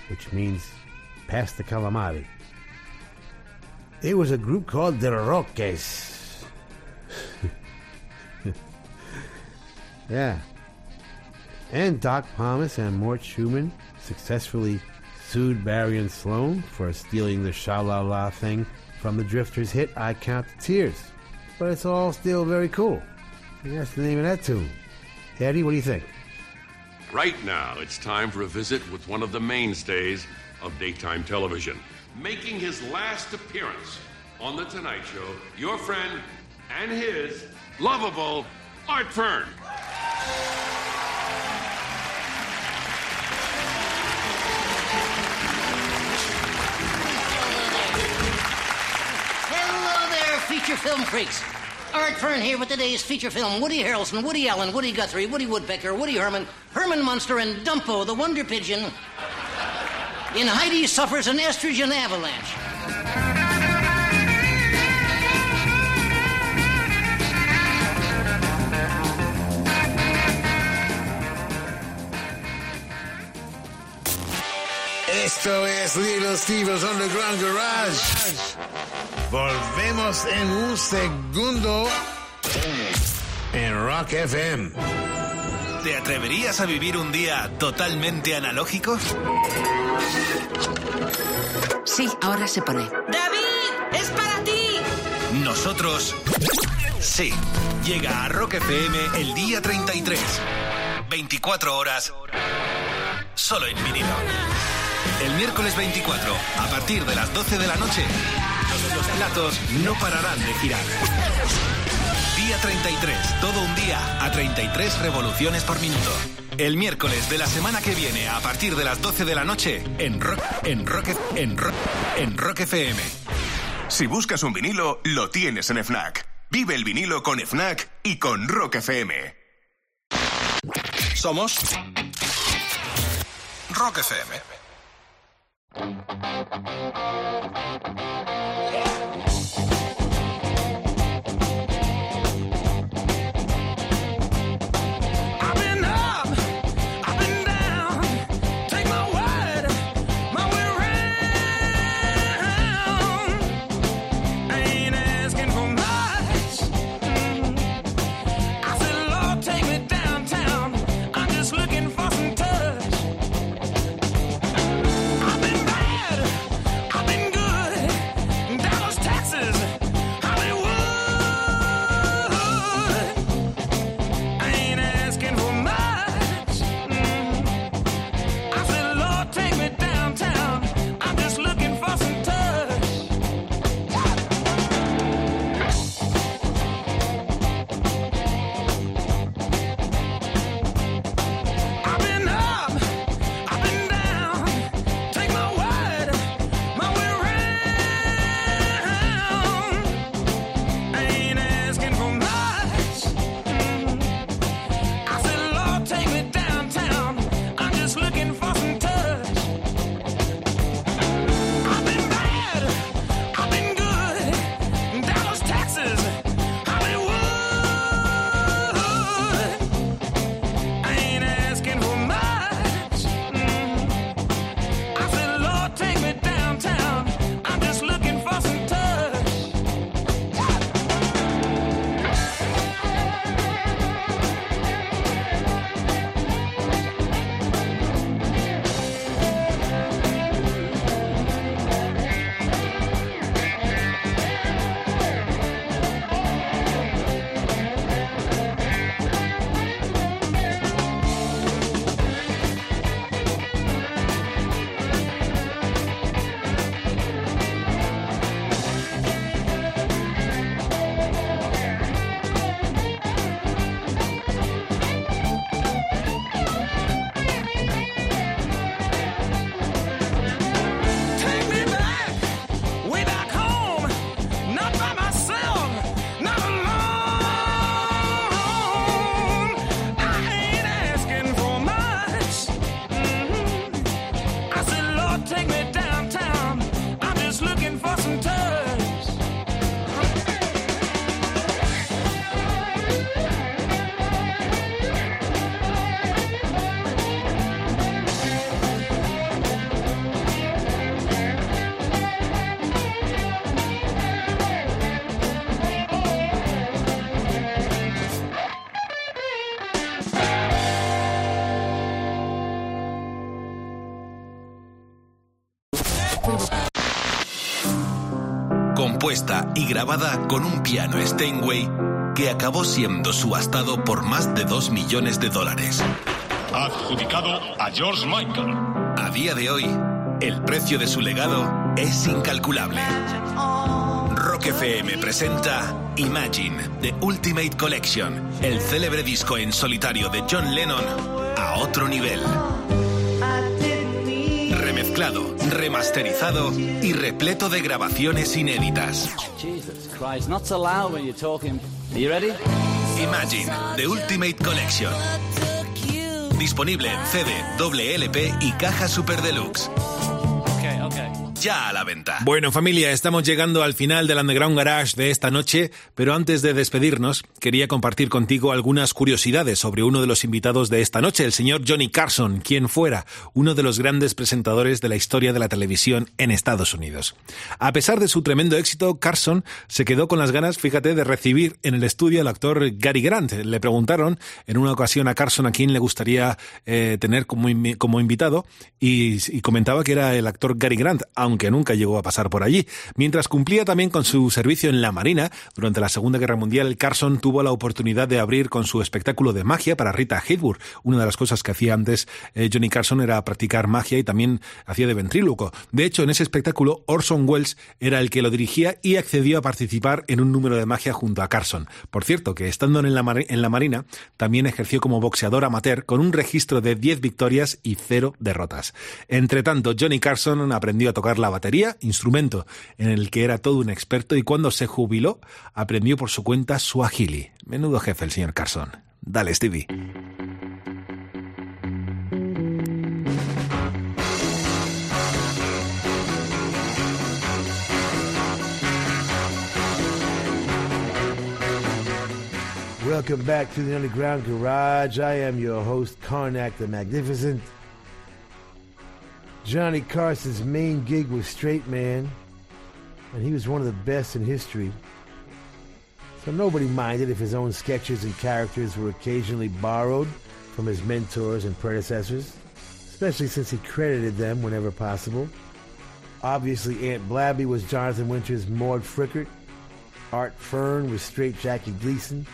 which 0.08 0.32
means 0.32 0.64
Pass 1.26 1.52
the 1.52 1.64
Calamari. 1.64 2.24
It 4.02 4.16
was 4.16 4.30
a 4.30 4.38
group 4.38 4.66
called 4.66 5.00
the 5.00 5.10
Rokes. 5.10 6.15
Yeah. 10.08 10.38
And 11.72 12.00
Doc 12.00 12.26
Pomus 12.36 12.78
and 12.78 12.96
Mort 12.96 13.20
Shuman 13.20 13.70
successfully 14.00 14.80
sued 15.28 15.64
Barri 15.64 15.98
and 15.98 16.10
Sloan 16.10 16.62
for 16.62 16.92
stealing 16.92 17.42
the 17.42 17.52
Sha 17.52 17.80
La 17.80 18.00
La 18.00 18.30
thing 18.30 18.64
from 19.00 19.16
the 19.16 19.24
Drifters' 19.24 19.72
hit 19.72 19.90
I 19.96 20.14
Count 20.14 20.46
the 20.46 20.62
Tears. 20.62 21.02
But 21.58 21.72
it's 21.72 21.84
all 21.84 22.12
still 22.12 22.44
very 22.44 22.68
cool. 22.68 23.02
And 23.64 23.76
that's 23.76 23.94
the 23.94 24.02
name 24.02 24.18
of 24.18 24.24
that 24.24 24.44
tune. 24.44 24.68
Eddie, 25.40 25.64
what 25.64 25.70
do 25.70 25.76
you 25.76 25.82
think? 25.82 26.04
Right 27.12 27.36
now, 27.44 27.74
it's 27.78 27.98
time 27.98 28.30
for 28.30 28.42
a 28.42 28.46
visit 28.46 28.80
with 28.92 29.08
one 29.08 29.22
of 29.22 29.32
the 29.32 29.40
mainstays 29.40 30.26
of 30.62 30.78
daytime 30.78 31.24
television. 31.24 31.78
Making 32.22 32.60
his 32.60 32.82
last 32.90 33.32
appearance 33.34 33.98
on 34.40 34.56
The 34.56 34.64
Tonight 34.64 35.04
Show, 35.04 35.26
your 35.58 35.78
friend 35.78 36.20
and 36.70 36.90
his 36.90 37.44
lovable 37.78 38.46
Art 38.88 39.12
Fern. 39.12 39.44
Hello 49.48 50.10
there, 50.10 50.40
feature 50.40 50.76
film 50.76 51.02
freaks. 51.02 51.42
Art 51.94 52.14
Fern 52.14 52.40
here 52.40 52.58
with 52.58 52.68
today's 52.68 53.02
feature 53.02 53.30
film. 53.30 53.60
Woody 53.60 53.82
Harrelson, 53.82 54.22
Woody 54.22 54.48
Allen, 54.48 54.72
Woody 54.72 54.92
Guthrie, 54.92 55.26
Woody 55.26 55.46
Woodpecker, 55.46 55.94
Woody 55.94 56.16
Herman, 56.16 56.46
Herman 56.72 57.02
Munster, 57.02 57.38
and 57.38 57.56
Dumpo, 57.66 58.04
the 58.04 58.14
Wonder 58.14 58.44
Pigeon. 58.44 58.84
In 60.36 60.46
Heidi 60.46 60.86
suffers 60.86 61.26
an 61.26 61.38
estrogen 61.38 61.90
avalanche. 61.90 63.25
Esto 75.26 75.66
es 75.66 75.96
Little 75.96 76.36
Steve's 76.36 76.84
Underground 76.84 77.42
Garage. 77.42 77.98
Volvemos 79.32 80.24
en 80.26 80.48
un 80.48 80.78
segundo 80.78 81.88
en 83.52 83.74
Rock 83.74 84.12
FM. 84.12 84.70
¿Te 85.82 85.96
atreverías 85.96 86.60
a 86.60 86.66
vivir 86.66 86.96
un 86.96 87.10
día 87.10 87.50
totalmente 87.58 88.36
analógico? 88.36 88.96
Sí, 91.84 92.08
ahora 92.22 92.46
se 92.46 92.62
pone. 92.62 92.88
¡David! 93.08 94.00
¡Es 94.00 94.10
para 94.10 94.44
ti! 94.44 94.76
Nosotros 95.42 96.14
sí. 97.00 97.32
Llega 97.84 98.26
a 98.26 98.28
Rock 98.28 98.54
FM 98.54 98.96
el 99.16 99.34
día 99.34 99.60
33. 99.60 100.20
24 101.10 101.76
horas 101.76 102.12
solo 103.34 103.66
en 103.66 103.84
vinilo. 103.84 104.75
El 105.26 105.34
miércoles 105.34 105.76
24, 105.76 106.36
a 106.56 106.70
partir 106.70 107.04
de 107.04 107.16
las 107.16 107.34
12 107.34 107.58
de 107.58 107.66
la 107.66 107.74
noche, 107.74 108.04
los 108.94 109.06
platos 109.08 109.60
no 109.82 109.92
pararán 109.94 110.38
de 110.38 110.54
girar. 110.54 110.84
Día 112.36 112.56
33, 112.58 113.40
todo 113.40 113.60
un 113.60 113.74
día 113.74 114.24
a 114.24 114.30
33 114.30 115.00
revoluciones 115.00 115.64
por 115.64 115.80
minuto. 115.80 116.12
El 116.58 116.76
miércoles 116.76 117.28
de 117.28 117.38
la 117.38 117.48
semana 117.48 117.80
que 117.80 117.96
viene, 117.96 118.28
a 118.28 118.38
partir 118.38 118.76
de 118.76 118.84
las 118.84 119.02
12 119.02 119.24
de 119.24 119.34
la 119.34 119.42
noche, 119.42 119.82
en 119.98 120.20
Rock, 120.20 120.40
en 120.62 120.86
Rock, 120.86 121.08
en 121.34 121.56
Rock, 121.56 121.74
en 122.18 122.38
Rock 122.38 122.60
FM. 122.60 123.02
Si 123.88 124.06
buscas 124.06 124.44
un 124.44 124.52
vinilo, 124.52 125.00
lo 125.02 125.28
tienes 125.30 125.68
en 125.70 125.84
FNAC. 125.84 126.24
Vive 126.50 126.76
el 126.76 126.84
vinilo 126.84 127.24
con 127.24 127.40
FNAC 127.40 127.90
y 128.04 128.20
con 128.20 128.46
Rock 128.46 128.76
FM. 128.76 129.34
Somos 131.16 131.58
Rock 133.70 133.98
FM. 133.98 134.55
I've 135.78 136.06
y 319.56 319.64
grabada 319.64 320.28
con 320.28 320.44
un 320.44 320.62
piano 320.62 320.98
Steinway 321.04 321.68
que 322.14 322.28
acabó 322.28 322.62
siendo 322.64 323.12
subastado 323.12 323.82
por 323.84 324.02
más 324.02 324.34
de 324.34 324.44
2 324.44 324.70
millones 324.70 325.18
de 325.18 325.30
dólares. 325.30 325.82
Adjudicado 326.52 327.40
a 327.58 327.70
George 327.70 328.06
Michael. 328.06 328.54
A 328.98 329.10
día 329.10 329.34
de 329.34 329.50
hoy, 329.50 329.66
el 330.20 330.42
precio 330.42 330.78
de 330.78 330.86
su 330.86 331.00
legado 331.00 331.50
es 331.76 332.06
incalculable. 332.06 332.82
Rock 334.14 334.46
FM 334.46 334.98
presenta 334.98 335.74
Imagine, 335.96 336.62
The 336.82 336.94
Ultimate 337.00 337.56
Collection, 337.56 338.28
el 338.42 338.60
célebre 338.60 339.02
disco 339.02 339.38
en 339.38 339.52
solitario 339.54 340.10
de 340.10 340.22
John 340.30 340.54
Lennon 340.54 340.84
a 341.38 341.54
otro 341.56 341.88
nivel. 341.88 342.20
Remezclado, 344.96 345.36
remasterizado 345.50 346.58
y 346.58 346.94
repleto 346.94 347.50
de 347.50 347.60
grabaciones 347.60 348.34
inéditas. 348.34 349.10
Jesus 349.38 349.90
Christ, 349.98 350.26
not 350.26 350.46
so 350.46 350.56
loud 350.56 350.90
when 350.94 351.04
you're 351.04 351.12
talking. 351.12 351.60
Are 351.92 352.00
you 352.00 352.08
ready? 352.08 352.32
Imagine, 353.02 353.52
The 353.76 353.86
Ultimate 353.86 354.36
Collection. 354.36 354.90
Disponible 356.38 356.88
en 356.88 357.06
CD, 357.08 357.30
doble 357.58 357.94
LP 357.94 358.32
y 358.40 358.52
caja 358.52 358.88
Super 358.88 359.20
Deluxe. 359.20 359.70
Ya 361.42 361.68
a 361.68 361.72
la 361.72 361.84
venta. 361.84 362.18
Bueno, 362.22 362.50
familia, 362.50 362.90
estamos 362.90 363.22
llegando 363.22 363.62
al 363.62 363.74
final 363.74 364.06
del 364.06 364.18
Underground 364.18 364.56
Garage 364.56 364.96
de 364.96 365.10
esta 365.10 365.30
noche, 365.30 365.70
pero 365.94 366.14
antes 366.14 366.40
de 366.40 366.54
despedirnos, 366.54 367.24
quería 367.46 367.68
compartir 367.68 368.08
contigo 368.08 368.50
algunas 368.50 368.92
curiosidades 368.92 369.60
sobre 369.60 369.84
uno 369.84 370.00
de 370.00 370.08
los 370.08 370.24
invitados 370.24 370.68
de 370.68 370.80
esta 370.80 371.00
noche, 371.00 371.24
el 371.24 371.30
señor 371.30 371.62
Johnny 371.64 371.88
Carson, 371.88 372.40
quien 372.40 372.68
fuera 372.68 373.06
uno 373.34 373.54
de 373.54 373.62
los 373.62 373.78
grandes 373.78 374.16
presentadores 374.16 374.80
de 374.80 374.88
la 374.88 374.96
historia 374.96 375.32
de 375.32 375.38
la 375.38 375.48
televisión 375.48 376.10
en 376.18 376.32
Estados 376.32 376.74
Unidos. 376.74 377.14
A 377.60 377.72
pesar 377.72 378.00
de 378.00 378.08
su 378.08 378.22
tremendo 378.22 378.56
éxito, 378.56 378.98
Carson 378.98 379.44
se 379.68 379.84
quedó 379.84 380.08
con 380.08 380.18
las 380.18 380.32
ganas, 380.32 380.58
fíjate, 380.58 380.96
de 380.96 381.04
recibir 381.04 381.56
en 381.62 381.76
el 381.76 381.84
estudio 381.84 382.20
al 382.20 382.26
actor 382.26 382.68
Gary 382.78 383.00
Grant. 383.00 383.30
Le 383.30 383.60
preguntaron 383.60 384.18
en 384.48 384.56
una 384.56 384.72
ocasión 384.72 385.06
a 385.06 385.14
Carson 385.14 385.46
a 385.46 385.52
quién 385.52 385.72
le 385.72 385.78
gustaría 385.78 386.38
eh, 386.64 386.98
tener 387.00 387.26
como, 387.26 387.48
invi- 387.48 387.78
como 387.78 388.00
invitado 388.00 388.44
y, 388.80 389.18
y 389.32 389.40
comentaba 389.40 389.84
que 389.84 389.92
era 389.92 390.16
el 390.16 390.26
actor 390.26 390.58
Gary 390.58 390.74
Grant, 390.74 391.02
aunque 391.14 391.52
nunca 391.52 391.74
llegó 391.74 391.96
a 391.96 392.02
pasar 392.02 392.28
por 392.28 392.42
allí. 392.42 392.66
Mientras 392.96 393.28
cumplía 393.28 393.64
también 393.64 393.90
con 393.90 394.04
su 394.04 394.32
servicio 394.32 394.68
en 394.68 394.82
la 394.82 394.90
Marina, 394.90 395.30
durante 395.54 395.80
la 395.80 395.88
Segunda 395.88 396.18
Guerra 396.18 396.34
Mundial, 396.34 396.76
Carson 396.76 397.20
tuvo 397.20 397.35
la 397.42 397.52
oportunidad 397.52 398.08
de 398.08 398.18
abrir 398.18 398.48
con 398.48 398.64
su 398.64 398.82
espectáculo 398.82 399.32
de 399.32 399.44
magia 399.44 399.76
para 399.76 399.92
Rita 399.92 400.22
Hayworth. 400.26 400.60
Una 400.82 400.98
de 400.98 401.06
las 401.06 401.16
cosas 401.16 401.42
que 401.42 401.50
hacía 401.52 401.74
antes 401.74 402.08
eh, 402.34 402.50
Johnny 402.52 402.68
Carson 402.68 403.00
era 403.00 403.24
practicar 403.24 403.66
magia 403.66 403.98
y 403.98 404.04
también 404.04 404.40
hacía 404.64 404.86
de 404.86 404.94
ventríloco. 404.94 405.52
De 405.72 405.84
hecho, 405.84 406.02
en 406.02 406.10
ese 406.10 406.22
espectáculo, 406.22 406.82
Orson 406.86 407.28
Welles 407.28 407.56
era 407.80 408.00
el 408.00 408.10
que 408.10 408.22
lo 408.22 408.30
dirigía 408.30 408.78
y 408.82 408.96
accedió 408.96 409.38
a 409.38 409.42
participar 409.42 410.04
en 410.08 410.20
un 410.20 410.32
número 410.32 410.56
de 410.56 410.66
magia 410.66 410.92
junto 410.92 411.22
a 411.22 411.28
Carson. 411.28 411.68
Por 411.90 412.04
cierto, 412.04 412.34
que 412.34 412.48
estando 412.48 412.80
en 412.80 412.94
la, 412.94 413.24
en 413.28 413.42
la 413.42 413.48
Marina, 413.48 413.84
también 414.16 414.46
ejerció 414.46 414.80
como 414.80 415.00
boxeador 415.00 415.44
amateur 415.44 415.84
con 415.84 416.00
un 416.00 416.12
registro 416.12 416.60
de 416.60 416.74
10 416.74 417.00
victorias 417.00 417.58
y 417.62 417.76
0 417.76 418.14
derrotas. 418.18 418.74
Entre 419.08 419.42
tanto, 419.42 419.74
Johnny 419.78 420.00
Carson 420.00 420.52
aprendió 420.52 420.90
a 420.90 420.92
tocar 420.92 421.18
la 421.18 421.28
batería, 421.28 421.76
instrumento 421.80 422.46
en 422.78 422.90
el 422.90 423.10
que 423.10 423.24
era 423.24 423.38
todo 423.38 423.58
un 423.58 423.70
experto, 423.70 424.16
y 424.16 424.22
cuando 424.22 424.50
se 424.50 424.66
jubiló, 424.66 425.20
aprendió 425.54 425.96
por 425.96 426.10
su 426.10 426.22
cuenta 426.22 426.58
Menudo 427.44 427.80
jefe 427.80 428.04
el 428.04 428.10
señor 428.10 428.34
Carson. 428.34 428.70
Dale, 429.00 429.34
Stevie. 429.34 429.66
Welcome 442.86 443.22
back 443.24 443.52
to 443.54 443.62
the 443.62 443.76
Underground 443.76 444.24
Garage. 444.24 444.98
I 444.98 445.14
am 445.16 445.38
your 445.38 445.62
host, 445.62 446.00
Karnak 446.00 446.56
the 446.56 446.66
Magnificent. 446.66 447.42
Johnny 449.44 449.80
Carson's 449.80 450.42
main 450.42 450.82
gig 450.84 451.06
was 451.08 451.26
Straight 451.26 451.66
Man, 451.68 452.10
and 453.12 453.22
he 453.22 453.32
was 453.32 453.46
one 453.46 453.60
of 453.60 453.66
the 453.66 453.72
best 453.84 454.16
in 454.16 454.24
history. 454.24 454.72
So 456.26 456.32
nobody 456.32 456.66
minded 456.66 457.08
if 457.08 457.18
his 457.18 457.34
own 457.34 457.52
sketches 457.52 458.02
and 458.02 458.18
characters 458.18 458.76
were 458.76 458.88
occasionally 458.88 459.46
borrowed 459.46 460.08
from 460.56 460.66
his 460.66 460.82
mentors 460.82 461.44
and 461.44 461.56
predecessors, 461.60 462.36
especially 462.88 463.28
since 463.28 463.48
he 463.48 463.58
credited 463.58 464.16
them 464.16 464.42
whenever 464.42 464.72
possible. 464.72 465.28
Obviously, 466.24 466.90
Aunt 466.90 467.08
Blabby 467.08 467.46
was 467.46 467.62
Jonathan 467.70 468.08
Winters' 468.08 468.48
Maude 468.48 468.82
Frickert. 468.82 469.28
Art 470.12 470.34
Fern 470.34 470.90
was 470.90 471.00
straight 471.00 471.38
Jackie 471.38 471.70
Gleason. 471.70 472.26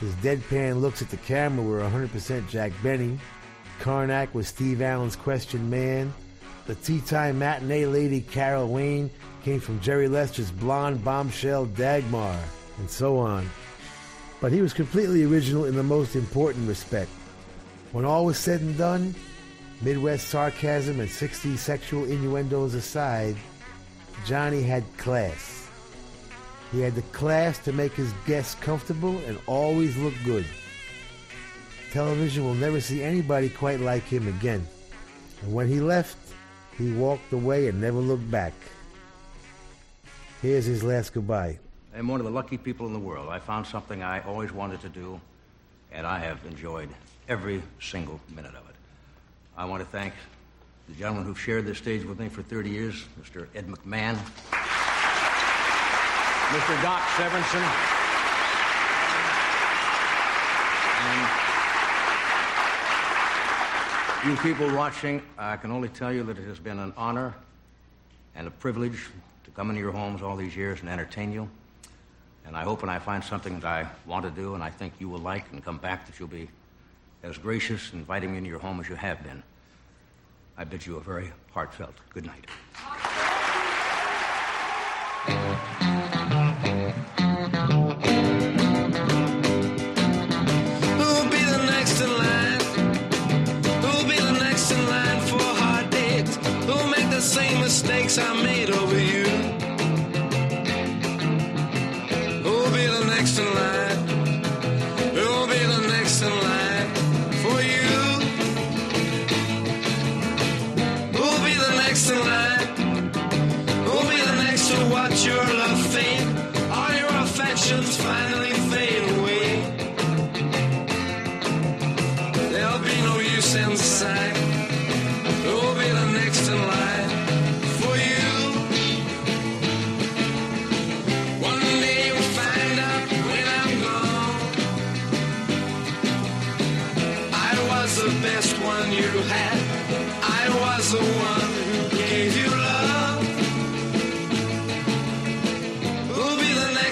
His 0.00 0.14
deadpan 0.14 0.80
looks 0.80 1.02
at 1.02 1.10
the 1.10 1.18
camera 1.18 1.62
were 1.62 1.80
100% 1.80 2.48
Jack 2.48 2.72
Benny. 2.82 3.18
Karnak 3.80 4.32
was 4.32 4.48
Steve 4.48 4.80
Allen's 4.80 5.14
question 5.14 5.68
man. 5.68 6.10
The 6.66 6.74
tea 6.76 7.02
time 7.02 7.38
matinee 7.38 7.84
lady 7.84 8.22
Carol 8.22 8.68
Wayne 8.68 9.10
came 9.42 9.60
from 9.60 9.80
Jerry 9.80 10.08
Lester's 10.08 10.50
blonde 10.50 11.04
bombshell 11.04 11.66
Dagmar, 11.66 12.38
and 12.78 12.90
so 12.90 13.18
on. 13.18 13.48
But 14.40 14.52
he 14.52 14.60
was 14.60 14.72
completely 14.72 15.24
original 15.24 15.64
in 15.64 15.74
the 15.74 15.82
most 15.82 16.16
important 16.16 16.68
respect. 16.68 17.10
When 17.92 18.04
all 18.04 18.26
was 18.26 18.38
said 18.38 18.60
and 18.60 18.76
done, 18.76 19.14
Midwest 19.80 20.28
sarcasm 20.28 21.00
and 21.00 21.08
60s 21.08 21.58
sexual 21.58 22.04
innuendos 22.04 22.74
aside, 22.74 23.36
Johnny 24.26 24.62
had 24.62 24.84
class. 24.96 25.68
He 26.72 26.80
had 26.80 26.94
the 26.94 27.02
class 27.12 27.58
to 27.60 27.72
make 27.72 27.92
his 27.92 28.12
guests 28.26 28.54
comfortable 28.56 29.18
and 29.26 29.38
always 29.46 29.96
look 29.96 30.14
good. 30.24 30.46
Television 31.92 32.44
will 32.44 32.54
never 32.54 32.80
see 32.80 33.02
anybody 33.02 33.48
quite 33.48 33.78
like 33.78 34.04
him 34.04 34.26
again. 34.26 34.66
And 35.42 35.54
when 35.54 35.68
he 35.68 35.80
left, 35.80 36.16
he 36.76 36.90
walked 36.92 37.32
away 37.32 37.68
and 37.68 37.80
never 37.80 37.98
looked 37.98 38.28
back. 38.30 38.52
Here's 40.42 40.64
his 40.64 40.82
last 40.82 41.12
goodbye. 41.12 41.58
I'm 41.96 42.08
one 42.08 42.18
of 42.18 42.26
the 42.26 42.32
lucky 42.32 42.58
people 42.58 42.88
in 42.88 42.92
the 42.92 42.98
world. 42.98 43.28
I 43.28 43.38
found 43.38 43.68
something 43.68 44.02
I 44.02 44.18
always 44.20 44.50
wanted 44.50 44.80
to 44.80 44.88
do, 44.88 45.20
and 45.92 46.04
I 46.04 46.18
have 46.18 46.44
enjoyed 46.44 46.88
every 47.28 47.62
single 47.80 48.18
minute 48.34 48.50
of 48.50 48.68
it. 48.68 48.74
I 49.56 49.64
want 49.66 49.80
to 49.80 49.88
thank 49.88 50.12
the 50.88 50.94
gentlemen 50.94 51.24
who've 51.24 51.38
shared 51.38 51.66
this 51.66 51.78
stage 51.78 52.04
with 52.04 52.18
me 52.18 52.28
for 52.28 52.42
30 52.42 52.68
years, 52.68 53.04
Mr. 53.22 53.46
Ed 53.54 53.68
McMahon, 53.68 54.16
Mr. 56.50 56.82
Doc 56.82 57.00
Severinsen, 57.14 57.62
and 64.24 64.30
you 64.30 64.36
people 64.42 64.74
watching, 64.74 65.22
I 65.38 65.56
can 65.56 65.70
only 65.70 65.90
tell 65.90 66.12
you 66.12 66.24
that 66.24 66.38
it 66.38 66.44
has 66.48 66.58
been 66.58 66.80
an 66.80 66.92
honor 66.96 67.34
and 68.34 68.48
a 68.48 68.50
privilege 68.50 69.06
to 69.44 69.50
come 69.52 69.70
into 69.70 69.80
your 69.80 69.92
homes 69.92 70.22
all 70.22 70.34
these 70.34 70.56
years 70.56 70.80
and 70.80 70.88
entertain 70.88 71.30
you. 71.30 71.48
And 72.46 72.56
I 72.56 72.62
hope 72.62 72.82
when 72.82 72.90
I 72.90 72.98
find 72.98 73.24
something 73.24 73.60
that 73.60 73.66
I 73.66 73.88
want 74.06 74.24
to 74.24 74.30
do 74.30 74.54
and 74.54 74.62
I 74.62 74.70
think 74.70 74.94
you 74.98 75.08
will 75.08 75.18
like 75.18 75.50
and 75.52 75.64
come 75.64 75.78
back 75.78 76.06
that 76.06 76.18
you'll 76.18 76.28
be 76.28 76.48
as 77.22 77.38
gracious 77.38 77.92
in 77.92 78.00
inviting 78.00 78.32
me 78.32 78.38
into 78.38 78.50
your 78.50 78.58
home 78.58 78.80
as 78.80 78.88
you 78.88 78.94
have 78.96 79.22
been. 79.22 79.42
I 80.56 80.64
bid 80.64 80.86
you 80.86 80.96
a 80.96 81.00
very 81.00 81.32
heartfelt 81.52 81.94
good 82.12 82.26
night. 82.26 82.46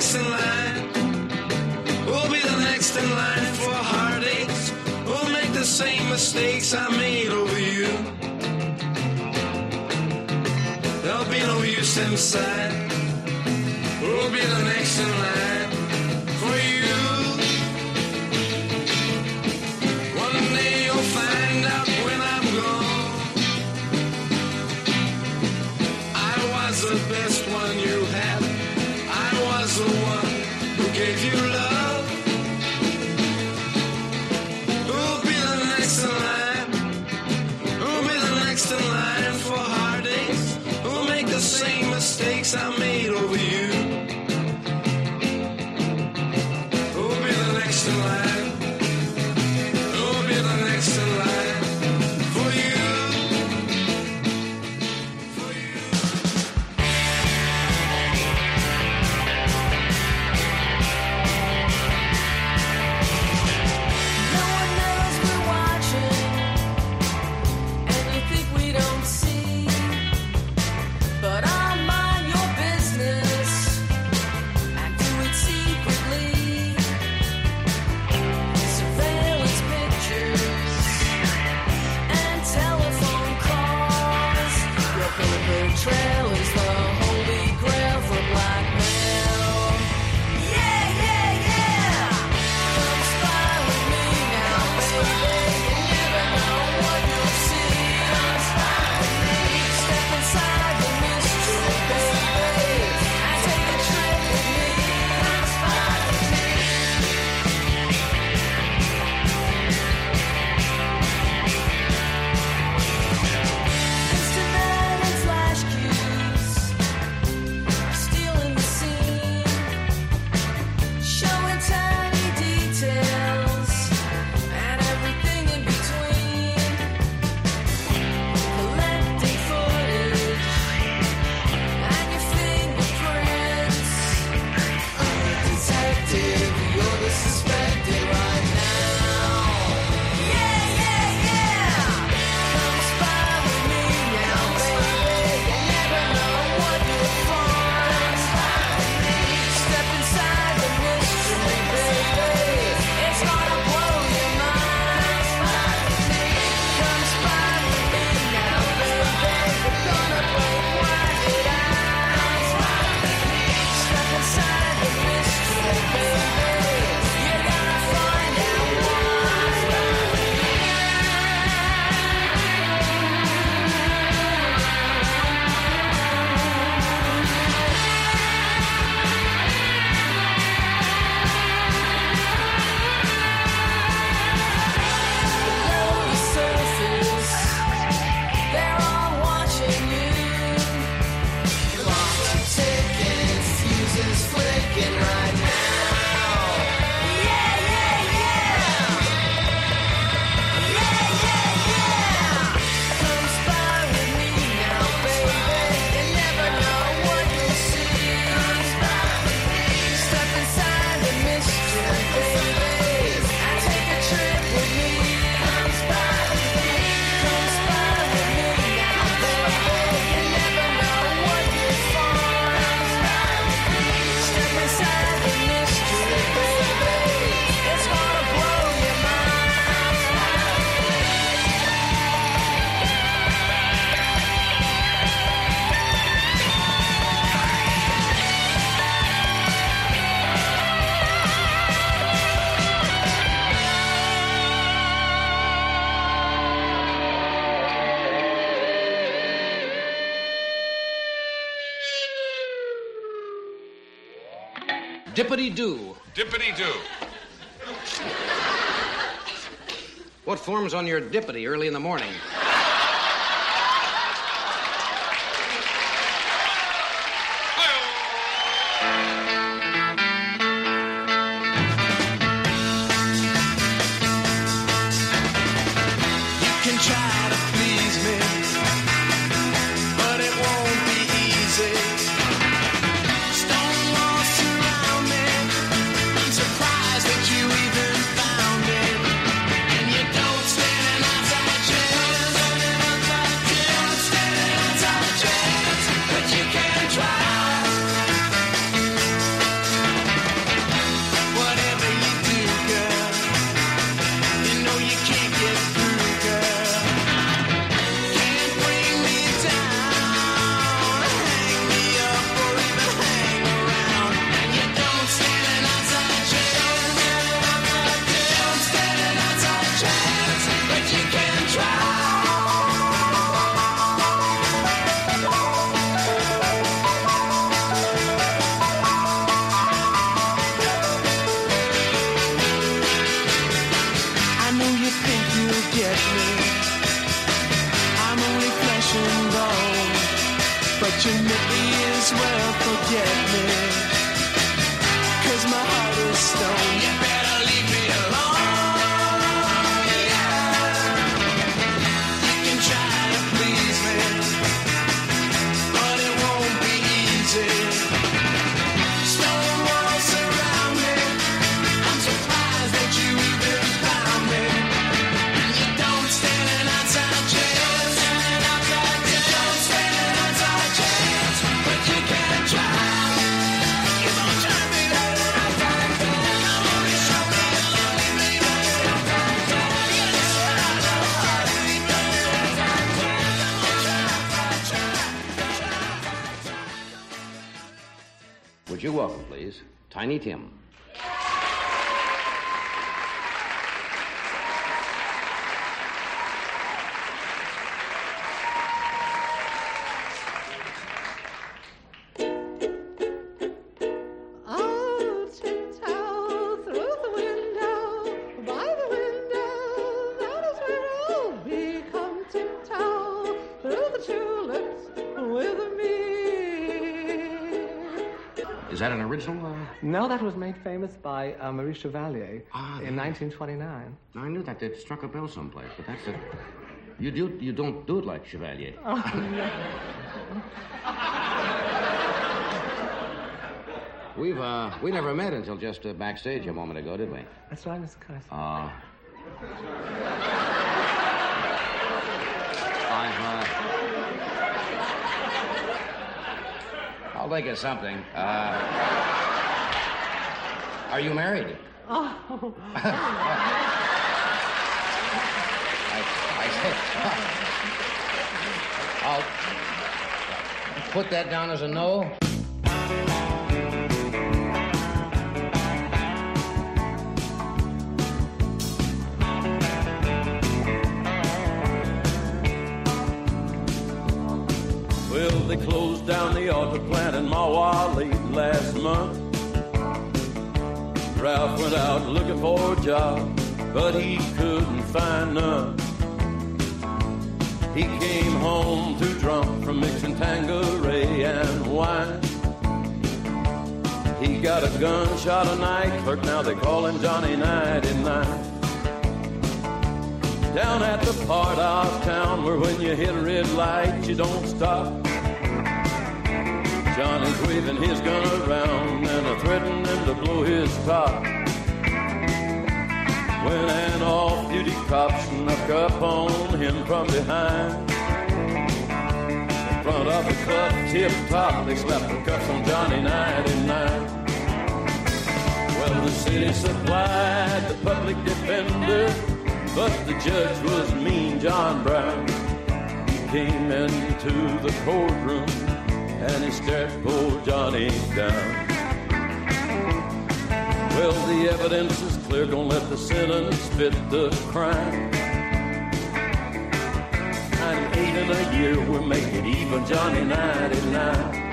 next 0.02 0.14
in 0.16 0.30
line. 0.30 2.06
We'll 2.06 2.30
be 2.32 2.40
the 2.40 2.56
next 2.64 2.96
in 2.96 3.08
line 3.10 3.54
for 3.54 3.70
heartaches. 3.70 4.72
We'll 5.06 5.30
make 5.30 5.52
the 5.52 5.64
same 5.64 6.08
mistakes 6.08 6.74
I 6.74 6.88
made 6.96 7.28
over 7.28 7.60
you. 7.60 7.86
There'll 11.02 11.30
be 11.30 11.38
no 11.46 11.62
use 11.62 11.96
inside. 11.98 12.90
We'll 14.02 14.32
be 14.32 14.40
the 14.40 14.62
next 14.74 14.98
in 14.98 15.08
line. 15.08 15.61
Dippity 255.22 255.54
do. 255.54 255.94
Dippity 256.16 256.52
do. 256.56 256.72
What 260.24 260.40
form's 260.40 260.74
on 260.74 260.84
your 260.84 261.00
dippity 261.00 261.48
early 261.48 261.68
in 261.68 261.72
the 261.72 261.78
morning? 261.78 262.10
Famous 420.64 420.92
by 420.92 421.34
uh, 421.34 421.50
Maurice 421.52 421.78
Chevalier 421.78 422.42
Ah, 422.52 422.78
in 422.80 422.94
1929. 422.96 423.96
I 424.16 424.28
knew 424.28 424.42
that. 424.44 424.62
It 424.62 424.78
struck 424.80 425.02
a 425.02 425.08
bell 425.08 425.26
someplace, 425.26 425.70
but 425.76 425.86
that's 425.86 426.06
it. 426.06 426.14
You 427.00 427.10
do. 427.10 427.36
You 427.40 427.52
don't 427.52 427.84
do 427.86 427.98
it 427.98 428.04
like 428.04 428.24
Chevalier. 428.26 428.74
Oh, 428.84 428.94
no. 434.16 434.22
We've 434.22 434.38
uh, 434.38 434.70
we 434.82 434.90
never 434.92 435.14
met 435.14 435.32
until 435.32 435.56
just 435.56 435.84
uh, 435.86 435.94
backstage 435.94 436.46
a 436.46 436.52
moment 436.52 436.78
ago, 436.78 436.96
did 436.96 437.10
we? 437.10 437.20
That's 437.48 437.66
right, 437.66 437.80
Mr. 437.82 437.98
Carson. 438.00 438.30
Uh, 438.30 438.70
I've, 442.94 443.20
uh, 443.24 443.44
I'll 447.18 447.30
think 447.30 447.46
of 447.46 447.58
something. 447.58 447.96
Uh, 448.14 449.31
are 450.92 451.00
you 451.00 451.14
married? 451.14 451.56
Oh. 451.88 452.54
I 456.34 456.48
said, 456.60 456.74
I'll 459.02 459.22
put 460.90 461.08
that 461.08 461.30
down 461.30 461.48
as 461.48 461.62
a 461.62 461.68
no. 461.68 462.02
Well, 475.10 475.40
they 475.48 475.56
closed 475.56 476.06
down 476.06 476.34
the 476.34 476.54
auto 476.54 476.86
plant 476.86 477.16
in 477.16 477.26
Mahwah 477.28 477.96
late 477.96 478.12
last 478.30 478.74
month. 478.76 479.21
Ralph 481.22 481.56
went 481.60 481.74
out 481.74 482.04
looking 482.08 482.40
for 482.40 482.72
a 482.72 482.80
job, 482.80 483.40
but 483.72 483.94
he 483.94 484.16
couldn't 484.34 484.82
find 484.82 485.34
none. 485.34 485.78
He 487.76 487.82
came 488.04 488.32
home 488.32 488.98
too 488.98 489.16
drunk 489.20 489.64
from 489.64 489.78
mixing 489.78 490.16
Tanqueray 490.16 491.22
and 491.22 491.66
wine. 491.68 492.20
He 494.20 494.40
got 494.40 494.64
a 494.64 494.78
gunshot 494.80 495.46
a 495.46 495.54
night 495.60 496.02
clerk, 496.02 496.24
now 496.24 496.42
they 496.42 496.56
call 496.56 496.86
him 496.86 497.00
Johnny 497.00 497.36
99. 497.36 498.02
Down 500.56 500.82
at 500.82 501.02
the 501.02 501.24
part 501.28 501.56
of 501.56 502.02
town 502.02 502.42
where 502.42 502.58
when 502.58 502.80
you 502.80 502.96
hit 502.96 503.10
a 503.10 503.20
red 503.20 503.48
light 503.50 504.08
you 504.08 504.16
don't 504.16 504.48
stop. 504.48 504.92
Johnny's 506.96 507.40
waving 507.42 507.76
his 507.76 508.00
gun 508.00 508.42
around 508.42 509.06
and 509.06 509.26
a 509.28 509.38
threatening 509.38 509.91
to 510.06 510.14
blow 510.14 510.42
his 510.42 510.70
top. 510.84 511.22
When 513.44 513.68
an 513.68 514.02
off-duty 514.02 514.72
cop 514.88 515.12
snuck 515.22 515.70
up 515.70 516.02
on 516.02 516.58
him 516.58 516.84
from 516.84 517.06
behind. 517.06 517.90
In 519.72 519.82
front 519.82 520.08
of 520.08 520.26
the 520.26 520.34
club 520.44 520.72
tip 520.90 521.12
top, 521.28 521.66
they 521.66 521.76
slapped 521.76 522.08
the 522.08 522.30
cuffs 522.30 522.48
on 522.48 522.64
Johnny 522.64 523.00
99. 523.02 524.26
Well, 525.78 526.04
the 526.04 526.10
city 526.10 526.52
supplied 526.52 527.68
the 527.68 527.74
public 527.84 528.16
defender, 528.24 529.14
but 529.74 529.92
the 530.06 530.14
judge 530.24 530.62
was 530.64 530.94
mean 530.96 531.38
John 531.38 531.82
Brown. 531.82 532.26
He 533.08 533.18
came 533.28 533.70
into 533.70 534.32
the 534.62 534.72
courtroom 534.84 535.48
and 536.22 536.44
he 536.44 536.50
stared 536.50 536.90
poor 537.04 537.40
Johnny 537.44 537.90
down. 538.14 538.61
Well, 541.02 541.26
the 541.26 541.50
evidence 541.50 542.00
is 542.00 542.16
clear, 542.28 542.46
don't 542.46 542.68
let 542.68 542.88
the 542.88 542.96
sentence 542.96 543.56
fit 543.70 543.92
the 544.08 544.30
crime. 544.52 545.10
98 547.50 548.18
in 548.22 548.30
a 548.30 548.56
year, 548.56 548.88
we're 548.88 549.04
making 549.04 549.44
even 549.46 549.84
Johnny 549.84 550.24
99. 550.24 551.51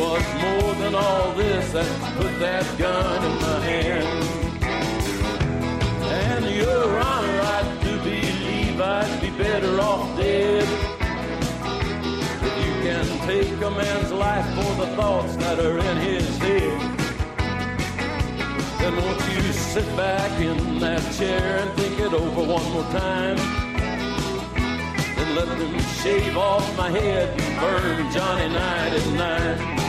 Was 0.00 0.24
more 0.40 0.74
than 0.76 0.94
all 0.94 1.32
this 1.34 1.74
and 1.74 2.16
put 2.16 2.32
that 2.40 2.64
gun 2.78 3.22
in 3.28 3.34
my 3.46 3.60
hand. 3.70 4.24
And 6.24 6.44
your 6.56 6.98
honor, 6.98 7.40
I 7.58 7.60
do 7.84 7.92
believe 7.98 8.80
I'd 8.80 9.20
be 9.20 9.30
better 9.30 9.78
off 9.78 10.16
dead. 10.16 10.66
If 12.48 12.54
you 12.64 12.74
can 12.86 13.06
take 13.26 13.52
a 13.60 13.70
man's 13.70 14.12
life 14.12 14.48
for 14.56 14.72
the 14.82 14.88
thoughts 14.96 15.36
that 15.36 15.58
are 15.60 15.78
in 15.78 15.96
his 15.98 16.38
head. 16.38 16.80
Then 18.80 18.96
won't 18.96 19.20
you 19.34 19.52
sit 19.52 19.88
back 19.96 20.32
in 20.40 20.78
that 20.78 21.02
chair 21.12 21.58
and 21.58 21.70
think 21.78 22.00
it 22.00 22.14
over 22.14 22.42
one 22.56 22.66
more 22.72 22.90
time? 22.90 23.36
Let 25.36 25.58
them 25.58 25.78
shave 26.02 26.36
off 26.36 26.76
my 26.76 26.90
head 26.90 27.38
and 27.38 27.60
burn 27.60 28.12
Johnny 28.12 28.48
night 28.48 28.92
at 29.00 29.06
night. 29.12 29.79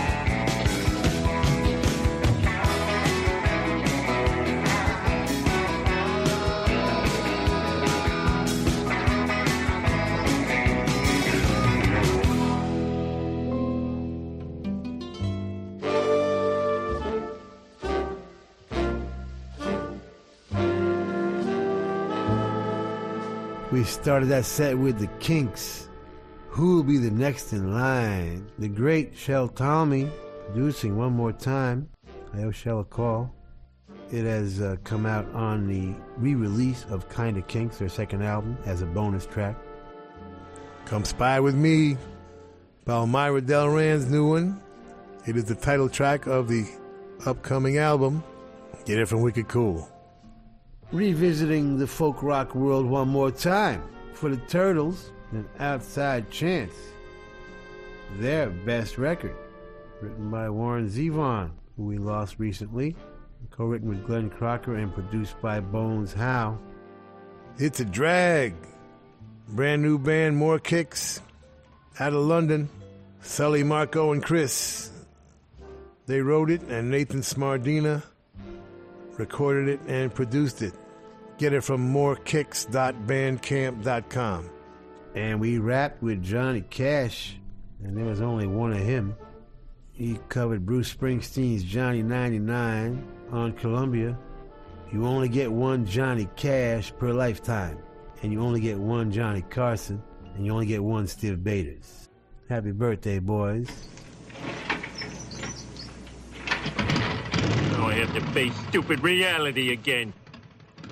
We 23.81 23.87
started 23.87 24.27
that 24.27 24.45
set 24.45 24.77
with 24.77 24.99
the 24.99 25.07
Kinks. 25.19 25.89
Who 26.49 26.75
will 26.75 26.83
be 26.83 26.97
the 26.99 27.09
next 27.09 27.51
in 27.51 27.73
line? 27.73 28.47
The 28.59 28.67
great 28.67 29.17
Shel 29.17 29.49
Talmy 29.49 30.07
producing 30.45 30.95
one 30.95 31.13
more 31.13 31.31
time. 31.33 31.89
I 32.31 32.43
owe 32.43 32.51
Shel 32.51 32.81
a 32.81 32.83
call. 32.83 33.33
It 34.11 34.25
has 34.25 34.61
uh, 34.61 34.75
come 34.83 35.07
out 35.07 35.25
on 35.33 35.67
the 35.67 35.95
re-release 36.17 36.85
of 36.91 37.09
Kinda 37.09 37.41
Kinks, 37.41 37.79
their 37.79 37.89
second 37.89 38.21
album, 38.21 38.55
as 38.67 38.83
a 38.83 38.85
bonus 38.85 39.25
track. 39.25 39.55
Come 40.85 41.03
spy 41.03 41.39
with 41.39 41.55
me. 41.55 41.97
Palmyra 42.85 43.41
Delran's 43.41 44.11
new 44.11 44.29
one. 44.29 44.61
It 45.25 45.35
is 45.35 45.45
the 45.45 45.55
title 45.55 45.89
track 45.89 46.27
of 46.27 46.47
the 46.47 46.69
upcoming 47.25 47.79
album. 47.79 48.23
Get 48.85 48.99
it 48.99 49.07
from 49.07 49.21
Wicked 49.21 49.47
Cool. 49.47 49.90
Revisiting 50.91 51.77
the 51.77 51.87
folk 51.87 52.21
rock 52.21 52.53
world 52.53 52.85
one 52.85 53.07
more 53.07 53.31
time 53.31 53.81
for 54.11 54.29
the 54.29 54.35
Turtles 54.35 55.13
and 55.31 55.47
Outside 55.57 56.29
Chance. 56.29 56.73
Their 58.17 58.49
best 58.49 58.97
record, 58.97 59.33
written 60.01 60.29
by 60.29 60.49
Warren 60.49 60.89
Zevon, 60.89 61.51
who 61.77 61.83
we 61.83 61.97
lost 61.97 62.39
recently, 62.39 62.97
co 63.51 63.67
written 63.67 63.87
with 63.87 64.05
Glenn 64.05 64.29
Crocker 64.29 64.75
and 64.75 64.93
produced 64.93 65.39
by 65.41 65.61
Bones 65.61 66.11
Howe. 66.13 66.59
It's 67.57 67.79
a 67.79 67.85
drag. 67.85 68.53
Brand 69.47 69.81
new 69.81 69.97
band, 69.97 70.35
More 70.35 70.59
Kicks, 70.59 71.21
out 72.01 72.11
of 72.11 72.19
London. 72.19 72.67
Sully, 73.21 73.63
Marco, 73.63 74.11
and 74.11 74.21
Chris. 74.21 74.89
They 76.05 76.19
wrote 76.19 76.51
it, 76.51 76.63
and 76.63 76.89
Nathan 76.89 77.21
Smardina 77.21 78.03
recorded 79.17 79.69
it 79.69 79.79
and 79.87 80.13
produced 80.13 80.61
it. 80.61 80.73
Get 81.41 81.53
it 81.53 81.63
from 81.63 81.91
morekicks.bandcamp.com. 81.91 84.49
And 85.15 85.41
we 85.41 85.57
rapped 85.57 86.03
with 86.03 86.21
Johnny 86.21 86.61
Cash, 86.61 87.39
and 87.83 87.97
there 87.97 88.05
was 88.05 88.21
only 88.21 88.45
one 88.45 88.73
of 88.73 88.77
him. 88.77 89.15
He 89.91 90.19
covered 90.29 90.67
Bruce 90.67 90.93
Springsteen's 90.93 91.63
Johnny 91.63 92.03
99 92.03 93.03
on 93.31 93.53
Columbia. 93.53 94.15
You 94.93 95.07
only 95.07 95.29
get 95.29 95.51
one 95.51 95.87
Johnny 95.87 96.29
Cash 96.35 96.93
per 96.99 97.11
lifetime, 97.11 97.79
and 98.21 98.31
you 98.31 98.39
only 98.39 98.59
get 98.59 98.77
one 98.77 99.11
Johnny 99.11 99.41
Carson, 99.41 100.03
and 100.35 100.45
you 100.45 100.53
only 100.53 100.67
get 100.67 100.83
one 100.83 101.05
Stiv 101.05 101.43
Bators. 101.43 102.07
Happy 102.49 102.71
birthday, 102.71 103.17
boys. 103.17 103.67
Now 107.71 107.87
I 107.87 107.95
have 107.95 108.13
to 108.13 108.21
face 108.31 108.53
stupid 108.67 109.01
reality 109.01 109.73
again. 109.73 110.13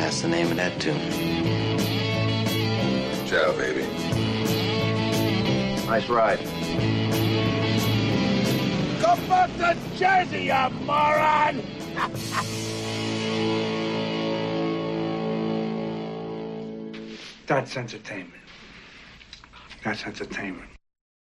And 0.00 0.06
that's 0.06 0.22
the 0.22 0.28
name 0.28 0.50
of 0.50 0.56
that 0.56 0.80
tune. 0.80 0.98
Ciao, 3.26 3.52
baby. 3.52 3.82
Nice 5.86 6.08
ride. 6.08 6.38
Go 9.02 9.14
back 9.28 9.50
to 9.58 9.76
Jersey, 9.98 10.44
you 10.44 10.70
moron! 10.86 11.62
That's 17.46 17.76
entertainment. 17.76 18.32
That's 19.84 20.06
entertainment. 20.06 20.69